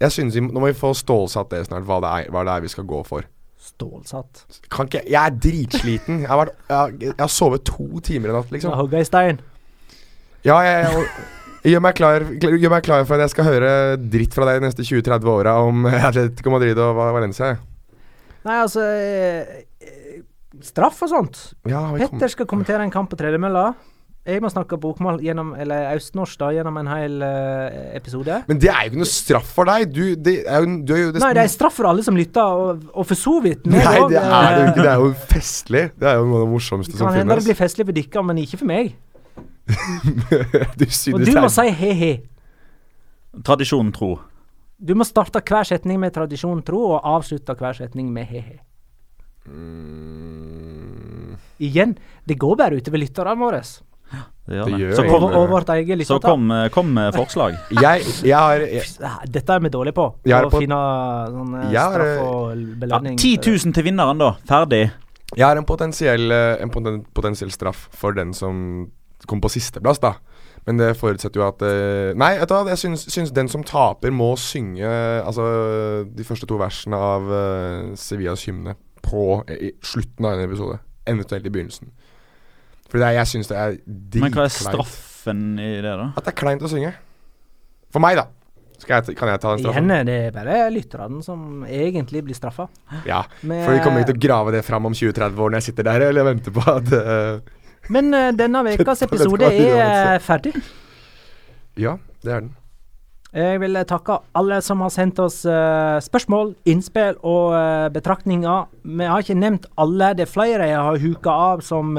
[0.00, 2.54] Jeg synes vi, Nå må vi få stålsatt det snart, hva det, er, hva det
[2.56, 3.26] er vi skal gå for.
[3.66, 4.44] Stålsatt.
[4.72, 6.20] Kan ikke, jeg er dritsliten.
[6.24, 8.76] Jeg har, vært, jeg, har, jeg har sovet to timer i natt, liksom.
[8.78, 9.40] Hogga i stein.
[10.46, 11.06] Ja, jeg,
[11.64, 14.60] jeg, gjør, meg klar, gjør meg klar for at jeg skal høre dritt fra deg
[14.60, 17.56] de neste 20-30 åra om Atletico Madrid og Valencia.
[18.46, 20.20] Nei, altså eh, eh,
[20.62, 21.40] Straff og sånt.
[21.68, 23.72] Ja, Petter skal kommentere en kamp på tredemølla.
[24.26, 28.40] Jeg må snakke bokmål gjennom, eller østnorsk, da, gjennom en hel uh, episode.
[28.48, 29.84] Men det er jo ikke noe straff for deg.
[29.94, 32.42] Du, det er jo, du er jo Nei, det er straff for alle som lytter,
[32.42, 34.82] og, og for så vidt Nei, også, det er det jo ikke.
[34.82, 35.84] Det er jo festlig.
[35.94, 37.50] Det er jo noe av det morsomste som som kan hende det finnes.
[37.52, 38.96] blir festlig for dere, men ikke for meg.
[40.78, 42.12] du synes Og du må si he-he.
[43.46, 44.12] Tradisjonen tro.
[44.76, 48.58] Du må starte hver setning med tradisjonen tro, og avslutte hver setning med he-he.
[49.46, 51.94] Mm, Igjen,
[52.26, 53.62] det går bare utover lytterne våre.
[54.46, 57.16] Det gjør Det gjør Så kom, Og, og vårt eget så kom, eh, kom med
[57.16, 57.56] forslag.
[57.84, 58.84] jeg, jeg har jeg,
[59.32, 60.06] Dette er vi dårlige på.
[60.26, 60.78] Jeg på Å finne
[61.32, 63.18] sånn eh, straff og Ja, belønning.
[63.18, 64.32] 10 000 til vinneren, da.
[64.46, 64.84] Ferdig.
[65.34, 68.86] jeg har en potensiell, eh, en potensiell straff for den som
[69.26, 70.14] kom på sisteplass, da.
[70.66, 73.62] Men det forutsetter jo at eh, Nei, vet du hva, jeg syns, syns den som
[73.66, 74.86] taper, må synge
[75.22, 75.46] altså,
[76.06, 78.74] de første to versene av uh, Sevillas hymne
[79.06, 80.80] på i slutten av en episode.
[81.06, 81.92] Eventuelt i begynnelsen.
[82.86, 84.56] For det er, jeg syns det er Men hva er dritkleint.
[84.62, 86.08] straffen i det, da?
[86.16, 86.92] At det er kleint å synge.
[87.92, 88.26] For meg, da.
[88.78, 89.86] Skal jeg, kan jeg ta den straffen?
[89.88, 92.68] Igjen er det bare lytterne som egentlig blir straffa.
[93.08, 93.22] Ja.
[93.42, 95.68] Med- For vi kommer ikke til å grave det fram om 20-30 år når jeg
[95.70, 97.40] sitter der eller venter på at uh,
[97.88, 100.26] Men uh, denne ukas episode er altså.
[100.28, 100.54] ferdig.
[101.80, 102.54] Ja, det er den.
[103.36, 108.68] Jeg vil takke alle som har sendt oss uh, spørsmål, innspill og eh, betraktninger.
[108.96, 110.12] Vi har ikke nevnt alle.
[110.16, 111.98] Det er flere jeg har huka av som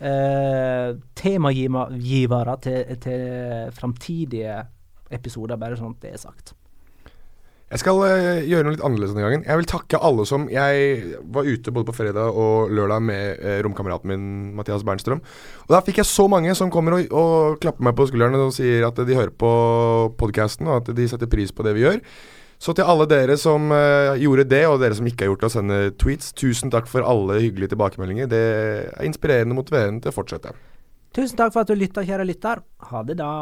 [0.00, 3.26] uh, temagivere til, til
[3.76, 4.60] framtidige
[5.12, 6.56] episoder, bare sånn at det er sagt.
[7.66, 9.42] Jeg skal eh, gjøre noe litt annerledes denne gangen.
[9.42, 13.56] Jeg vil takke alle som Jeg var ute både på fredag og lørdag med uh,
[13.66, 15.18] romkameraten min Mathias Bernstrøm.
[15.66, 18.54] Og da fikk jeg så mange som kommer og, og klapper meg på skulderen og
[18.54, 19.50] sier at de hører på
[20.14, 21.98] podkasten, og at de setter pris på det vi gjør.
[22.62, 25.50] Så til alle dere som uh, gjorde det, og dere som ikke har gjort det,
[25.50, 28.30] å sende tweets, tusen takk for alle hyggelige tilbakemeldinger.
[28.32, 28.44] Det
[28.96, 30.54] er inspirerende og motiverende til å fortsette.
[31.16, 32.64] Tusen takk for at du lytta, kjære lytter.
[32.90, 33.32] Ha det da.